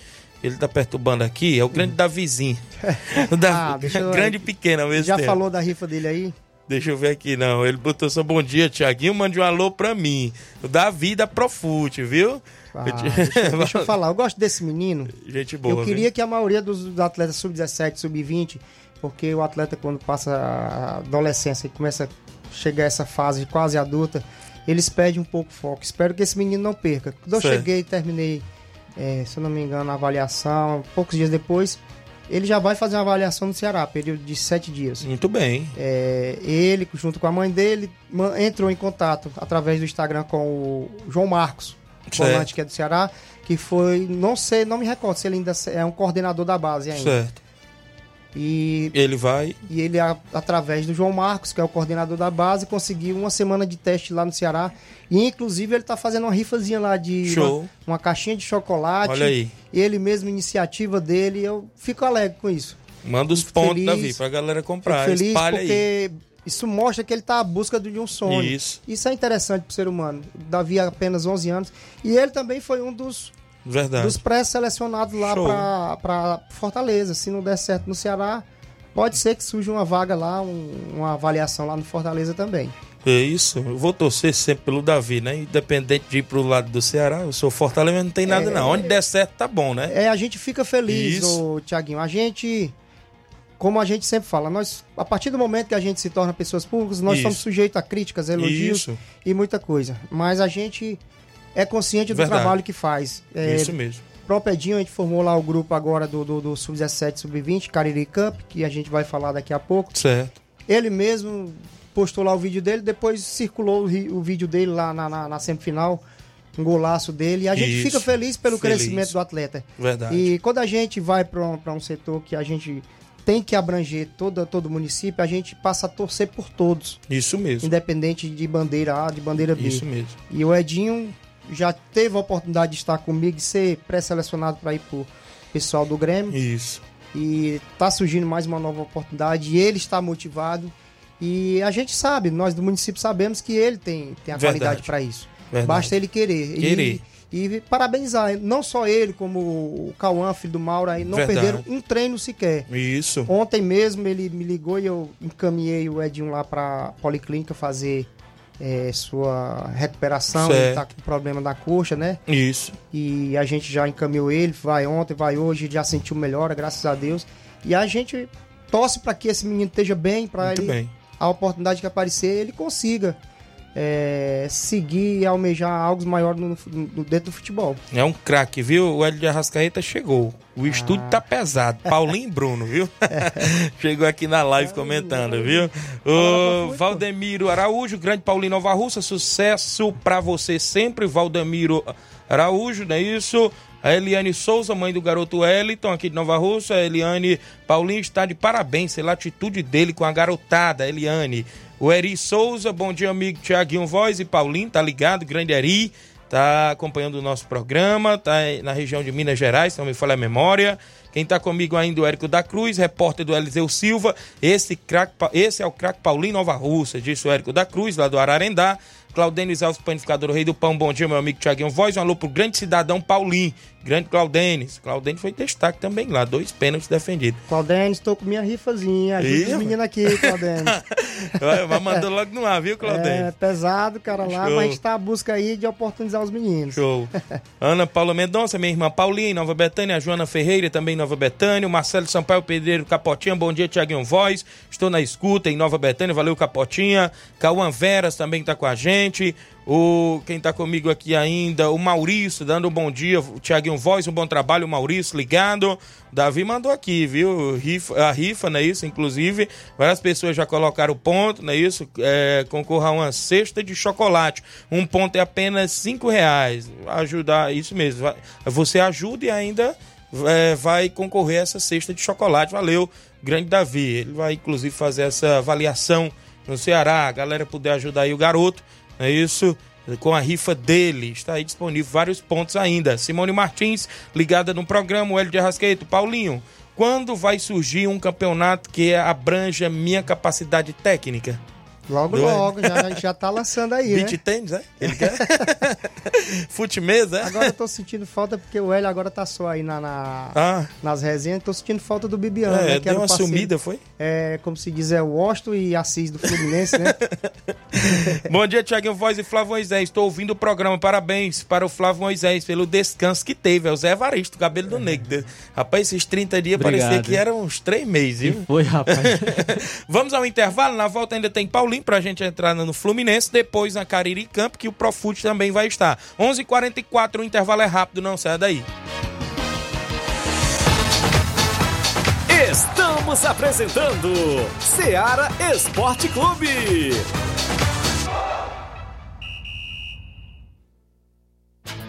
Ele 0.42 0.56
tá 0.56 0.68
perturbando 0.68 1.24
aqui, 1.24 1.58
é 1.58 1.64
o 1.64 1.68
grande 1.70 1.94
Davizinho. 1.94 2.58
O 3.32 3.36
Davi, 3.36 3.86
Ah, 3.94 3.98
eu- 3.98 4.10
grande 4.10 4.36
e 4.36 4.38
pequeno 4.40 4.86
mesmo 4.88 5.04
Já 5.04 5.16
tempo. 5.16 5.26
falou 5.26 5.48
da 5.48 5.58
rifa 5.60 5.86
dele 5.86 6.06
aí? 6.06 6.34
Deixa 6.68 6.90
eu 6.90 6.96
ver 6.96 7.08
aqui, 7.10 7.36
não. 7.36 7.64
Ele 7.66 7.76
botou 7.76 8.08
só 8.08 8.22
bom 8.22 8.42
dia, 8.42 8.68
Tiaguinho. 8.70 9.14
Mande 9.14 9.38
um 9.38 9.42
alô 9.42 9.70
pra 9.70 9.94
mim. 9.94 10.32
O 10.62 10.68
Davi 10.68 11.14
da 11.14 11.26
Profute, 11.26 12.02
viu? 12.02 12.42
Ah, 12.74 12.82
deixa, 12.84 13.50
deixa 13.56 13.78
eu 13.78 13.84
falar, 13.84 14.08
eu 14.08 14.14
gosto 14.14 14.38
desse 14.40 14.64
menino. 14.64 15.08
Gente 15.26 15.56
boa. 15.58 15.80
eu 15.80 15.84
queria 15.84 16.10
que 16.10 16.20
a 16.22 16.26
maioria 16.26 16.60
dos, 16.62 16.84
dos 16.84 17.00
atletas 17.00 17.36
sub-17, 17.36 17.96
sub-20, 17.96 18.58
porque 19.00 19.34
o 19.34 19.42
atleta 19.42 19.76
quando 19.76 19.98
passa 19.98 20.34
a 20.36 20.96
adolescência 20.98 21.66
e 21.66 21.70
começa 21.70 22.04
a 22.04 22.23
chegar 22.54 22.84
a 22.84 22.86
essa 22.86 23.04
fase 23.04 23.44
quase 23.46 23.76
adulta, 23.76 24.22
eles 24.66 24.88
perdem 24.88 25.20
um 25.20 25.24
pouco 25.24 25.50
o 25.50 25.54
foco. 25.54 25.82
Espero 25.82 26.14
que 26.14 26.22
esse 26.22 26.36
menino 26.38 26.62
não 26.62 26.72
perca. 26.72 27.14
Quando 27.22 27.34
eu 27.34 27.40
Certo. 27.40 27.54
cheguei 27.56 27.80
e 27.80 27.84
terminei, 27.84 28.42
eh, 28.96 29.24
se 29.26 29.36
eu 29.36 29.42
não 29.42 29.50
me 29.50 29.62
engano, 29.62 29.90
a 29.90 29.94
avaliação, 29.94 30.82
poucos 30.94 31.16
dias 31.16 31.28
depois, 31.28 31.78
ele 32.30 32.46
já 32.46 32.58
vai 32.58 32.74
fazer 32.74 32.96
uma 32.96 33.02
avaliação 33.02 33.48
no 33.48 33.52
Ceará, 33.54 33.86
período 33.86 34.24
de 34.24 34.34
sete 34.34 34.70
dias. 34.70 35.04
Muito 35.04 35.28
bem. 35.28 35.68
É, 35.76 36.38
ele, 36.42 36.88
junto 36.94 37.20
com 37.20 37.26
a 37.26 37.32
mãe 37.32 37.50
dele, 37.50 37.90
entrou 38.38 38.70
em 38.70 38.76
contato 38.76 39.30
através 39.36 39.78
do 39.78 39.84
Instagram 39.84 40.22
com 40.22 40.38
o 40.38 40.90
João 41.10 41.26
Marcos, 41.26 41.76
volante 42.16 42.54
que 42.54 42.60
é 42.62 42.64
do 42.64 42.72
Ceará, 42.72 43.10
que 43.44 43.58
foi, 43.58 44.06
não 44.08 44.34
sei, 44.36 44.64
não 44.64 44.78
me 44.78 44.86
recordo 44.86 45.18
se 45.18 45.26
ele 45.28 45.36
ainda 45.36 45.52
é 45.66 45.84
um 45.84 45.90
coordenador 45.90 46.46
da 46.46 46.56
base 46.56 46.90
ainda. 46.90 47.02
Certo. 47.10 47.43
E 48.36 48.90
Ele 48.94 49.16
vai. 49.16 49.54
e 49.70 49.80
ele, 49.80 49.98
a- 49.98 50.16
através 50.32 50.86
do 50.86 50.92
João 50.94 51.12
Marcos, 51.12 51.52
que 51.52 51.60
é 51.60 51.64
o 51.64 51.68
coordenador 51.68 52.16
da 52.16 52.30
base, 52.30 52.66
conseguiu 52.66 53.16
uma 53.16 53.30
semana 53.30 53.64
de 53.66 53.76
teste 53.76 54.12
lá 54.12 54.24
no 54.24 54.32
Ceará. 54.32 54.72
E, 55.10 55.24
inclusive, 55.26 55.74
ele 55.74 55.84
tá 55.84 55.96
fazendo 55.96 56.24
uma 56.24 56.32
rifazinha 56.34 56.80
lá 56.80 56.96
de 56.96 57.28
Show. 57.32 57.60
Uma, 57.60 57.68
uma 57.94 57.98
caixinha 57.98 58.36
de 58.36 58.42
chocolate. 58.44 59.12
Olha 59.12 59.26
aí. 59.26 59.48
Ele 59.72 59.98
mesmo, 59.98 60.28
iniciativa 60.28 61.00
dele. 61.00 61.44
Eu 61.44 61.68
fico 61.76 62.04
alegre 62.04 62.36
com 62.40 62.50
isso. 62.50 62.76
Manda 63.04 63.32
os 63.34 63.40
Fico 63.42 63.52
pontos, 63.52 63.74
feliz. 63.74 63.86
Davi, 63.86 64.14
pra 64.14 64.28
galera 64.28 64.62
comprar. 64.62 65.04
Fico 65.04 65.18
feliz 65.18 65.28
Espalha 65.28 65.58
aí. 65.58 65.66
porque 65.66 66.10
isso 66.46 66.66
mostra 66.66 67.04
que 67.04 67.12
ele 67.12 67.20
está 67.20 67.38
à 67.40 67.44
busca 67.44 67.78
de 67.78 67.98
um 67.98 68.06
sonho. 68.06 68.42
Isso. 68.42 68.80
é 69.08 69.12
interessante 69.12 69.62
para 69.62 69.70
o 69.70 69.74
ser 69.74 69.86
humano. 69.86 70.22
Davi 70.48 70.80
há 70.80 70.88
apenas 70.88 71.26
11 71.26 71.50
anos. 71.50 71.72
E 72.02 72.16
ele 72.16 72.30
também 72.32 72.60
foi 72.60 72.80
um 72.82 72.92
dos, 72.92 73.30
Verdade. 73.64 74.04
dos 74.06 74.16
pré-selecionados 74.16 75.14
lá 75.18 75.96
para 75.96 76.40
Fortaleza. 76.50 77.14
Se 77.14 77.30
não 77.30 77.42
der 77.42 77.56
certo 77.56 77.86
no 77.86 77.94
Ceará, 77.94 78.42
pode 78.94 79.16
ser 79.16 79.34
que 79.34 79.42
surja 79.44 79.72
uma 79.72 79.84
vaga 79.84 80.14
lá, 80.14 80.42
um- 80.42 80.92
uma 80.96 81.14
avaliação 81.14 81.66
lá 81.66 81.76
no 81.76 81.82
Fortaleza 81.84 82.34
também. 82.34 82.72
É 83.06 83.10
isso. 83.20 83.58
Eu 83.58 83.76
vou 83.76 83.92
torcer 83.92 84.32
sempre 84.34 84.64
pelo 84.64 84.80
Davi, 84.80 85.20
né? 85.20 85.36
Independente 85.36 86.04
de 86.08 86.18
ir 86.18 86.22
pro 86.22 86.42
lado 86.42 86.70
do 86.70 86.80
Ceará, 86.80 87.20
eu 87.20 87.32
sou 87.32 87.50
Fortaleza, 87.50 87.96
mas 87.98 88.04
não 88.04 88.10
tem 88.12 88.24
nada 88.26 88.50
É. 88.50 88.54
não. 88.54 88.70
Onde 88.70 88.88
der 88.88 89.02
certo, 89.02 89.32
tá 89.36 89.46
bom, 89.46 89.74
né? 89.74 89.90
É, 89.92 90.08
a 90.08 90.16
gente 90.16 90.38
fica 90.38 90.64
feliz, 90.64 91.18
Isso. 91.18 91.42
ô, 91.56 91.60
Tiaguinho. 91.60 91.98
A 91.98 92.06
gente, 92.08 92.72
como 93.58 93.78
a 93.78 93.84
gente 93.84 94.06
sempre 94.06 94.26
fala, 94.26 94.48
nós, 94.48 94.82
a 94.96 95.04
partir 95.04 95.28
do 95.28 95.36
momento 95.38 95.66
que 95.68 95.74
a 95.74 95.80
gente 95.80 96.00
se 96.00 96.08
torna 96.08 96.32
pessoas 96.32 96.64
públicas, 96.64 97.02
nós 97.02 97.14
Isso. 97.14 97.22
somos 97.24 97.38
sujeitos 97.38 97.76
a 97.76 97.82
críticas, 97.82 98.30
elogios 98.30 98.78
Isso. 98.78 98.98
e 99.24 99.34
muita 99.34 99.58
coisa. 99.58 99.96
Mas 100.10 100.40
a 100.40 100.48
gente 100.48 100.98
é 101.54 101.64
consciente 101.64 102.12
do 102.12 102.16
Verdade. 102.16 102.40
trabalho 102.42 102.62
que 102.62 102.72
faz. 102.72 103.22
É, 103.34 103.56
Isso 103.56 103.72
mesmo. 103.72 104.02
próprio 104.26 104.52
Edinho, 104.54 104.76
a 104.76 104.78
gente 104.80 104.90
formou 104.90 105.22
lá 105.22 105.36
o 105.36 105.42
grupo 105.42 105.74
agora 105.74 106.06
do, 106.06 106.24
do, 106.24 106.40
do 106.40 106.56
Sub-17, 106.56 107.18
Sub-20, 107.18 107.70
Cariri 107.70 108.06
Cup, 108.06 108.40
que 108.48 108.64
a 108.64 108.68
gente 108.68 108.90
vai 108.90 109.04
falar 109.04 109.32
daqui 109.32 109.52
a 109.52 109.58
pouco. 109.58 109.96
Certo. 109.96 110.40
Ele 110.68 110.90
mesmo 110.90 111.52
postou 111.94 112.24
lá 112.24 112.34
o 112.34 112.38
vídeo 112.38 112.60
dele, 112.60 112.82
depois 112.82 113.22
circulou 113.22 113.86
o, 113.86 114.16
o 114.16 114.22
vídeo 114.22 114.48
dele 114.48 114.72
lá 114.72 114.92
na, 114.92 115.08
na, 115.08 115.28
na 115.28 115.38
semifinal, 115.38 116.02
um 116.58 116.64
golaço 116.64 117.12
dele. 117.12 117.44
E 117.44 117.48
a 117.48 117.54
gente 117.54 117.72
Isso. 117.72 117.82
fica 117.86 118.00
feliz 118.00 118.36
pelo 118.36 118.58
Feliz. 118.58 118.78
crescimento 118.78 119.12
do 119.12 119.18
atleta. 119.20 119.64
Verdade. 119.78 120.16
E 120.16 120.38
quando 120.38 120.58
a 120.58 120.66
gente 120.66 120.98
vai 121.00 121.24
para 121.24 121.44
um, 121.46 121.56
pra 121.56 121.72
um 121.72 121.80
setor 121.80 122.22
que 122.22 122.34
a 122.34 122.42
gente 122.42 122.82
tem 123.24 123.42
que 123.42 123.56
abranger 123.56 124.08
todo, 124.18 124.44
todo 124.44 124.66
o 124.66 124.70
município, 124.70 125.22
a 125.22 125.26
gente 125.26 125.54
passa 125.56 125.86
a 125.86 125.88
torcer 125.88 126.28
por 126.28 126.48
todos. 126.50 127.00
Isso 127.08 127.38
mesmo. 127.38 127.66
Independente 127.66 128.28
de 128.28 128.46
bandeira 128.46 129.06
A, 129.06 129.10
de 129.10 129.20
bandeira 129.20 129.54
B. 129.54 129.62
Isso 129.66 129.84
mesmo. 129.86 130.08
E 130.30 130.44
o 130.44 130.54
Edinho 130.54 131.12
já 131.52 131.72
teve 131.72 132.16
a 132.16 132.20
oportunidade 132.20 132.72
de 132.72 132.78
estar 132.78 132.98
comigo 132.98 133.38
e 133.38 133.40
ser 133.40 133.76
pré-selecionado 133.86 134.58
para 134.60 134.74
ir 134.74 134.78
pro 134.80 135.06
pessoal 135.52 135.84
do 135.86 135.96
Grêmio. 135.96 136.36
Isso. 136.36 136.82
E 137.14 137.60
tá 137.78 137.90
surgindo 137.90 138.26
mais 138.26 138.44
uma 138.46 138.58
nova 138.58 138.82
oportunidade 138.82 139.54
e 139.54 139.58
ele 139.58 139.76
está 139.76 140.00
motivado. 140.02 140.72
E 141.20 141.62
a 141.62 141.70
gente 141.70 141.94
sabe, 141.94 142.30
nós 142.30 142.54
do 142.54 142.62
município 142.62 143.00
sabemos 143.00 143.40
que 143.40 143.52
ele 143.52 143.76
tem, 143.78 144.16
tem 144.24 144.34
a 144.34 144.36
Verdade. 144.36 144.58
qualidade 144.60 144.82
para 144.86 145.00
isso. 145.00 145.28
Verdade. 145.50 145.66
Basta 145.66 145.94
ele 145.96 146.08
querer. 146.08 146.56
E- 146.56 146.60
Querer. 146.60 147.00
E, 147.32 147.60
parabenizar, 147.68 148.38
não 148.38 148.62
só 148.62 148.86
ele, 148.86 149.12
como 149.12 149.40
o 149.40 149.94
Cauã, 149.98 150.32
filho 150.32 150.52
do 150.52 150.60
Mauro, 150.60 150.88
aí 150.88 151.04
não 151.04 151.16
Verdade. 151.16 151.40
perderam 151.40 151.64
um 151.66 151.80
treino 151.80 152.16
sequer. 152.16 152.64
Isso. 152.72 153.24
Ontem 153.28 153.60
mesmo 153.60 154.06
ele 154.06 154.28
me 154.28 154.44
ligou 154.44 154.78
e 154.78 154.86
eu 154.86 155.10
encaminhei 155.20 155.88
o 155.88 156.00
Edinho 156.00 156.30
lá 156.30 156.44
pra 156.44 156.92
Policlínica 157.02 157.52
fazer 157.52 158.06
é, 158.60 158.90
sua 158.92 159.68
recuperação, 159.74 160.48
Certo. 160.48 160.60
ele 160.66 160.74
tá 160.74 160.86
com 160.86 161.02
problema 161.02 161.40
da 161.42 161.54
coxa, 161.54 161.96
né? 161.96 162.18
Isso. 162.26 162.72
E 162.92 163.36
a 163.36 163.44
gente 163.44 163.72
já 163.72 163.88
encaminhou 163.88 164.30
ele, 164.30 164.52
vai 164.52 164.86
ontem, 164.86 165.14
vai 165.14 165.36
hoje, 165.36 165.68
já 165.70 165.82
sentiu 165.82 166.16
melhora, 166.16 166.54
graças 166.54 166.84
a 166.86 166.94
Deus. 166.94 167.26
E 167.64 167.74
a 167.74 167.86
gente 167.86 168.28
torce 168.70 169.00
para 169.00 169.14
que 169.14 169.28
esse 169.28 169.46
menino 169.46 169.66
esteja 169.66 169.94
bem, 169.94 170.26
para 170.26 170.52
ele, 170.52 170.66
bem. 170.66 170.90
a 171.18 171.28
oportunidade 171.28 171.80
que 171.80 171.86
aparecer, 171.86 172.40
ele 172.40 172.52
consiga 172.52 173.16
é, 173.76 174.46
seguir 174.48 175.20
e 175.20 175.26
almejar 175.26 175.70
algo 175.72 176.06
maior 176.06 176.34
no, 176.36 176.56
no- 176.66 177.04
dentro 177.04 177.26
do 177.30 177.32
futebol. 177.32 177.74
É 177.92 178.04
um 178.04 178.12
craque, 178.12 178.62
viu? 178.62 178.96
O 178.96 179.04
Hélio 179.04 179.18
de 179.18 179.26
Arrascaeta 179.26 179.82
chegou. 179.82 180.32
O 180.56 180.66
estúdio 180.66 181.04
tá 181.10 181.20
pesado. 181.20 181.78
Paulinho 181.82 182.30
Bruno, 182.30 182.64
viu? 182.64 182.88
Chegou 183.80 184.06
aqui 184.06 184.28
na 184.28 184.42
live 184.44 184.72
comentando, 184.72 185.42
viu? 185.42 185.68
O 186.04 186.72
Valdemiro 186.74 187.50
Araújo, 187.50 187.98
grande 187.98 188.22
Paulinho 188.22 188.50
Nova 188.50 188.72
Russa, 188.72 189.02
sucesso 189.02 189.92
pra 190.04 190.20
você 190.20 190.58
sempre, 190.60 191.06
Valdemiro 191.06 191.84
Araújo, 192.28 192.84
não 192.84 192.94
é 192.94 193.00
isso? 193.02 193.50
A 193.82 193.92
Eliane 193.92 194.32
Souza, 194.32 194.74
mãe 194.74 194.92
do 194.94 195.02
garoto 195.02 195.38
Wellington, 195.40 195.92
aqui 195.92 196.08
de 196.08 196.14
Nova 196.14 196.36
Russa. 196.38 196.74
A 196.74 196.82
Eliane 196.82 197.38
Paulinho 197.66 198.00
está 198.00 198.24
de 198.24 198.34
parabéns 198.34 198.94
pela 198.94 199.12
atitude 199.12 199.62
dele 199.62 199.92
com 199.92 200.04
a 200.04 200.12
garotada, 200.12 200.88
Eliane. 200.88 201.44
O 201.84 201.92
Eri 201.92 202.16
Souza, 202.16 202.72
bom 202.72 202.94
dia, 202.94 203.10
amigo 203.10 203.40
Tiaguinho 203.42 203.86
Voz 203.86 204.18
e 204.18 204.24
Paulinho, 204.24 204.70
tá 204.70 204.80
ligado? 204.80 205.22
Grande 205.26 205.52
Eri, 205.52 205.92
tá 206.30 206.70
acompanhando 206.70 207.16
o 207.16 207.20
nosso 207.20 207.46
programa, 207.46 208.16
tá 208.16 208.36
na 208.62 208.72
região 208.72 209.04
de 209.04 209.12
Minas 209.12 209.38
Gerais, 209.38 209.74
se 209.74 209.78
não 209.80 209.84
me 209.84 209.92
falha 209.92 210.14
a 210.14 210.16
memória. 210.16 210.78
Quem 211.12 211.26
tá 211.26 211.38
comigo 211.38 211.76
ainda 211.76 212.00
é 212.00 212.02
o 212.02 212.06
Érico 212.06 212.26
da 212.26 212.42
Cruz, 212.42 212.78
repórter 212.78 213.26
do 213.26 213.36
Eliseu 213.36 213.68
Silva. 213.68 214.16
Esse, 214.40 214.76
Pa- 215.18 215.28
esse 215.34 215.62
é 215.62 215.66
o 215.66 215.70
craque 215.70 216.00
Paulinho 216.02 216.32
Nova 216.32 216.54
Russa, 216.54 216.98
disse 216.98 217.28
o 217.28 217.30
Érico 217.30 217.52
da 217.52 217.66
Cruz, 217.66 217.98
lá 217.98 218.08
do 218.08 218.18
Ararendá. 218.18 218.78
Claudênis 219.14 219.62
Alves, 219.62 219.80
panificador 219.80 220.32
Rei 220.32 220.44
do 220.44 220.52
Pão, 220.52 220.76
bom 220.76 220.92
dia, 220.92 221.06
meu 221.06 221.16
amigo 221.16 221.38
Tiaguinho 221.38 221.70
Voz. 221.70 221.96
Um 221.96 222.00
alô 222.00 222.16
pro 222.16 222.28
grande 222.28 222.58
cidadão 222.58 223.00
Paulinho, 223.00 223.54
grande 223.84 224.08
Claudênis. 224.08 224.80
Claudênis 224.82 225.20
foi 225.20 225.30
destaque 225.30 225.78
também 225.78 226.08
lá, 226.08 226.24
dois 226.24 226.50
pênaltis 226.50 226.88
defendidos. 226.88 227.40
Claudênis, 227.48 227.98
estou 227.98 228.16
com 228.16 228.24
minha 228.24 228.42
rifazinha. 228.42 229.18
Ajuda 229.18 229.52
os 229.52 229.58
meninos 229.58 229.84
aqui, 229.84 230.18
Claudênis. 230.18 230.64
Vai, 231.68 231.80
mandando 231.80 232.10
logo 232.10 232.34
no 232.34 232.44
ar, 232.44 232.60
viu, 232.60 232.74
é 232.74 232.76
Claudênis? 232.76 233.34
pesado, 233.38 234.00
cara, 234.00 234.24
lá, 234.24 234.46
Show. 234.46 234.56
mas 234.56 234.58
a 234.58 234.62
gente 234.64 234.80
tá 234.80 234.94
à 234.94 234.98
busca 234.98 235.32
aí 235.34 235.56
de 235.56 235.66
oportunizar 235.66 236.20
os 236.20 236.30
meninos. 236.30 236.74
Show. 236.74 237.08
Ana 237.60 237.86
Paula 237.86 238.14
Mendonça, 238.14 238.58
minha 238.58 238.72
irmã 238.72 238.90
Paulinha, 238.90 239.32
Nova 239.32 239.54
Betânia, 239.54 239.96
a 239.96 240.00
Joana 240.00 240.26
Ferreira, 240.26 240.68
também 240.68 240.94
em 240.94 240.98
Nova 240.98 241.14
Betânia, 241.14 241.68
o 241.68 241.70
Marcelo 241.70 242.06
Sampaio 242.08 242.42
Pedreiro 242.42 242.84
Capotinha, 242.84 243.36
bom 243.36 243.52
dia, 243.52 243.68
Tiaguinho 243.68 244.04
Voz, 244.04 244.44
estou 244.70 244.90
na 244.90 245.00
escuta 245.00 245.50
em 245.50 245.56
Nova 245.56 245.78
Betânia, 245.78 246.14
valeu 246.14 246.34
Capotinha, 246.34 247.12
Cauã 247.38 247.70
Veras 247.70 248.16
também 248.16 248.42
tá 248.42 248.54
com 248.54 248.66
a 248.66 248.74
gente, 248.74 249.03
o 249.66 250.20
quem 250.26 250.38
tá 250.38 250.52
comigo 250.52 250.90
aqui 250.90 251.16
ainda, 251.16 251.70
o 251.70 251.78
Maurício, 251.78 252.44
dando 252.44 252.68
um 252.68 252.70
bom 252.70 252.90
dia, 252.90 253.20
o 253.20 253.40
Tiaguinho 253.40 253.78
Voz, 253.78 254.06
um 254.06 254.12
bom 254.12 254.26
trabalho, 254.26 254.66
o 254.66 254.68
Maurício 254.68 255.16
ligado, 255.16 255.78
Davi 256.12 256.44
mandou 256.44 256.70
aqui, 256.70 257.06
viu, 257.06 257.58
a 257.96 258.12
rifa, 258.12 258.50
não 258.50 258.60
é 258.60 258.62
isso, 258.62 258.84
inclusive, 258.84 259.48
várias 259.78 260.00
pessoas 260.00 260.36
já 260.36 260.44
colocaram 260.44 260.94
ponto, 260.94 261.42
não 261.42 261.52
é 261.52 261.56
isso, 261.56 261.88
é, 261.98 262.44
concorra 262.50 262.88
a 262.88 262.92
uma 262.92 263.12
cesta 263.12 263.64
de 263.64 263.74
chocolate, 263.74 264.42
um 264.70 264.84
ponto 264.84 265.16
é 265.16 265.20
apenas 265.20 265.72
cinco 265.72 266.10
reais, 266.10 266.70
ajudar, 266.86 267.54
isso 267.54 267.74
mesmo, 267.74 268.12
você 268.44 268.78
ajuda 268.80 269.26
e 269.26 269.30
ainda 269.30 269.76
é, 270.26 270.54
vai 270.54 270.90
concorrer 270.90 271.40
a 271.40 271.42
essa 271.42 271.58
cesta 271.58 271.94
de 271.94 272.02
chocolate, 272.02 272.52
valeu, 272.52 272.88
grande 273.22 273.48
Davi, 273.48 273.96
ele 273.96 274.12
vai 274.12 274.34
inclusive 274.34 274.74
fazer 274.74 275.02
essa 275.02 275.38
avaliação 275.38 276.12
no 276.46 276.58
Ceará, 276.58 277.08
a 277.08 277.12
galera 277.12 277.46
puder 277.46 277.72
ajudar 277.72 278.02
aí 278.02 278.12
o 278.12 278.18
garoto, 278.18 278.62
é 278.98 279.10
isso, 279.10 279.56
com 280.00 280.14
a 280.14 280.20
rifa 280.20 280.54
dele. 280.54 281.10
Está 281.10 281.34
aí 281.34 281.44
disponível 281.44 281.90
vários 281.92 282.20
pontos 282.20 282.56
ainda. 282.56 282.96
Simone 282.96 283.32
Martins, 283.32 283.88
ligada 284.14 284.54
no 284.54 284.64
programa, 284.64 285.14
o 285.14 285.18
Hélio 285.18 285.30
de 285.30 285.38
Arrascaeta. 285.38 285.84
Paulinho, 285.84 286.42
quando 286.74 287.14
vai 287.14 287.38
surgir 287.38 287.86
um 287.86 287.98
campeonato 287.98 288.70
que 288.70 288.94
abranja 288.94 289.68
minha 289.68 290.02
capacidade 290.02 290.72
técnica? 290.72 291.38
Logo, 291.88 292.16
Não 292.16 292.28
é? 292.28 292.32
logo, 292.32 292.60
já, 292.62 292.74
a 292.86 292.88
gente 292.88 293.02
já 293.02 293.12
tá 293.12 293.28
lançando 293.30 293.74
aí, 293.74 293.92
Beat 293.94 294.12
né? 294.12 294.18
tênis, 294.24 294.52
é? 294.52 294.62
Ele 294.80 294.94
quer? 294.96 295.12
Fute-mesa, 296.48 297.18
é? 297.18 297.22
Agora 297.24 297.46
eu 297.46 297.52
tô 297.52 297.66
sentindo 297.68 298.06
falta 298.06 298.38
porque 298.38 298.58
o 298.58 298.72
Hélio 298.72 298.88
agora 298.88 299.10
tá 299.10 299.26
só 299.26 299.48
aí 299.48 299.62
na, 299.62 299.80
na- 299.80 300.30
Ah. 300.34 300.66
nas 300.82 301.02
resenhas. 301.02 301.42
Tô 301.42 301.52
sentindo 301.52 301.80
falta 301.80 302.08
do 302.08 302.16
Bibiano, 302.16 302.56
É, 302.56 302.64
né? 302.66 302.74
Que 302.74 302.80
deu 302.86 302.94
uma 302.94 303.00
parceiro- 303.00 303.24
sumida, 303.26 303.58
foi? 303.58 303.78
É, 303.98 304.38
como 304.42 304.56
se 304.56 304.70
diz, 304.70 304.92
é 304.92 305.02
o 305.02 305.06
Washington 305.08 305.54
e 305.54 305.76
Assis 305.76 306.10
do 306.10 306.18
Fluminense, 306.18 306.78
né? 306.78 306.94
Bom 308.30 308.46
dia, 308.46 308.62
Tiaguinho 308.62 308.94
Voz 308.94 309.18
e 309.18 309.22
Flávio 309.24 309.50
Moisés. 309.50 309.84
Estou 309.84 310.04
ouvindo 310.04 310.30
o 310.30 310.36
programa. 310.36 310.78
Parabéns 310.78 311.42
para 311.42 311.64
o 311.64 311.68
Flávio 311.68 312.02
Moisés 312.02 312.44
pelo 312.44 312.66
descanso 312.66 313.24
que 313.24 313.34
teve. 313.34 313.68
É 313.68 313.72
o 313.72 313.76
Zé 313.76 313.90
Evaristo, 313.92 314.38
cabelo 314.38 314.68
do 314.68 314.78
negro. 314.78 315.24
Rapaz, 315.54 315.88
esses 315.88 316.04
30 316.04 316.40
dias 316.40 316.60
Obrigado. 316.60 316.88
parecia 316.90 317.02
que 317.02 317.16
eram 317.16 317.42
uns 317.42 317.60
3 317.60 317.86
meses, 317.86 318.20
viu? 318.20 318.42
Foi, 318.46 318.62
rapaz. 318.62 318.96
Vamos 319.88 320.14
ao 320.14 320.24
intervalo. 320.24 320.76
Na 320.76 320.88
volta 320.88 321.14
ainda 321.14 321.28
tem 321.28 321.46
Paulinho 321.46 321.73
pra 321.82 322.00
gente 322.00 322.22
entrar 322.22 322.54
no 322.54 322.72
Fluminense. 322.72 323.32
Depois 323.32 323.74
na 323.74 323.84
Cariri 323.84 324.26
Camp, 324.26 324.56
que 324.56 324.68
o 324.68 324.72
Profute 324.72 325.22
também 325.22 325.50
vai 325.50 325.66
estar. 325.66 325.98
11:44 326.18 326.40
h 326.40 326.44
44 326.44 327.22
o 327.22 327.24
intervalo 327.24 327.62
é 327.62 327.66
rápido, 327.66 328.02
não 328.02 328.16
sai 328.16 328.38
daí. 328.38 328.64
Estamos 332.50 333.24
apresentando 333.24 334.12
Seara 334.60 335.28
Esporte 335.52 336.08
Clube. 336.08 336.92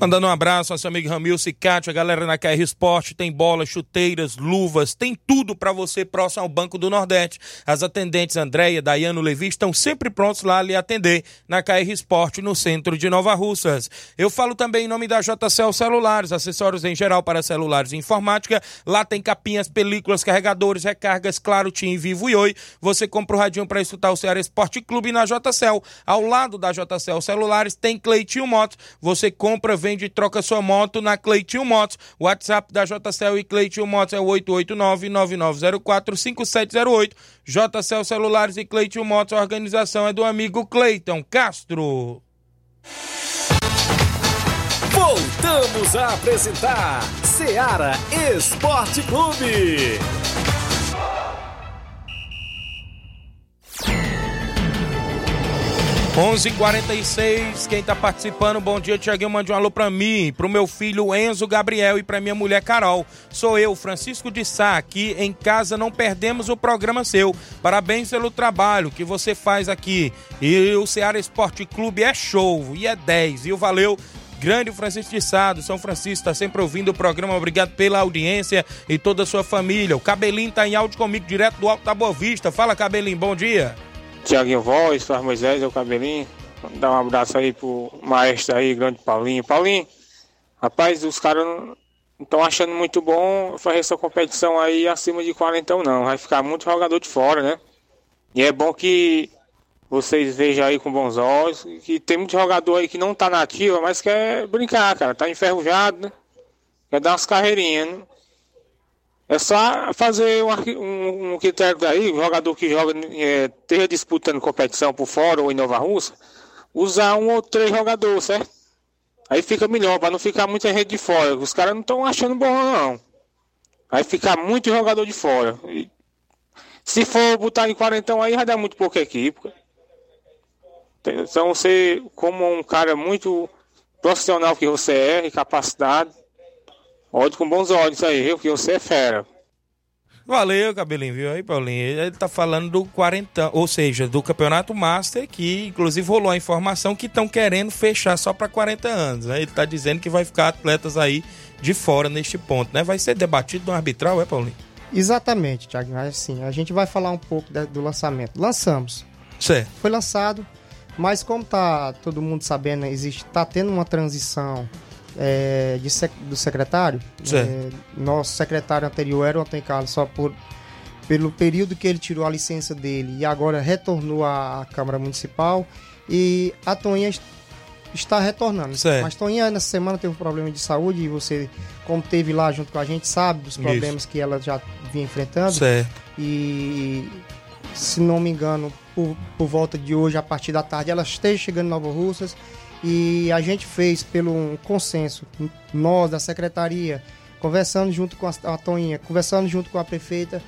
Mandando 0.00 0.26
um 0.26 0.30
abraço 0.30 0.72
ao 0.72 0.78
seu 0.78 0.88
amigo 0.88 1.10
Ramilson 1.10 1.50
e 1.50 1.52
Cátia, 1.52 1.90
a 1.90 1.92
galera 1.92 2.24
na 2.24 2.38
KR 2.38 2.58
Esporte, 2.58 3.14
tem 3.14 3.30
bolas, 3.30 3.68
chuteiras, 3.68 4.38
luvas, 4.38 4.94
tem 4.94 5.14
tudo 5.14 5.54
para 5.54 5.72
você 5.72 6.06
próximo 6.06 6.42
ao 6.42 6.48
Banco 6.48 6.78
do 6.78 6.88
Nordeste. 6.88 7.38
As 7.66 7.82
atendentes 7.82 8.38
Andréia, 8.38 8.80
Daiano 8.80 9.20
Levi 9.20 9.48
estão 9.48 9.74
sempre 9.74 10.08
prontos 10.08 10.42
lá 10.42 10.60
a 10.60 10.62
lhe 10.62 10.74
atender 10.74 11.22
na 11.46 11.62
KR 11.62 11.90
Esporte, 11.90 12.40
no 12.40 12.56
centro 12.56 12.96
de 12.96 13.10
Nova 13.10 13.34
Russas. 13.34 13.90
Eu 14.16 14.30
falo 14.30 14.54
também 14.54 14.86
em 14.86 14.88
nome 14.88 15.06
da 15.06 15.20
JCL 15.20 15.70
Celulares, 15.70 16.32
acessórios 16.32 16.82
em 16.82 16.96
geral 16.96 17.22
para 17.22 17.42
celulares 17.42 17.92
e 17.92 17.98
informática. 17.98 18.62
Lá 18.86 19.04
tem 19.04 19.20
capinhas, 19.20 19.68
películas, 19.68 20.24
carregadores, 20.24 20.82
recargas, 20.82 21.38
claro, 21.38 21.70
Tim, 21.70 21.98
Vivo 21.98 22.30
e 22.30 22.34
Oi. 22.34 22.54
Você 22.80 23.06
compra 23.06 23.36
o 23.36 23.38
radinho 23.38 23.66
para 23.66 23.82
escutar 23.82 24.10
o 24.10 24.16
Ceará 24.16 24.40
Esporte 24.40 24.80
Clube 24.80 25.12
na 25.12 25.26
JCL. 25.26 25.82
Ao 26.06 26.22
lado 26.22 26.56
da 26.56 26.72
JCL 26.72 27.20
Celulares 27.20 27.74
tem 27.74 27.98
Cleitinho 27.98 28.46
Motos. 28.46 28.78
Você 28.98 29.30
compra, 29.30 29.76
vende 29.90 30.04
e 30.04 30.08
troca 30.08 30.40
sua 30.40 30.62
moto 30.62 31.02
na 31.02 31.16
Cleitinho 31.16 31.64
Motos. 31.64 31.98
WhatsApp 32.18 32.72
da 32.72 32.84
JCL 32.84 33.38
e 33.38 33.44
Cleitinho 33.44 33.86
Motos 33.86 34.14
é 34.14 34.20
o 34.20 34.26
889-9904-5708. 34.26 37.12
JCL 37.44 38.04
Celulares 38.04 38.56
e 38.56 38.64
Cleitinho 38.64 39.04
Motos, 39.04 39.36
a 39.36 39.40
organização 39.40 40.06
é 40.06 40.12
do 40.12 40.22
amigo 40.24 40.64
Cleiton 40.66 41.24
Castro. 41.28 42.22
Voltamos 44.92 45.96
a 45.96 46.14
apresentar 46.14 47.02
Seara 47.24 47.94
Esporte 48.36 49.02
Clube. 49.02 49.98
11:46 56.20 57.66
quem 57.66 57.82
tá 57.82 57.96
participando, 57.96 58.60
bom 58.60 58.78
dia, 58.78 58.98
Tiaguinho, 58.98 59.30
mande 59.30 59.50
um 59.50 59.54
alô 59.54 59.70
pra 59.70 59.88
mim, 59.88 60.34
pro 60.36 60.50
meu 60.50 60.66
filho 60.66 61.14
Enzo 61.14 61.46
Gabriel 61.46 61.96
e 61.96 62.02
pra 62.02 62.20
minha 62.20 62.34
mulher 62.34 62.62
Carol. 62.62 63.06
Sou 63.30 63.58
eu, 63.58 63.74
Francisco 63.74 64.30
de 64.30 64.44
Sá, 64.44 64.76
aqui 64.76 65.16
em 65.18 65.32
casa 65.32 65.78
não 65.78 65.90
perdemos 65.90 66.50
o 66.50 66.58
programa 66.58 67.04
seu. 67.04 67.34
Parabéns 67.62 68.10
pelo 68.10 68.30
trabalho 68.30 68.90
que 68.90 69.02
você 69.02 69.34
faz 69.34 69.66
aqui. 69.66 70.12
E 70.42 70.74
o 70.74 70.86
Ceará 70.86 71.18
Esporte 71.18 71.64
Clube 71.64 72.02
é 72.02 72.12
show, 72.12 72.76
e 72.76 72.86
é 72.86 72.94
10, 72.94 73.44
viu? 73.44 73.56
Valeu. 73.56 73.96
Grande 74.38 74.70
Francisco 74.72 75.12
de 75.12 75.22
Sado, 75.22 75.62
São 75.62 75.78
Francisco, 75.78 76.20
está 76.20 76.34
sempre 76.34 76.60
ouvindo 76.60 76.90
o 76.90 76.94
programa. 76.94 77.34
Obrigado 77.34 77.70
pela 77.70 77.98
audiência 77.98 78.64
e 78.86 78.98
toda 78.98 79.22
a 79.22 79.26
sua 79.26 79.42
família. 79.42 79.96
O 79.96 80.00
Cabelinho 80.00 80.52
tá 80.52 80.68
em 80.68 80.74
áudio 80.74 80.98
comigo, 80.98 81.26
direto 81.26 81.56
do 81.56 81.68
Alto 81.68 81.84
da 81.84 81.94
Boa 81.94 82.12
Vista. 82.12 82.52
Fala, 82.52 82.76
Cabelinho, 82.76 83.16
bom 83.16 83.34
dia. 83.34 83.74
Tiaguinho 84.24 84.60
Voz, 84.60 85.02
Flávio 85.04 85.26
Moisés, 85.26 85.62
o 85.62 85.70
Cabelinho. 85.70 86.26
Dá 86.74 86.90
um 86.90 87.00
abraço 87.00 87.38
aí 87.38 87.52
pro 87.52 87.90
maestro 88.02 88.56
aí, 88.56 88.74
grande 88.74 88.98
Paulinho. 89.02 89.42
Paulinho, 89.42 89.86
rapaz, 90.60 91.02
os 91.04 91.18
caras 91.18 91.44
não 91.44 91.76
estão 92.20 92.44
achando 92.44 92.72
muito 92.72 93.00
bom 93.00 93.56
fazer 93.58 93.78
essa 93.78 93.96
competição 93.96 94.58
aí 94.58 94.86
acima 94.86 95.24
de 95.24 95.32
40 95.32 95.82
não. 95.82 96.04
Vai 96.04 96.18
ficar 96.18 96.42
muito 96.42 96.64
jogador 96.64 97.00
de 97.00 97.08
fora, 97.08 97.42
né? 97.42 97.60
E 98.34 98.42
é 98.42 98.52
bom 98.52 98.72
que 98.74 99.30
vocês 99.88 100.36
vejam 100.36 100.64
aí 100.64 100.78
com 100.78 100.92
bons 100.92 101.16
olhos 101.16 101.66
que 101.82 101.98
tem 101.98 102.18
muito 102.18 102.32
jogador 102.32 102.76
aí 102.76 102.86
que 102.88 102.98
não 102.98 103.14
tá 103.14 103.28
na 103.28 103.42
ativa, 103.42 103.80
mas 103.80 104.00
quer 104.00 104.46
brincar, 104.46 104.96
cara. 104.96 105.14
Tá 105.14 105.28
enferrujado, 105.28 105.98
né? 105.98 106.12
Quer 106.90 107.00
dar 107.00 107.12
umas 107.12 107.26
carreirinhas, 107.26 107.88
né? 107.88 108.02
É 109.30 109.38
só 109.38 109.92
fazer 109.94 110.42
um, 110.42 110.50
um, 110.50 111.34
um 111.34 111.38
critério 111.38 111.78
daí, 111.78 112.10
o 112.10 112.16
jogador 112.16 112.52
que 112.56 112.68
joga, 112.68 112.92
é, 113.12 113.44
esteja 113.44 113.86
disputando 113.86 114.40
competição 114.40 114.92
por 114.92 115.06
fora 115.06 115.40
ou 115.40 115.52
em 115.52 115.54
Nova 115.54 115.78
Rússia, 115.78 116.16
usar 116.74 117.14
um 117.14 117.30
ou 117.30 117.40
três 117.40 117.70
jogadores, 117.70 118.24
certo? 118.24 118.50
Aí 119.28 119.40
fica 119.40 119.68
melhor, 119.68 120.00
para 120.00 120.10
não 120.10 120.18
ficar 120.18 120.48
muita 120.48 120.72
gente 120.72 120.88
de 120.88 120.98
fora. 120.98 121.36
Os 121.36 121.52
caras 121.52 121.74
não 121.74 121.80
estão 121.80 122.04
achando 122.04 122.34
bom, 122.34 122.50
não. 122.50 123.00
Aí 123.88 124.02
ficar 124.02 124.36
muito 124.36 124.68
jogador 124.68 125.06
de 125.06 125.12
fora. 125.12 125.56
E 125.68 125.88
se 126.84 127.04
for 127.04 127.38
botar 127.38 127.70
em 127.70 127.74
quarentão 127.74 128.20
aí, 128.20 128.34
vai 128.34 128.44
dar 128.44 128.56
muito 128.56 128.76
pouca 128.76 128.98
equipe. 128.98 129.40
Então 131.06 131.54
você, 131.54 132.02
como 132.16 132.58
um 132.58 132.64
cara 132.64 132.96
muito 132.96 133.48
profissional 134.02 134.56
que 134.56 134.66
você 134.66 134.92
é, 134.92 135.26
e 135.26 135.30
capacidade, 135.30 136.10
olhe 137.12 137.36
com 137.36 137.48
bons 137.48 137.70
olhos 137.70 138.02
aí, 138.02 138.22
viu? 138.24 138.38
Que 138.38 138.50
você 138.50 138.72
é 138.72 138.78
fera. 138.78 139.26
Valeu, 140.26 140.72
Cabelinho, 140.74 141.14
viu 141.14 141.32
aí, 141.32 141.42
Paulinho? 141.42 141.82
Ele 141.82 142.10
tá 142.12 142.28
falando 142.28 142.70
do 142.70 142.84
40, 142.84 143.50
ou 143.52 143.66
seja, 143.66 144.06
do 144.06 144.22
Campeonato 144.22 144.72
Master, 144.72 145.26
que 145.26 145.66
inclusive 145.66 146.06
rolou 146.06 146.30
a 146.30 146.36
informação 146.36 146.94
que 146.94 147.06
estão 147.06 147.26
querendo 147.26 147.70
fechar 147.72 148.16
só 148.16 148.32
para 148.32 148.46
40 148.48 148.86
anos. 148.88 149.26
Né? 149.26 149.38
Ele 149.38 149.50
tá 149.50 149.64
dizendo 149.64 149.98
que 150.00 150.08
vai 150.08 150.24
ficar 150.24 150.48
atletas 150.48 150.96
aí 150.96 151.24
de 151.60 151.74
fora 151.74 152.08
neste 152.08 152.38
ponto, 152.38 152.70
né? 152.72 152.84
Vai 152.84 152.98
ser 152.98 153.16
debatido 153.16 153.64
no 153.66 153.72
arbitral, 153.72 154.22
é, 154.22 154.24
Paulinho? 154.24 154.54
Exatamente, 154.92 155.66
Thiago. 155.66 155.96
Assim, 155.96 156.44
a 156.44 156.50
gente 156.52 156.72
vai 156.72 156.86
falar 156.86 157.10
um 157.10 157.18
pouco 157.18 157.52
da- 157.52 157.64
do 157.64 157.80
lançamento. 157.82 158.40
Lançamos. 158.40 159.04
Certo. 159.38 159.68
Foi 159.80 159.90
lançado, 159.90 160.46
mas 160.96 161.22
como 161.24 161.42
tá 161.42 161.92
todo 161.92 162.22
mundo 162.22 162.42
sabendo, 162.42 162.86
existe, 162.86 163.24
tá 163.26 163.44
tendo 163.44 163.72
uma 163.72 163.84
transição 163.84 164.68
é, 165.22 165.78
de 165.82 165.88
do 166.28 166.34
secretário. 166.34 166.98
É, 167.32 167.68
nosso 167.96 168.32
secretário 168.32 168.88
anterior 168.88 169.26
era 169.26 169.38
o 169.38 169.42
Antônio 169.42 169.64
Carlos, 169.64 169.90
só 169.90 170.06
por 170.06 170.32
pelo 171.06 171.30
período 171.30 171.74
que 171.76 171.86
ele 171.88 171.98
tirou 171.98 172.24
a 172.24 172.30
licença 172.30 172.72
dele 172.74 173.18
e 173.18 173.24
agora 173.24 173.60
retornou 173.60 174.24
à 174.24 174.64
Câmara 174.72 174.96
Municipal 174.98 175.66
e 176.08 176.54
a 176.64 176.76
Toninha 176.76 177.08
est- 177.08 177.20
está 177.92 178.20
retornando. 178.20 178.76
Certo. 178.76 179.02
Mas 179.02 179.16
Toninha 179.16 179.50
nessa 179.50 179.66
semana 179.66 179.98
teve 179.98 180.12
um 180.14 180.16
problema 180.16 180.50
de 180.52 180.60
saúde 180.60 181.02
e 181.02 181.08
você, 181.08 181.50
como 181.84 182.00
teve 182.00 182.32
lá 182.32 182.52
junto 182.52 182.70
com 182.70 182.78
a 182.78 182.84
gente, 182.84 183.08
sabe 183.08 183.40
dos 183.40 183.54
Isso. 183.54 183.62
problemas 183.62 184.06
que 184.06 184.20
ela 184.20 184.40
já 184.40 184.60
vinha 184.92 185.04
enfrentando. 185.04 185.50
Certo. 185.52 185.90
E 186.16 187.08
se 187.74 188.00
não 188.00 188.20
me 188.20 188.30
engano, 188.30 188.72
por, 188.94 189.16
por 189.36 189.48
volta 189.48 189.76
de 189.76 189.92
hoje, 189.94 190.16
a 190.16 190.22
partir 190.22 190.52
da 190.52 190.62
tarde, 190.62 190.92
ela 190.92 191.02
esteja 191.02 191.38
chegando 191.42 191.66
em 191.66 191.70
Nova 191.70 191.90
Russas. 191.90 192.36
E 192.82 193.30
a 193.32 193.40
gente 193.40 193.66
fez 193.66 194.02
pelo 194.02 194.32
um 194.32 194.56
consenso, 194.56 195.26
nós 195.72 196.10
da 196.10 196.18
secretaria, 196.18 197.02
conversando 197.38 197.92
junto 197.92 198.16
com 198.16 198.26
a, 198.26 198.58
Toninha, 198.58 198.98
conversando 198.98 199.48
junto 199.48 199.70
com 199.70 199.78
a 199.78 199.84
prefeita, 199.84 200.42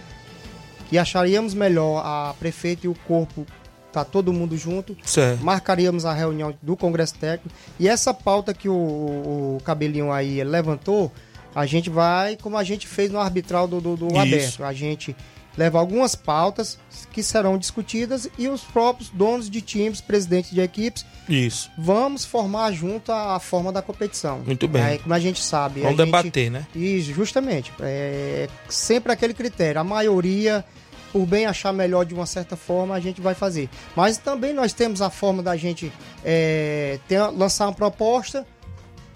que 0.89 0.97
acharíamos 0.99 1.55
melhor 1.55 2.03
a 2.05 2.35
prefeita 2.39 2.87
e 2.87 2.89
o 2.89 2.95
corpo 3.07 3.47
tá 3.93 4.05
todo 4.05 4.33
mundo 4.33 4.57
junto. 4.57 4.97
Certo. 5.05 5.45
Marcaríamos 5.45 6.05
a 6.07 6.13
reunião 6.13 6.55
do 6.63 6.77
Congresso 6.77 7.15
Técnico. 7.15 7.55
E 7.79 7.87
essa 7.87 8.15
pauta 8.15 8.55
que 8.55 8.69
o, 8.69 8.75
o 8.75 9.59
Cabelinho 9.65 10.11
aí 10.11 10.43
levantou, 10.43 11.13
a 11.55 11.67
gente 11.67 11.91
vai, 11.91 12.37
como 12.37 12.57
a 12.57 12.65
gente 12.65 12.87
fez 12.87 13.11
no 13.11 13.21
arbitral 13.21 13.69
do, 13.69 13.81
do, 13.81 13.97
do 13.97 14.19
aberto, 14.19 14.65
a 14.65 14.73
gente 14.73 15.15
leva 15.57 15.79
algumas 15.79 16.15
pautas 16.15 16.79
que 17.13 17.23
serão 17.23 17.59
discutidas 17.59 18.29
e 18.39 18.49
os 18.49 18.63
próprios 18.63 19.11
donos 19.11 19.51
de 19.51 19.61
times, 19.61 20.01
presidentes 20.01 20.51
de 20.51 20.61
equipes, 20.61 21.05
Isso. 21.29 21.71
vamos 21.77 22.25
formar 22.25 22.73
junto 22.73 23.13
a, 23.13 23.37
a 23.37 23.41
forma 23.41 23.71
da 23.71 23.83
competição. 23.83 24.41
Muito 24.47 24.67
bem. 24.67 24.83
Aí, 24.83 24.99
como 24.99 25.13
a 25.15 25.19
gente 25.19 25.43
sabe. 25.43 25.81
Vamos 25.81 25.97
gente- 25.97 26.07
debater, 26.07 26.51
né? 26.51 26.67
Isso, 26.75 27.13
justamente. 27.13 27.73
É 27.81 28.49
sempre 28.69 29.13
aquele 29.13 29.35
critério. 29.35 29.81
A 29.81 29.85
maioria, 29.85 30.65
por 31.13 31.27
bem 31.27 31.45
achar 31.45 31.73
melhor 31.73 32.05
de 32.07 32.15
uma 32.15 32.25
certa 32.27 32.57
forma, 32.57 32.95
a 32.95 33.01
gente 33.01 33.21
vai 33.21 33.35
fazer. 33.35 33.69
Mas 33.95 34.17
também 34.17 34.55
nós 34.55 34.73
temos 34.73 35.03
a 35.03 35.11
forma 35.11 35.43
da 35.43 35.57
gente 35.57 35.93
é, 36.25 36.99
ter, 37.07 37.21
lançar 37.29 37.67
uma 37.67 37.75
proposta 37.75 38.47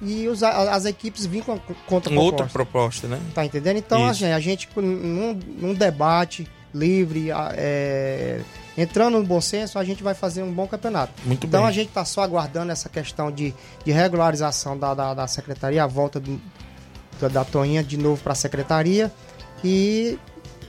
e 0.01 0.28
os, 0.28 0.42
as 0.42 0.84
equipes 0.84 1.24
vir 1.26 1.42
com 1.42 1.53
a 1.55 1.59
contra 1.86 2.12
Outra 2.18 2.47
proposta, 2.47 3.07
né? 3.09 3.20
Tá 3.34 3.44
entendendo? 3.44 3.78
Então, 3.78 4.05
a 4.07 4.11
Isso. 4.11 4.20
gente, 4.20 4.32
a 4.32 4.40
gente 4.40 4.68
num, 4.76 5.32
num 5.34 5.74
debate 5.74 6.47
livre, 6.74 7.30
é, 7.55 8.40
entrando 8.76 9.18
no 9.18 9.24
bom 9.24 9.40
senso, 9.40 9.78
a 9.78 9.84
gente 9.84 10.03
vai 10.03 10.12
fazer 10.14 10.42
um 10.42 10.53
bom 10.53 10.66
campeonato. 10.66 11.12
Muito 11.24 11.47
então, 11.47 11.61
bem. 11.62 11.68
a 11.70 11.72
gente 11.72 11.88
está 11.88 12.05
só 12.05 12.22
aguardando 12.22 12.70
essa 12.70 12.88
questão 12.90 13.30
de, 13.32 13.55
de 13.84 13.92
regularização 13.92 14.78
da, 14.78 14.92
da, 14.92 15.14
da 15.14 15.26
secretaria, 15.26 15.82
a 15.82 15.86
volta 15.86 16.20
do- 16.20 16.40
da, 17.18 17.28
da 17.28 17.44
Toinha 17.44 17.82
de 17.82 17.97
novo 17.97 18.22
para 18.22 18.32
a 18.32 18.36
secretaria. 18.36 19.11
E 19.64 20.18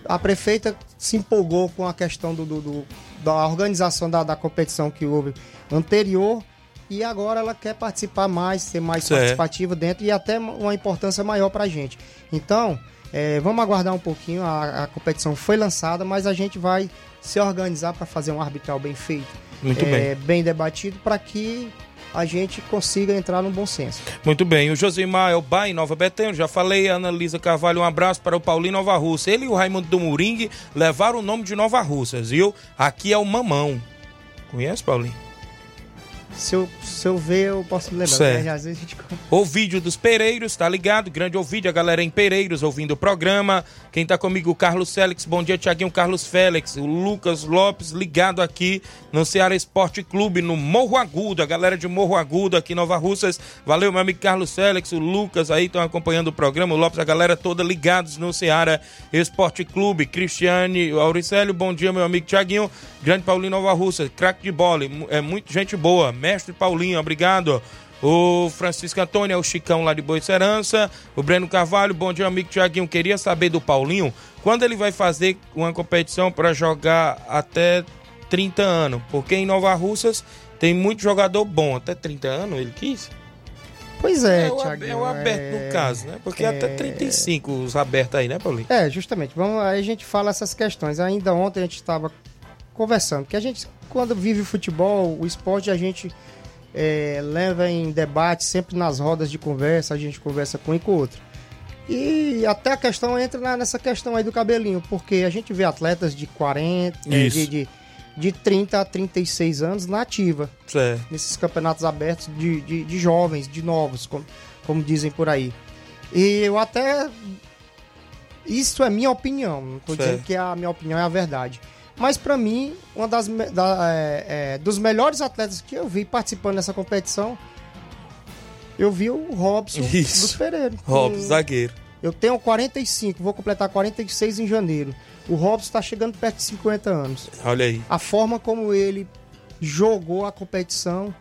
a 0.05 0.17
prefeita 0.17 0.73
se 0.97 1.17
empolgou 1.17 1.67
com 1.69 1.85
a 1.85 1.93
questão 1.93 2.33
do, 2.33 2.45
do- 2.45 2.61
do- 2.61 2.85
da 3.21 3.45
organização 3.45 4.09
da, 4.09 4.23
da 4.23 4.35
competição 4.37 4.89
que 4.89 5.05
houve 5.05 5.33
anterior. 5.69 6.41
E 6.89 7.03
agora 7.03 7.39
ela 7.41 7.53
quer 7.53 7.75
participar 7.75 8.27
mais, 8.27 8.61
ser 8.61 8.79
mais 8.79 9.03
Certo. 9.03 9.19
participativa 9.19 9.75
dentro 9.75 10.05
e 10.05 10.11
até 10.11 10.39
uma 10.39 10.73
importância 10.73 11.23
maior 11.23 11.49
para 11.49 11.65
a 11.65 11.67
gente. 11.67 11.97
Então, 12.31 12.79
é, 13.11 13.39
vamos 13.39 13.61
aguardar 13.61 13.93
um 13.93 13.99
pouquinho. 13.99 14.41
A, 14.43 14.83
a 14.83 14.87
competição 14.87 15.35
foi 15.35 15.57
lançada, 15.57 16.05
mas 16.05 16.25
a 16.25 16.33
gente 16.33 16.57
vai 16.57 16.89
se 17.21 17.39
organizar 17.39 17.93
para 17.93 18.05
fazer 18.05 18.31
um 18.31 18.41
arbitral 18.41 18.79
bem 18.79 18.95
feito, 18.95 19.27
Muito 19.61 19.83
é, 19.83 20.15
bem. 20.15 20.15
bem 20.15 20.43
debatido, 20.43 20.97
para 21.03 21.17
que 21.19 21.69
a 22.13 22.23
gente 22.23 22.61
consiga 22.61 23.13
entrar 23.13 23.41
num 23.41 23.51
bom 23.51 23.65
senso. 23.65 24.01
Muito 24.23 24.45
bem, 24.45 24.71
o 24.71 24.75
Josimar 24.75 25.31
Elba 25.31 25.67
em 25.67 25.73
Nova 25.73 25.93
Betânia, 25.93 26.33
já 26.33 26.47
falei, 26.47 26.87
a 26.87 26.95
Ana 26.95 27.11
Lisa 27.11 27.37
Carvalho, 27.37 27.81
um 27.81 27.83
abraço 27.83 28.21
para 28.21 28.35
o 28.35 28.39
Paulinho 28.39 28.71
Nova 28.73 28.95
Russa. 28.95 29.29
Ele 29.29 29.43
e 29.45 29.47
o 29.49 29.53
Raimundo 29.53 29.89
do 29.89 29.99
Moringue 29.99 30.49
levaram 30.73 31.19
o 31.19 31.21
nome 31.21 31.43
de 31.43 31.53
Nova 31.53 31.81
Russas, 31.81 32.29
viu? 32.29 32.55
Aqui 32.77 33.11
é 33.11 33.17
o 33.17 33.25
Mamão. 33.25 33.81
Conhece, 34.49 34.81
Paulinho? 34.83 35.26
Se 36.37 36.55
eu, 36.55 36.69
se 36.83 37.07
eu 37.07 37.17
ver, 37.17 37.47
eu 37.47 37.65
posso 37.67 37.91
me 37.91 37.99
lembrar. 37.99 38.15
Certo. 38.15 38.43
né? 38.43 38.51
Às 38.51 38.63
vezes 38.63 38.77
a 38.77 38.81
gente... 38.81 38.95
O 39.31 39.43
vídeo 39.43 39.81
dos 39.81 39.97
Pereiros, 39.97 40.55
tá 40.55 40.69
ligado? 40.69 41.09
Grande 41.09 41.35
ouvido, 41.35 41.67
a 41.67 41.71
galera 41.71 42.03
em 42.03 42.09
Pereiros 42.11 42.61
ouvindo 42.61 42.91
o 42.91 42.97
programa. 42.97 43.65
Quem 43.91 44.05
tá 44.05 44.17
comigo, 44.17 44.51
o 44.51 44.55
Carlos 44.55 44.93
Félix. 44.93 45.25
Bom 45.25 45.41
dia, 45.41 45.57
Tiaguinho 45.57 45.89
Carlos 45.89 46.27
Félix. 46.27 46.75
O 46.75 46.85
Lucas 46.85 47.43
Lopes 47.43 47.89
ligado 47.89 48.41
aqui 48.41 48.83
no 49.11 49.25
Ceará 49.25 49.55
Esporte 49.55 50.03
Clube, 50.03 50.41
no 50.41 50.55
Morro 50.55 50.95
Agudo. 50.95 51.41
A 51.41 51.45
galera 51.45 51.75
de 51.75 51.87
Morro 51.87 52.15
Agudo 52.15 52.55
aqui 52.55 52.73
em 52.73 52.75
Nova 52.75 52.97
Russas. 52.97 53.39
Valeu, 53.65 53.91
meu 53.91 53.99
amigo 53.99 54.19
Carlos 54.19 54.53
Félix. 54.53 54.91
O 54.91 54.99
Lucas 54.99 55.49
aí 55.49 55.65
estão 55.65 55.81
acompanhando 55.81 56.27
o 56.27 56.31
programa. 56.31 56.75
O 56.75 56.77
Lopes, 56.77 56.99
a 56.99 57.03
galera 57.03 57.35
toda 57.35 57.63
ligados 57.63 58.17
no 58.17 58.31
Ceará 58.31 58.79
Esporte 59.11 59.65
Clube. 59.65 60.05
Cristiane 60.05 60.91
Auricélio, 60.91 61.53
bom 61.53 61.73
dia, 61.73 61.91
meu 61.91 62.03
amigo 62.03 62.27
Tiaguinho. 62.27 62.69
Grande 63.01 63.23
Paulinho 63.23 63.51
Nova 63.51 63.73
Russa, 63.73 64.09
craque 64.15 64.43
de 64.43 64.51
bola. 64.51 64.83
É 65.09 65.21
muito 65.21 65.51
gente 65.51 65.75
boa. 65.75 66.11
Mestre 66.27 66.51
Paulinho, 66.51 66.99
obrigado. 66.99 67.61
O 68.03 68.49
Francisco 68.49 68.99
Antônio 68.99 69.33
é 69.33 69.37
o 69.37 69.41
Chicão 69.43 69.85
lá 69.85 69.93
de 69.93 70.01
Boicerança. 70.01 70.91
O 71.15 71.23
Breno 71.23 71.47
Carvalho, 71.47 71.93
bom 71.93 72.11
dia, 72.11 72.27
amigo 72.27 72.49
Tiaguinho. 72.49 72.85
Queria 72.85 73.17
saber 73.17 73.47
do 73.49 73.61
Paulinho 73.61 74.13
quando 74.43 74.63
ele 74.63 74.75
vai 74.75 74.91
fazer 74.91 75.37
uma 75.55 75.71
competição 75.71 76.29
para 76.29 76.53
jogar 76.53 77.17
até 77.29 77.81
30 78.29 78.61
anos. 78.61 79.01
Porque 79.09 79.35
em 79.35 79.45
Nova 79.45 79.73
Russas 79.73 80.21
tem 80.59 80.73
muito 80.73 81.01
jogador 81.01 81.45
bom. 81.45 81.77
Até 81.77 81.95
30 81.95 82.27
anos 82.27 82.59
ele 82.59 82.71
quis? 82.75 83.09
Pois 84.01 84.25
é, 84.25 84.47
É 84.47 84.51
o, 84.51 84.61
é 84.83 84.95
o 84.95 85.05
aberto 85.05 85.39
é- 85.55 85.65
no 85.67 85.71
caso, 85.71 86.07
né? 86.07 86.17
Porque 86.25 86.43
é- 86.43 86.49
até 86.49 86.67
35 86.75 87.53
os 87.53 87.75
abertos 87.77 88.15
aí, 88.19 88.27
né, 88.27 88.37
Paulinho? 88.37 88.67
É, 88.69 88.89
justamente. 88.89 89.31
Vamos, 89.33 89.63
aí 89.63 89.79
a 89.79 89.83
gente 89.83 90.03
fala 90.03 90.29
essas 90.29 90.53
questões. 90.53 90.99
Ainda 90.99 91.33
ontem 91.33 91.61
a 91.61 91.63
gente 91.63 91.77
estava 91.77 92.11
conversando, 92.73 93.25
que 93.25 93.35
a 93.35 93.39
gente, 93.39 93.65
quando 93.87 94.13
vive 94.15 94.41
o 94.41 94.45
futebol, 94.45 95.17
o 95.19 95.25
esporte, 95.25 95.71
a 95.71 95.77
gente 95.77 96.11
é, 96.73 97.19
leva 97.23 97.69
em 97.69 97.91
debate, 97.91 98.43
sempre 98.43 98.77
nas 98.77 98.99
rodas 98.99 99.31
de 99.31 99.37
conversa, 99.37 99.93
a 99.93 99.97
gente 99.97 100.19
conversa 100.19 100.57
com 100.57 100.71
um 100.71 100.75
e 100.75 100.79
com 100.79 100.91
o 100.91 100.95
outro. 100.95 101.19
E 101.89 102.45
até 102.45 102.73
a 102.73 102.77
questão 102.77 103.17
entra 103.17 103.39
na- 103.39 103.55
nessa 103.57 103.79
questão 103.79 104.15
aí 104.15 104.23
do 104.23 104.31
cabelinho, 104.31 104.83
porque 104.89 105.23
a 105.25 105.29
gente 105.29 105.53
vê 105.53 105.63
atletas 105.63 106.13
de 106.15 106.27
40, 106.27 106.99
é, 107.09 107.17
Isso. 107.27 107.37
de, 107.37 107.47
de 107.47 107.69
de 108.19 108.31
30 108.31 108.81
a 108.81 108.83
36 108.83 109.61
anos 109.61 109.85
na 109.85 110.01
ativa. 110.01 110.49
Certo. 110.65 111.05
Nesses 111.11 111.37
campeonatos 111.37 111.85
abertos 111.85 112.27
de, 112.35 112.61
de, 112.61 112.83
de 112.83 112.97
jovens, 112.97 113.47
de 113.47 113.61
novos, 113.61 114.07
como, 114.07 114.25
como 114.65 114.81
dizem 114.81 115.11
por 115.11 115.29
aí. 115.29 115.53
E 116.11 116.39
eu 116.41 116.57
até. 116.57 117.07
Isso 118.45 118.81
é 118.81 118.89
minha 118.89 119.11
opinião, 119.11 119.61
não 119.61 119.79
tô 119.79 119.93
Certo. 119.95 120.09
dizendo 120.09 120.23
que 120.25 120.35
a 120.35 120.55
minha 120.55 120.69
opinião 120.69 120.97
é 120.97 121.03
a 121.03 121.07
verdade. 121.09 121.61
Mas 121.97 122.15
pra 122.17 122.37
mim, 122.37 122.73
uma 122.95 123.07
das 123.07 123.27
da- 123.27 123.89
é, 123.91 124.25
é, 124.27 124.57
dos 124.59 124.77
melhores 124.77 125.19
atletas 125.21 125.61
que 125.61 125.75
eu 125.75 125.87
vi 125.87 126.05
participando 126.05 126.55
dessa 126.57 126.73
competição, 126.73 127.37
eu 128.77 128.91
vi 128.91 129.09
o 129.09 129.33
Robson 129.33 129.81
Isso. 129.93 130.21
dos 130.21 130.35
Pereira. 130.35 130.73
Robson, 130.85 131.21
zagueiro. 131.21 131.73
eu 132.01 132.13
tenho 132.13 132.37
45, 132.39 133.21
vou 133.23 133.33
completar 133.33 133.67
46 133.69 134.39
em 134.39 134.47
janeiro. 134.47 134.93
O 135.27 135.35
Robson 135.35 135.65
está 135.67 135.81
chegando 135.81 136.17
perto 136.17 136.37
de 136.37 136.43
50 136.43 136.89
anos. 136.89 137.29
Olha 137.43 137.65
aí. 137.65 137.81
A 137.89 137.97
forma 137.99 138.39
como 138.39 138.73
ele 138.73 139.07
jogou 139.59 140.25
a 140.25 140.31
competição, 140.31 141.13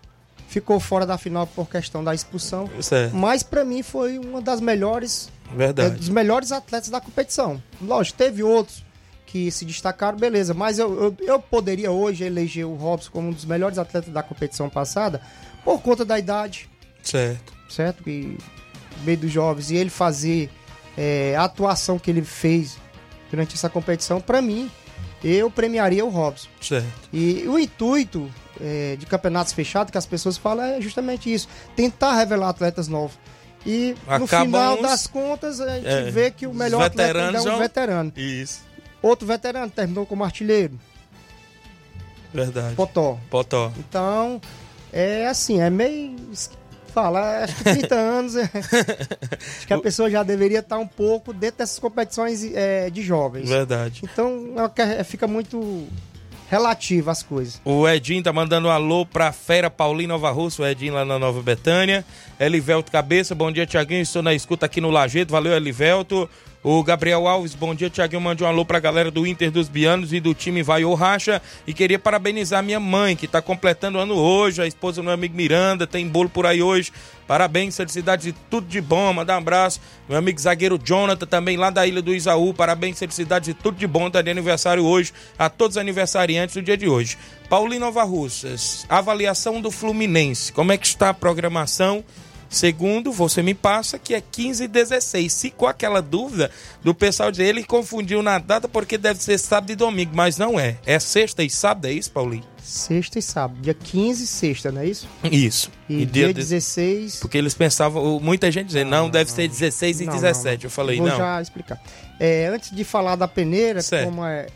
ficou 0.46 0.78
fora 0.78 1.04
da 1.06 1.16
final 1.18 1.46
por 1.46 1.68
questão 1.68 2.04
da 2.04 2.14
expulsão. 2.14 2.68
Certo. 2.82 3.16
Mas 3.16 3.42
pra 3.42 3.64
mim 3.64 3.82
foi 3.82 4.18
uma 4.18 4.40
das 4.42 4.60
melhores, 4.60 5.28
Verdade. 5.52 5.94
é, 5.94 5.98
dos 5.98 6.08
melhores 6.10 6.52
atletas 6.52 6.90
da 6.90 7.00
competição. 7.00 7.60
Lógico, 7.80 8.18
teve 8.18 8.42
outros 8.42 8.84
que 9.26 9.50
se 9.50 9.64
destacaram, 9.64 10.16
beleza. 10.16 10.54
Mas 10.54 10.78
eu, 10.78 11.02
eu, 11.02 11.16
eu 11.26 11.38
poderia 11.40 11.90
hoje 11.90 12.24
eleger 12.24 12.64
o 12.66 12.74
Robson 12.76 13.10
como 13.12 13.28
um 13.28 13.32
dos 13.32 13.44
melhores 13.44 13.76
atletas 13.76 14.12
da 14.12 14.22
competição 14.22 14.70
passada 14.70 15.20
por 15.64 15.82
conta 15.82 16.04
da 16.04 16.18
idade 16.18 16.68
Certo. 17.02 17.52
certo? 17.68 18.08
E 18.08 18.38
meio 19.02 19.18
dos 19.18 19.30
jovens, 19.32 19.70
e 19.70 19.76
ele 19.76 19.90
fazer 19.90 20.48
é, 20.96 21.34
a 21.36 21.44
atuação 21.44 21.98
que 21.98 22.10
ele 22.10 22.22
fez 22.22 22.78
durante 23.30 23.54
essa 23.54 23.68
competição, 23.68 24.20
pra 24.20 24.40
mim, 24.40 24.70
eu 25.22 25.50
premiaria 25.50 26.04
o 26.04 26.08
Robson. 26.08 26.48
Certo. 26.60 26.86
E 27.12 27.44
o 27.48 27.58
intuito 27.58 28.30
é, 28.60 28.96
de 28.96 29.04
campeonatos 29.06 29.52
fechados 29.52 29.90
que 29.90 29.98
as 29.98 30.06
pessoas 30.06 30.36
falam 30.36 30.64
é 30.64 30.80
justamente 30.80 31.32
isso: 31.32 31.48
tentar 31.74 32.14
revelar 32.16 32.48
atletas 32.48 32.88
novos. 32.88 33.18
E 33.66 33.94
no 34.20 34.26
final 34.28 34.76
uns- 34.76 34.82
das 34.82 35.06
contas, 35.08 35.60
a 35.60 35.74
gente 35.74 35.86
É, 35.88 36.10
vê 36.10 36.30
que 36.30 36.46
o 36.46 36.54
melhor 36.54 36.82
atleta 36.82 37.18
é 37.18 37.40
um 37.40 37.58
veterano. 37.58 38.12
Isso. 38.16 38.60
Outro 39.02 39.26
veterano 39.26 39.70
terminou 39.70 40.04
como 40.06 40.24
artilheiro, 40.24 40.78
Verdade. 42.32 42.74
Potó. 42.74 43.18
Potó. 43.30 43.72
Então, 43.78 44.40
é 44.92 45.26
assim, 45.26 45.60
é 45.60 45.70
meio. 45.70 46.16
Fala, 46.92 47.44
acho 47.44 47.54
que 47.56 47.64
30 47.64 47.94
anos. 47.96 48.36
é- 48.36 48.50
acho 48.52 49.66
que 49.66 49.72
a 49.72 49.78
pessoa 49.78 50.10
já 50.10 50.22
deveria 50.22 50.60
estar 50.60 50.78
um 50.78 50.86
pouco 50.86 51.32
dentro 51.32 51.58
dessas 51.58 51.78
competições 51.78 52.42
é, 52.54 52.88
de 52.90 53.02
jovens. 53.02 53.48
Verdade. 53.48 54.00
Então, 54.02 54.54
é 54.76 55.00
é- 55.00 55.04
fica 55.04 55.26
muito 55.26 55.86
relativo 56.48 57.10
as 57.10 57.22
coisas. 57.22 57.60
O 57.64 57.86
Edinho 57.88 58.22
tá 58.22 58.32
mandando 58.32 58.68
um 58.68 58.70
alô 58.70 59.04
pra 59.04 59.32
Fera 59.32 59.68
Paulinho 59.68 60.08
Nova 60.08 60.30
Russa, 60.30 60.62
o 60.62 60.66
Edinho 60.66 60.94
lá 60.94 61.04
na 61.04 61.18
Nova 61.18 61.42
Betânia. 61.42 62.04
Elivelto 62.40 62.90
Cabeça, 62.92 63.34
bom 63.34 63.50
dia, 63.52 63.66
Tiaguinho. 63.66 64.00
Estou 64.02 64.22
na 64.22 64.32
escuta 64.34 64.64
aqui 64.66 64.80
no 64.80 64.90
Lajeito. 64.90 65.32
Valeu, 65.32 65.54
Elivelto. 65.54 66.28
O 66.68 66.82
Gabriel 66.82 67.28
Alves, 67.28 67.54
bom 67.54 67.72
dia, 67.76 67.88
Tiaguinho. 67.88 68.20
Mande 68.20 68.42
um 68.42 68.46
alô 68.48 68.64
pra 68.64 68.80
galera 68.80 69.08
do 69.08 69.24
Inter 69.24 69.52
dos 69.52 69.68
Bianos 69.68 70.12
e 70.12 70.18
do 70.18 70.34
time 70.34 70.64
Vai 70.64 70.84
ou 70.84 70.96
Racha. 70.96 71.40
E 71.64 71.72
queria 71.72 71.96
parabenizar 71.96 72.60
minha 72.60 72.80
mãe, 72.80 73.14
que 73.14 73.28
tá 73.28 73.40
completando 73.40 74.00
ano 74.00 74.16
hoje. 74.16 74.60
A 74.60 74.66
esposa 74.66 75.00
do 75.00 75.04
meu 75.04 75.12
amigo 75.12 75.36
Miranda, 75.36 75.86
tem 75.86 76.08
bolo 76.08 76.28
por 76.28 76.44
aí 76.44 76.60
hoje. 76.60 76.92
Parabéns, 77.24 77.76
felicidades 77.76 78.26
e 78.26 78.32
tudo 78.50 78.66
de 78.66 78.80
bom. 78.80 79.12
Mandar 79.12 79.36
um 79.36 79.38
abraço. 79.38 79.80
Meu 80.08 80.18
amigo 80.18 80.40
zagueiro 80.40 80.76
Jonathan, 80.76 81.24
também 81.24 81.56
lá 81.56 81.70
da 81.70 81.86
Ilha 81.86 82.02
do 82.02 82.12
Isaú. 82.12 82.52
Parabéns, 82.52 82.98
felicidades 82.98 83.48
e 83.48 83.54
tudo 83.54 83.78
de 83.78 83.86
bom. 83.86 84.10
Tá 84.10 84.20
de 84.20 84.30
aniversário 84.32 84.84
hoje. 84.84 85.12
A 85.38 85.48
todos 85.48 85.76
os 85.76 85.80
aniversariantes 85.80 86.56
do 86.56 86.62
dia 86.62 86.76
de 86.76 86.88
hoje. 86.88 87.16
Paulinho 87.48 87.82
Nova 87.82 88.02
Russas, 88.02 88.84
avaliação 88.88 89.60
do 89.60 89.70
Fluminense. 89.70 90.52
Como 90.52 90.72
é 90.72 90.76
que 90.76 90.86
está 90.88 91.10
a 91.10 91.14
programação? 91.14 92.02
Segundo, 92.56 93.12
você 93.12 93.42
me 93.42 93.52
passa 93.52 93.98
que 93.98 94.14
é 94.14 94.20
15 94.20 94.64
e 94.64 94.68
16. 94.68 95.30
Se 95.30 95.50
com 95.50 95.66
aquela 95.66 96.00
dúvida 96.00 96.50
do 96.82 96.94
pessoal 96.94 97.30
dizer, 97.30 97.44
ele 97.44 97.62
confundiu 97.62 98.22
na 98.22 98.38
data 98.38 98.66
porque 98.66 98.96
deve 98.96 99.22
ser 99.22 99.36
sábado 99.36 99.70
e 99.72 99.76
domingo, 99.76 100.12
mas 100.14 100.38
não 100.38 100.58
é. 100.58 100.78
É 100.86 100.98
sexta 100.98 101.44
e 101.44 101.50
sábado, 101.50 101.86
é 101.86 101.92
isso, 101.92 102.10
Paulinho? 102.10 102.44
Sexta 102.62 103.18
e 103.18 103.22
sábado. 103.22 103.60
Dia 103.60 103.74
15 103.74 104.24
e 104.24 104.26
sexta, 104.26 104.72
não 104.72 104.80
é 104.80 104.86
isso? 104.86 105.06
Isso. 105.30 105.70
E, 105.86 106.06
dia 106.06 106.32
16. 106.32 107.16
Porque 107.16 107.36
eles 107.36 107.52
pensavam, 107.52 108.18
muita 108.20 108.50
gente 108.50 108.68
dizendo, 108.68 108.88
não, 108.90 109.10
deve 109.10 109.30
ser 109.30 109.46
16 109.48 110.00
e 110.00 110.04
Não, 110.06 110.14
17. 110.14 110.64
não, 110.64 110.66
Eu 110.66 110.70
falei, 110.70 110.96
Vou 110.96 111.08
não. 111.08 111.16
já 111.16 111.42
explicar. 111.42 111.78
É, 112.18 112.46
antes 112.46 112.70
de 112.74 112.84
falar 112.84 113.16
da 113.16 113.28
peneira, 113.28 113.82
Certo. 113.82 114.06
como 114.06 114.24
é 114.24 114.46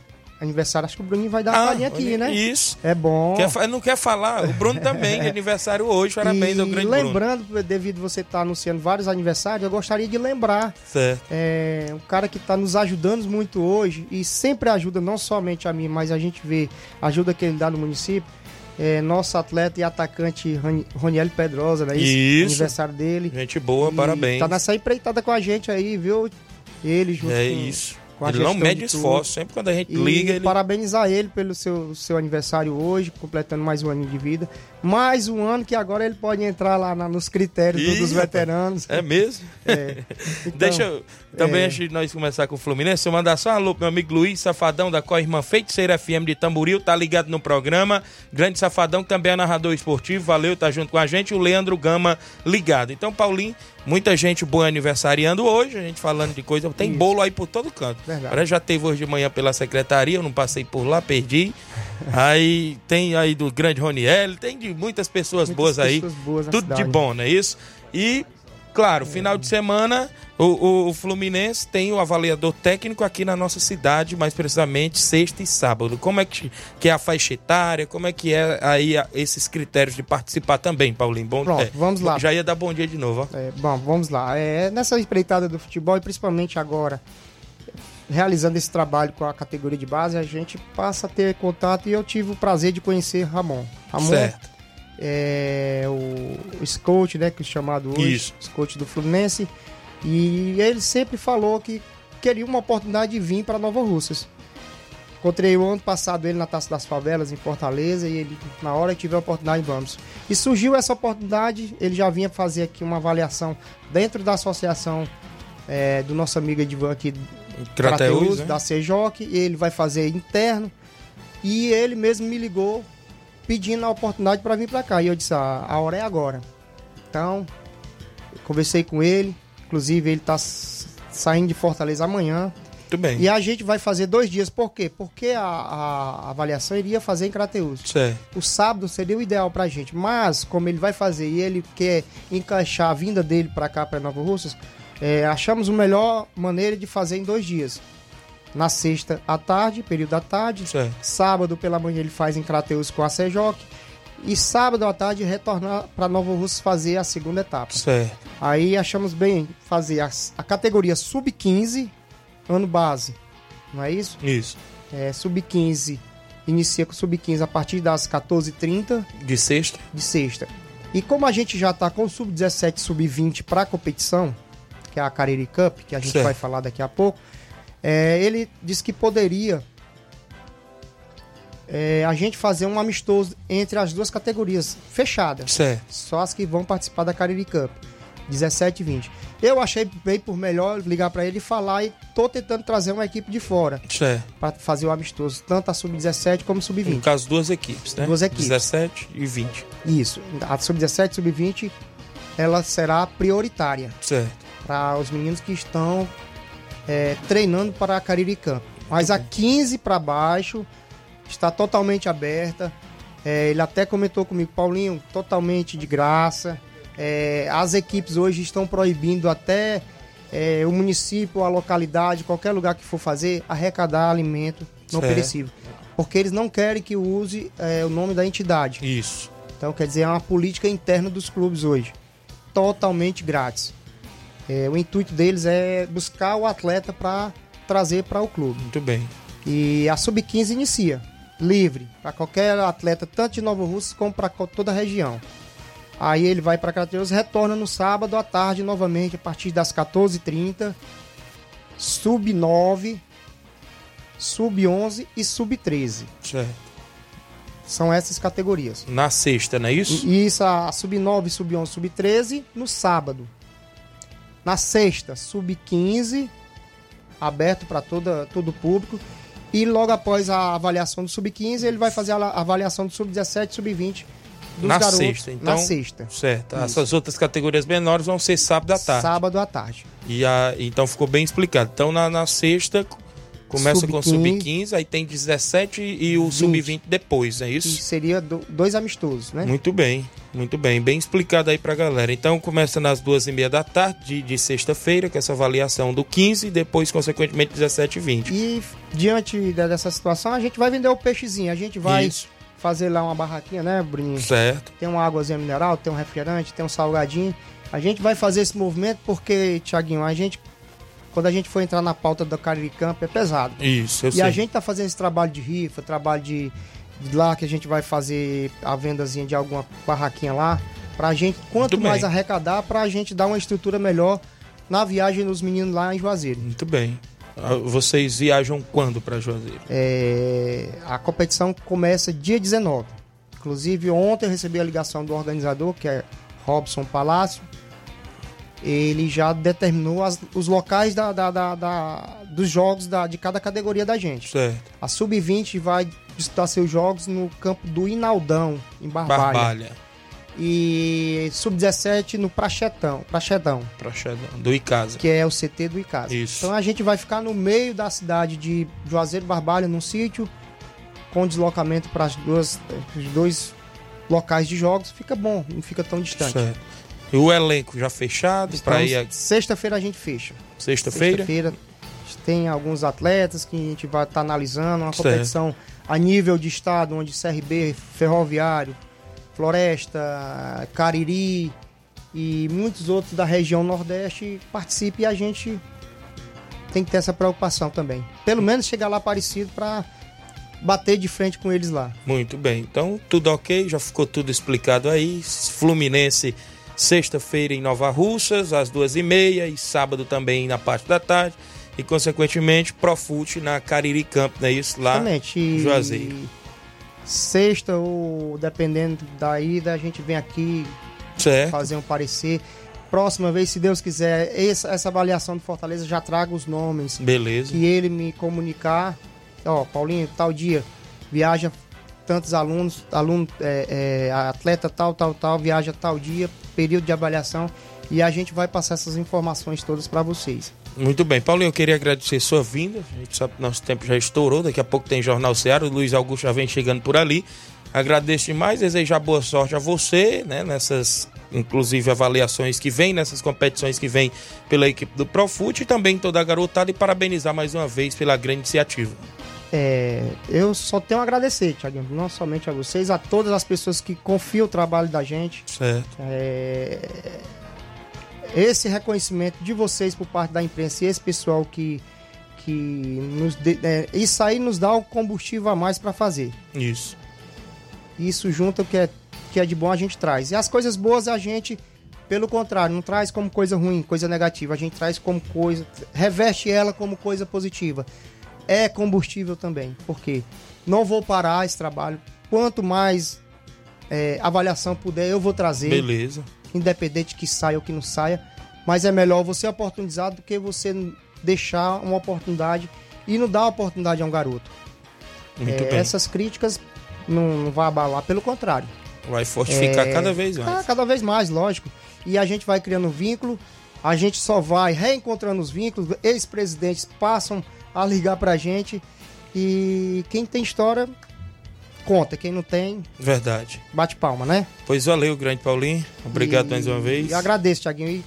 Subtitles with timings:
[0.41, 2.32] aniversário, acho que o Bruninho vai dar uma Ah, palhinha aqui, né?
[2.32, 2.78] Isso.
[2.82, 3.34] É bom.
[3.36, 4.45] Quer não quer falar?
[4.45, 6.14] O Bruno também, de aniversário hoje.
[6.14, 7.05] Parabéns e ao grande Bruno.
[7.07, 11.22] lembrando, devido você estar anunciando vários aniversários, eu gostaria de lembrar Certo.
[11.30, 15.72] é, um cara que está nos ajudando muito hoje e sempre ajuda não somente a
[15.72, 16.68] mim, mas a gente vê
[17.03, 18.30] a ajuda que ele dá no município.
[18.78, 20.59] É, nosso atleta e atacante
[20.95, 21.95] Roniel Pedrosa, né?
[21.99, 22.47] Isso.
[22.55, 23.30] Aniversário dele.
[23.34, 24.38] Gente boa, E parabéns.
[24.38, 26.30] Tá nessa empreitada com a gente aí, viu?
[26.82, 27.97] Ele junto É com, isso.
[28.21, 29.33] Com Ele não mede esforço.
[29.33, 30.45] Sempre quando a gente E liga, ele.
[30.45, 34.49] parabenizar ele pelo seu, seu aniversário hoje, completando mais um ano de vida.
[34.83, 38.87] Mais um ano que agora ele pode entrar lá na- nos critérios Ih, dos veteranos.
[38.89, 39.47] É mesmo?
[39.66, 39.99] É.
[40.47, 41.05] Então, Deixa eu.
[41.37, 41.66] Também é.
[41.66, 44.12] antes de nós começar com o Fluminense, eu mandar só um alô pro meu amigo
[44.14, 48.03] Luiz Safadão da Corrimã Feiticeira FM de Tamboril, tá ligado no programa.
[48.33, 51.33] Grande Safadão, também é narrador esportivo, valeu, tá junto com a gente.
[51.35, 52.93] O Leandro Gama ligado.
[52.93, 53.55] Então, Paulinho,
[53.87, 56.68] muita gente boa aniversariando hoje, a gente falando de coisa.
[56.70, 56.99] Tem Isso.
[56.99, 57.99] bolo aí por todo canto.
[58.05, 58.26] Verdade.
[58.26, 61.53] Agora já teve hoje de manhã pela secretaria, eu não passei por lá, perdi.
[62.14, 66.01] Aí tem aí do grande Roniel, tem de muitas pessoas Muitas boas aí.
[66.01, 66.91] pessoas boas na Tudo de cidade.
[66.91, 67.57] bom, não é isso?
[67.93, 68.25] E,
[68.73, 70.09] claro, final de semana,
[70.39, 75.43] o, o- o Fluminense tem o avaliador técnico aqui na nossa cidade, mais precisamente sexta
[75.43, 75.99] e sábado.
[75.99, 77.87] Como é que, que é a faixa etária?
[77.87, 81.27] Como é que é aí a- esses critérios de participar também, Paulinho?
[81.27, 82.18] Bom, Pronto, é, vamos lá.
[82.18, 83.37] Já ia dar bom dia de novo, ó.
[83.37, 84.37] É, bom, vamos lá.
[84.39, 87.01] É, nessa empreitada do futebol, e principalmente agora,
[88.09, 91.93] realizando esse trabalho com a categoria de base, a gente passa a ter contato e
[91.93, 93.64] eu tive o prazer de conhecer Ramon.
[93.93, 94.49] Ramon Certo.
[95.01, 98.34] É o, o scout, né, que é chamado hoje, Isso.
[98.40, 99.48] scout do Fluminense,
[100.05, 101.80] e ele sempre falou que
[102.20, 104.28] queria uma oportunidade de vir para Nova Russas.
[105.18, 108.94] Encontrei o ano passado ele na Taça das Favelas, em Fortaleza, e ele, na hora
[108.94, 109.98] que tiver a oportunidade, vamos.
[110.28, 113.57] E surgiu essa oportunidade, ele já vinha fazer aqui uma avaliação
[113.92, 115.07] dentro da associação
[115.68, 117.12] é, do nosso amigo Edvan aqui,
[117.76, 118.44] Crateus, Crateus, né?
[118.46, 120.72] da CEJOC, ele vai fazer interno,
[121.44, 122.82] e ele mesmo me ligou
[123.51, 125.03] pedindo a oportunidade para vir para cá.
[125.03, 126.40] E eu disse, ah, a hora é agora.
[127.09, 127.44] Então,
[128.44, 129.34] conversei com ele,
[129.66, 132.53] inclusive ele está saindo de Fortaleza amanhã.
[132.82, 133.18] Muito bem.
[133.18, 134.48] E a gente vai fazer dois dias.
[134.48, 134.88] Por quê?
[134.88, 137.80] Porque a, a avaliação iria fazer em Crateus.
[137.84, 138.38] Certo.
[138.38, 139.96] O sábado seria o ideal pra gente.
[139.96, 143.98] Mas, como ele vai fazer e ele quer encaixar a vinda dele pra cá, pra
[143.98, 144.57] Nova Russas,
[145.01, 147.80] é, achamos a melhor maneira de fazer em dois dias.
[148.55, 150.66] Na sexta à tarde, período da tarde.
[150.66, 150.92] Certo.
[151.03, 153.57] Sábado pela manhã ele faz em Crateus com a Sejoc.
[154.24, 157.72] E sábado à tarde retornar para Nova Russa fazer a segunda etapa.
[157.72, 158.16] Certo.
[158.40, 161.88] Aí achamos bem fazer a, a categoria sub-15,
[162.48, 163.14] ano base.
[163.72, 164.18] Não é isso?
[164.22, 164.59] Isso.
[164.92, 165.98] É, sub-15
[166.46, 169.78] inicia com sub-15 a partir das 14h30 De sexta?
[169.94, 170.48] de sexta.
[170.92, 174.34] E como a gente já está com o sub-17 e sub-20 para a competição,
[174.90, 176.24] que é a Cariri Cup, que a gente Certo.
[176.24, 177.18] vai falar daqui a pouco,
[177.83, 179.62] é, ele disse que poderia
[181.68, 185.47] é, a gente fazer um amistoso entre as duas categorias, fechada.
[185.47, 185.83] Certo.
[185.89, 187.70] Só as que vão participar da Cariri Cup,
[188.28, 189.11] 17 e 20.
[189.43, 193.05] Eu achei bem por melhor ligar para ele e falar e tô tentando trazer uma
[193.07, 194.24] equipe de fora Certo.
[194.39, 197.01] para fazer o amistoso, tanto a sub-17 como a No sub-20.
[197.01, 198.05] caso, duas equipes, né?
[198.05, 198.45] Duas equipes.
[198.49, 199.66] 17 e 20.
[199.87, 200.20] Isso.
[200.43, 201.70] A sub-17 e sub-20
[202.37, 204.31] ela será prioritária Certo.
[204.66, 206.07] para os meninos que estão
[206.89, 208.62] é, treinando para a Cariri Camp.
[208.89, 210.66] Mas a 15 para baixo
[211.28, 212.72] está totalmente aberta.
[213.24, 216.59] É, ele até comentou comigo, Paulinho, totalmente de graça.
[216.99, 219.81] É, as equipes hoje estão proibindo até
[220.33, 225.14] é, o município, a localidade, qualquer lugar que for fazer, arrecadar alimento não Certo.
[225.14, 225.53] perecível.
[225.97, 228.81] Porque eles não querem que use é, o nome da entidade.
[228.83, 229.31] Isso.
[229.57, 231.93] Então, quer dizer, é uma política interna dos clubes hoje.
[232.55, 233.74] Totalmente grátis.
[234.51, 237.32] É, o intuito deles é buscar o atleta para
[237.68, 238.61] trazer para o clube.
[238.61, 239.09] Muito bem.
[239.46, 241.01] E a Sub-15 inicia,
[241.40, 245.20] livre, para qualquer atleta, tanto de Nova Russa como para toda a região.
[246.01, 250.74] Aí ele vai para Crateus, retorna no sábado à tarde novamente, a partir das 14h30.
[251.78, 252.98] Sub-9,
[254.18, 256.07] Sub-11 e Sub-13.
[256.24, 256.70] Certo.
[257.64, 258.84] São essas categorias.
[258.88, 260.05] Na sexta, não é isso?
[260.05, 263.28] E Isso, a sub-9, sub-11, sub-13 no sábado.
[264.45, 266.28] Na sexta, sub-15,
[267.20, 268.99] aberto para todo o público.
[269.53, 274.05] E logo após a avaliação do sub-15, ele vai fazer a avaliação do sub-17 sub-20
[274.59, 275.55] dos na garotos sexta, então.
[275.55, 276.07] na sexta.
[276.11, 276.55] Certo.
[276.55, 276.64] Isso.
[276.64, 279.03] Essas outras categorias menores vão ser sábado à tarde.
[279.03, 279.86] Sábado à tarde.
[280.07, 281.70] E a, então ficou bem explicado.
[281.72, 282.86] Então na, na sexta
[283.51, 286.32] começa com Sub-15, sub-15, aí tem 17 e o 20.
[286.34, 287.82] sub-20 depois, é E isso?
[287.82, 289.44] seria do- dois amistosos, né?
[289.44, 290.80] Muito bem, muito bem.
[290.80, 292.12] Bem explicado aí pra galera.
[292.12, 296.05] Então começa nas duas e meia da tarde de, de sexta-feira, com essa avaliação do
[296.05, 298.32] 15 e depois, consequentemente, 17 e 20.
[298.32, 298.62] E
[298.94, 301.53] diante dessa situação, a gente vai vender o peixezinho.
[301.53, 302.28] A gente vai Isso.
[302.59, 304.20] fazer lá uma barraquinha, né, Bruninho?
[304.20, 304.72] Certo.
[304.78, 307.34] Tem uma águazinha mineral, tem um refrigerante, tem um salgadinho.
[307.72, 310.40] A gente vai fazer esse movimento porque, Tiaguinho, a gente,
[311.13, 313.55] quando a gente for entrar na pauta do Cariri Camp, é pesado.
[313.63, 314.23] Isso, eu e sei.
[314.23, 316.53] a gente tá fazendo esse trabalho de rifa, trabalho de,
[317.01, 320.61] de lá que a gente vai fazer a vendazinha de alguma barraquinha lá.
[320.97, 321.89] Pra gente, quanto Muito bem.
[321.91, 324.21] mais arrecadar, pra gente dar uma estrutura melhor
[324.69, 326.41] na viagem dos meninos lá em Juazeiro.
[326.41, 326.99] Muito bem.
[327.37, 329.61] Ah, Vocês viajam quando pra Juazeiro?
[329.69, 332.87] É, a competição começa dia 19.
[333.39, 336.05] Inclusive, ontem eu recebi a ligação do organizador, que é
[336.45, 337.43] Robson Palácio.
[338.63, 343.97] Ele já determinou as- os locais da- da- da- dos jogos de cada categoria da
[343.97, 344.29] gente.
[344.31, 344.61] Certo.
[344.81, 349.23] A Sub-20 vai disputar seus jogos no campo do Inaldão, em Barbalha.
[349.23, 349.71] Barbalha.
[350.39, 354.39] E Sub-17 no Prachetão, Prachedão, Prachedão.
[354.39, 354.99] Do Icasa.
[354.99, 356.15] que é o CT do Icasa.
[356.15, 356.45] Isso.
[356.45, 360.29] Então a gente vai ficar no meio da cidade de Juazeiro Barbalha, num sítio,
[361.13, 362.59] com deslocamento para duas,
[362.97, 363.55] os dois
[364.09, 364.91] locais de jogos.
[364.91, 366.33] Fica bom, não fica tão distante.
[366.33, 366.59] Certo.
[367.13, 370.35] E o elenco já fechado para ir a Sexta-feira a gente fecha.
[370.59, 371.19] sexta-feira?
[371.19, 371.55] Sexta-feira
[372.25, 375.03] tem alguns atletas que a gente vai estar analisando, uma Certo.
[375.09, 375.55] competição
[375.89, 378.77] a nível de estado, onde CRB, Ferroviário,
[379.35, 381.53] Floresta, Cariri
[382.15, 385.59] e muitos outros da região Nordeste participem e a gente
[386.73, 388.05] tem que ter essa preocupação também.
[388.25, 389.85] Pelo menos chegar lá parecido para
[390.63, 391.93] bater de frente com eles lá.
[392.07, 392.61] Muito bem.
[392.61, 395.23] Então, tudo ok, já ficou tudo explicado aí.
[395.23, 396.35] Fluminense,
[396.81, 401.37] sexta-feira em Nova Russas, às duas e meia, e sábado também na parte da tarde.
[401.76, 404.81] E, consequentemente, Profute na Cariri Camp, não é isso?
[404.81, 405.03] Lá
[405.37, 406.16] em Juazeiro.
[407.05, 410.66] Sexta ou dependendo da ida, a gente vem aqui
[411.18, 411.51] Certo.
[411.51, 412.41] fazer um parecer.
[412.91, 416.99] Próxima vez, se Deus quiser, essa, essa avaliação do Fortaleza já traga os nomes.
[416.99, 417.53] Beleza.
[417.53, 418.99] Que ele me comunicar.
[419.45, 420.64] Ó, Paulinho, tal dia,
[421.12, 421.53] viaja
[422.11, 427.49] tantos alunos, aluno, é, é, atleta tal, tal, tal, viaja tal dia, período de avaliação.
[427.89, 430.53] E a gente vai passar essas informações todas para vocês.
[430.77, 431.21] Muito bem.
[431.21, 432.81] Paulinho, eu queria agradecer sua vinda.
[432.97, 434.43] A gente sabe que nosso tempo já estourou.
[434.43, 435.65] Daqui a pouco tem Jornal Seara.
[435.65, 437.25] O Luiz Augusto já vem chegando por ali.
[437.73, 443.79] Agradeço demais, desejar boa sorte a você, né, nessas inclusive avaliações que vem nessas competições
[443.79, 444.11] que vem
[444.49, 448.17] pela equipe do Profute e também toda a garotada e parabenizar mais uma vez pela
[448.17, 448.91] grande iniciativa.
[449.53, 453.80] É, eu só tenho a agradecer, Thiaguinho, não somente a vocês, a todas as pessoas
[453.80, 455.42] que confiam no trabalho da gente.
[455.46, 455.88] Certo.
[455.98, 456.78] É,
[458.34, 461.80] esse reconhecimento de vocês por parte da imprensa e esse pessoal que,
[462.38, 466.32] que nos de, é, isso aí nos dá o combustível a mais para fazer.
[466.55, 466.96] Isso.
[467.98, 468.88] Isso junto o que é,
[469.32, 470.30] que é de bom a gente traz.
[470.30, 471.59] E as coisas boas a gente,
[472.09, 474.55] pelo contrário, não traz como coisa ruim, coisa negativa.
[474.55, 477.84] A gente traz como coisa, reveste ela como coisa positiva.
[478.53, 480.24] É combustível também, porque
[480.66, 482.01] não vou parar esse trabalho.
[482.28, 483.20] Quanto mais
[483.88, 485.70] é, avaliação puder, eu vou trazer.
[485.70, 486.24] Beleza.
[486.53, 488.20] Independente que saia ou que não saia.
[488.66, 490.74] Mas é melhor você oportunizar do que você
[491.22, 492.68] deixar uma oportunidade
[493.07, 494.51] e não dar oportunidade a um garoto.
[495.38, 496.61] Muito É, essas críticas
[497.07, 498.68] não, não vai abalar, pelo contrário.
[499.09, 500.48] Vai fortificar É, cada vez mais.
[500.48, 501.68] ah, cada vez mais, lógico.
[502.05, 503.38] E a gente vai criando vínculo,
[503.82, 507.42] a gente só vai reencontrando os vínculos, ex-presidentes passam
[507.75, 508.83] a ligar pra gente
[509.35, 510.89] e quem tem história
[511.85, 513.61] conta, quem não tem, Verdade.
[513.73, 514.47] bate palma, né?
[514.66, 515.85] Pois valeu, grande Paulinho.
[516.05, 517.11] Obrigado E- mais uma vez.
[517.11, 517.91] E agradeço, Thiaguinho.
[517.91, 518.05] E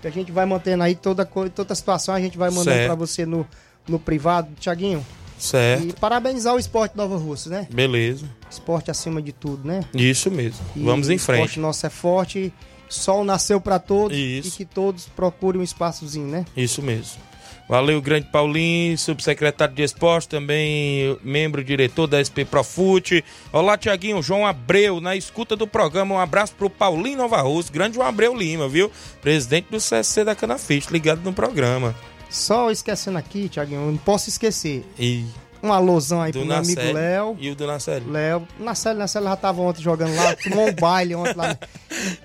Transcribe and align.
que 0.00 0.06
a 0.08 0.10
gente 0.10 0.30
vai 0.30 0.46
mantendo 0.46 0.82
aí 0.82 0.94
toda, 0.94 1.24
toda 1.24 1.72
a 1.72 1.76
situação, 1.76 2.14
a 2.14 2.20
gente 2.20 2.38
vai 2.38 2.50
mandando 2.50 2.84
pra 2.84 2.94
você 2.94 3.26
no, 3.26 3.46
no 3.88 3.98
privado, 3.98 4.48
Thiaguinho. 4.60 5.04
Certo. 5.38 5.88
E 5.88 5.92
parabenizar 5.92 6.54
o 6.54 6.58
esporte 6.58 6.96
Nova 6.96 7.16
Russa, 7.18 7.50
né? 7.50 7.66
Beleza. 7.70 8.24
Esporte 8.50 8.90
acima 8.90 9.20
de 9.20 9.32
tudo, 9.32 9.66
né? 9.68 9.80
Isso 9.92 10.30
mesmo. 10.30 10.64
E 10.74 10.82
Vamos 10.82 11.08
em 11.10 11.12
O 11.12 11.16
esporte 11.16 11.38
frente. 11.40 11.60
nosso 11.60 11.84
é 11.86 11.90
forte, 11.90 12.52
sol 12.88 13.22
nasceu 13.24 13.60
pra 13.60 13.78
todos 13.78 14.16
Isso. 14.16 14.48
e 14.48 14.50
que 14.52 14.64
todos 14.64 15.06
procurem 15.14 15.60
um 15.60 15.64
espaçozinho, 15.64 16.26
né? 16.28 16.46
Isso 16.56 16.80
mesmo. 16.80 17.20
Valeu, 17.68 18.00
grande 18.00 18.28
Paulinho, 18.28 18.96
subsecretário 18.96 19.74
de 19.74 19.82
esporte, 19.82 20.28
também 20.28 21.18
membro 21.22 21.64
diretor 21.64 22.06
da 22.06 22.22
SP 22.22 22.46
Profute. 22.48 23.24
Olá, 23.52 23.76
Tiaguinho, 23.76 24.22
João 24.22 24.46
Abreu, 24.46 25.00
na 25.00 25.16
escuta 25.16 25.56
do 25.56 25.66
programa. 25.66 26.14
Um 26.14 26.18
abraço 26.18 26.54
pro 26.54 26.70
Paulinho 26.70 27.18
Nova 27.18 27.40
Rússia, 27.42 27.72
grande 27.72 27.96
João 27.96 28.06
Abreu 28.06 28.36
Lima, 28.36 28.68
viu? 28.68 28.90
Presidente 29.20 29.66
do 29.68 29.78
CSC 29.78 30.22
da 30.22 30.36
Canafite, 30.36 30.92
ligado 30.92 31.22
no 31.24 31.32
programa. 31.32 31.92
Só 32.30 32.70
esquecendo 32.70 33.18
aqui, 33.18 33.48
Thiaguinho, 33.48 33.80
eu 33.80 33.90
não 33.90 33.98
posso 33.98 34.28
esquecer. 34.28 34.84
E 34.96 35.24
Um 35.62 35.72
alôzão 35.72 36.20
aí 36.20 36.32
do 36.32 36.40
pro 36.40 36.48
meu 36.48 36.56
amigo 36.56 36.74
Nacelle 36.74 36.92
Léo. 36.92 37.36
e 37.40 37.50
o 37.50 37.56
do 37.56 37.66
Nacelle. 37.66 38.10
Léo, 38.10 38.48
Nacelle, 38.58 38.98
Nacelle 38.98 39.26
já 39.26 39.36
tava 39.36 39.62
ontem 39.62 39.82
jogando 39.82 40.14
lá, 40.14 40.34
tomou 40.36 40.68
um 40.68 40.72
baile 40.72 41.14
ontem 41.14 41.34
lá. 41.34 41.58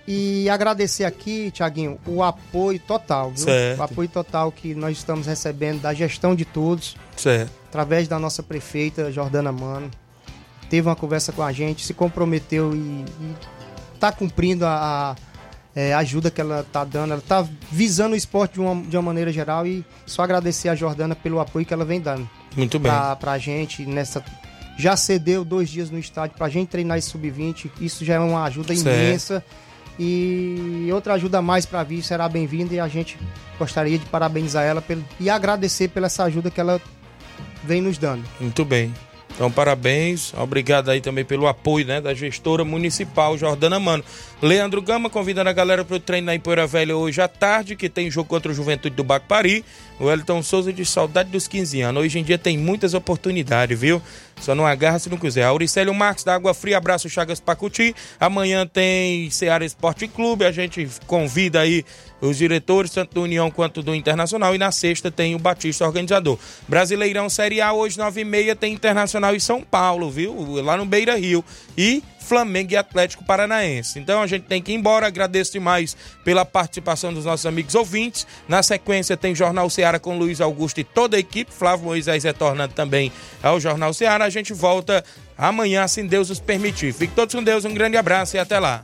E 0.07 0.49
agradecer 0.49 1.05
aqui, 1.05 1.49
Tiaguinho, 1.51 1.97
o 2.05 2.21
apoio 2.21 2.79
total, 2.79 3.29
viu? 3.29 3.45
Certo. 3.45 3.79
O 3.79 3.83
apoio 3.83 4.09
total 4.09 4.51
que 4.51 4.75
nós 4.75 4.97
estamos 4.97 5.25
recebendo 5.25 5.81
da 5.81 5.93
gestão 5.93 6.35
de 6.35 6.45
todos, 6.45 6.95
Certo. 7.15 7.51
através 7.69 8.07
da 8.07 8.19
nossa 8.19 8.43
prefeita, 8.43 9.11
Jordana 9.11 9.51
Mano. 9.51 9.89
Teve 10.69 10.87
uma 10.87 10.95
conversa 10.95 11.31
com 11.31 11.41
a 11.43 11.51
gente, 11.51 11.85
se 11.85 11.93
comprometeu 11.93 12.73
e, 12.73 12.77
e 12.77 13.35
tá 13.99 14.11
cumprindo 14.11 14.65
a, 14.65 15.11
a 15.11 15.15
é, 15.75 15.93
ajuda 15.93 16.31
que 16.31 16.39
ela 16.39 16.65
tá 16.71 16.83
dando. 16.83 17.13
Ela 17.13 17.23
tá 17.25 17.45
visando 17.71 18.13
o 18.13 18.17
esporte 18.17 18.53
de 18.53 18.61
uma, 18.61 18.81
de 18.83 18.95
uma 18.95 19.03
maneira 19.03 19.31
geral 19.31 19.65
e 19.65 19.85
só 20.05 20.21
agradecer 20.23 20.69
a 20.69 20.75
Jordana 20.75 21.15
pelo 21.15 21.39
apoio 21.39 21.65
que 21.65 21.73
ela 21.73 21.85
vem 21.85 21.99
dando 21.99 22.29
Muito 22.55 22.79
bem. 22.79 22.91
pra, 22.91 23.15
pra 23.15 23.37
gente 23.37 23.85
nessa. 23.85 24.23
Já 24.77 24.95
cedeu 24.97 25.45
dois 25.45 25.69
dias 25.69 25.89
no 25.89 25.99
estádio 25.99 26.35
pra 26.37 26.49
gente 26.49 26.69
treinar 26.69 26.97
esse 26.97 27.09
sub-20. 27.09 27.69
Isso 27.79 28.03
já 28.03 28.15
é 28.15 28.19
uma 28.19 28.43
ajuda 28.43 28.75
Certo. 28.75 28.87
imensa. 28.97 29.43
E 29.99 30.89
outra 30.93 31.13
ajuda 31.13 31.37
a 31.39 31.41
mais 31.41 31.65
pra 31.65 31.83
vir 31.83 32.01
será 32.01 32.27
bem-vinda 32.27 32.73
e 32.73 32.79
a 32.79 32.87
gente 32.87 33.17
gostaria 33.59 33.99
de 33.99 34.05
parabenizar 34.07 34.63
ela 34.63 34.81
pelo, 34.81 35.03
e 35.19 35.29
agradecer 35.29 35.89
pela 35.89 36.07
essa 36.07 36.23
ajuda 36.23 36.49
que 36.49 36.59
ela 36.59 36.81
vem 37.63 37.81
nos 37.81 37.97
dando. 37.97 38.23
Muito 38.39 38.65
bem. 38.65 38.91
Então, 39.33 39.51
parabéns. 39.51 40.33
Obrigado 40.35 40.89
aí 40.89 41.01
também 41.01 41.25
pelo 41.25 41.47
apoio 41.47 41.85
né, 41.85 41.99
da 41.99 42.13
gestora 42.13 42.63
municipal 42.63 43.37
Jordana 43.37 43.79
Mano. 43.79 44.03
Leandro 44.41 44.81
Gama 44.81 45.09
convidando 45.09 45.49
a 45.49 45.53
galera 45.53 45.83
para 45.83 45.95
o 45.95 45.99
treino 45.99 46.27
na 46.27 46.35
Empoeira 46.35 46.67
Velha 46.67 46.95
hoje 46.95 47.21
à 47.21 47.27
tarde, 47.27 47.75
que 47.75 47.89
tem 47.89 48.09
jogo 48.09 48.29
contra 48.29 48.51
o 48.51 48.55
Juventude 48.55 48.95
do 48.95 49.03
Bacpari. 49.03 49.63
O 49.99 50.09
Elton 50.09 50.41
Souza 50.41 50.73
de 50.73 50.85
saudade 50.85 51.29
dos 51.29 51.47
15 51.47 51.81
anos. 51.81 52.03
Hoje 52.03 52.19
em 52.19 52.23
dia 52.23 52.37
tem 52.37 52.57
muitas 52.57 52.93
oportunidades, 52.93 53.79
viu? 53.79 54.01
Só 54.41 54.55
não 54.55 54.65
agarra 54.65 54.99
se 54.99 55.09
não 55.09 55.17
quiser. 55.17 55.43
Auricélio 55.43 55.93
Marques 55.93 56.23
da 56.23 56.33
Água 56.33 56.53
Fria, 56.53 56.77
abraço 56.77 57.07
Chagas 57.07 57.39
Pacuti. 57.39 57.95
Amanhã 58.19 58.65
tem 58.65 59.29
Ceará 59.29 59.63
Esporte 59.63 60.07
Clube. 60.07 60.45
A 60.45 60.51
gente 60.51 60.87
convida 61.05 61.61
aí 61.61 61.85
os 62.19 62.37
diretores, 62.37 62.91
tanto 62.91 63.13
do 63.13 63.21
União 63.21 63.49
quanto 63.51 63.81
do 63.83 63.93
Internacional. 63.93 64.53
E 64.55 64.57
na 64.57 64.71
sexta 64.71 65.11
tem 65.11 65.35
o 65.35 65.39
Batista 65.39 65.85
organizador. 65.85 66.39
Brasileirão 66.67 67.29
Série 67.29 67.61
A, 67.61 67.71
hoje, 67.71 67.97
9h30, 67.97 68.55
tem 68.55 68.73
Internacional 68.73 69.35
e 69.35 69.39
São 69.39 69.61
Paulo, 69.61 70.09
viu? 70.09 70.61
Lá 70.61 70.75
no 70.75 70.85
Beira 70.85 71.15
Rio. 71.15 71.45
E 71.77 72.03
Flamengo 72.21 72.71
e 72.71 72.77
Atlético 72.77 73.23
Paranaense. 73.23 73.99
Então 73.99 74.21
a 74.21 74.27
gente 74.27 74.43
tem 74.43 74.61
que 74.61 74.71
ir 74.71 74.75
embora. 74.75 75.07
Agradeço 75.07 75.51
demais 75.51 75.97
pela 76.23 76.45
participação 76.45 77.13
dos 77.13 77.25
nossos 77.25 77.45
amigos 77.45 77.75
ouvintes. 77.75 78.25
Na 78.47 78.63
sequência 78.63 79.17
tem 79.17 79.35
Jornal 79.35 79.69
Ceará 79.69 79.99
com 79.99 80.17
Luiz 80.17 80.39
Augusto 80.39 80.79
e 80.79 80.83
toda 80.83 81.17
a 81.17 81.19
equipe. 81.19 81.51
Flávio 81.51 81.85
Moisés 81.85 82.23
retornando 82.23 82.73
também 82.73 83.11
ao 83.41 83.59
Jornal 83.59 83.93
Ceará. 83.93 84.25
A 84.25 84.29
gente 84.29 84.53
volta 84.53 85.03
amanhã, 85.37 85.87
se 85.87 86.03
Deus 86.03 86.29
os 86.29 86.39
permitir. 86.39 86.93
Fique 86.93 87.13
todos 87.13 87.33
com 87.33 87.43
Deus, 87.43 87.65
um 87.65 87.73
grande 87.73 87.97
abraço 87.97 88.35
e 88.35 88.39
até 88.39 88.59
lá. 88.59 88.83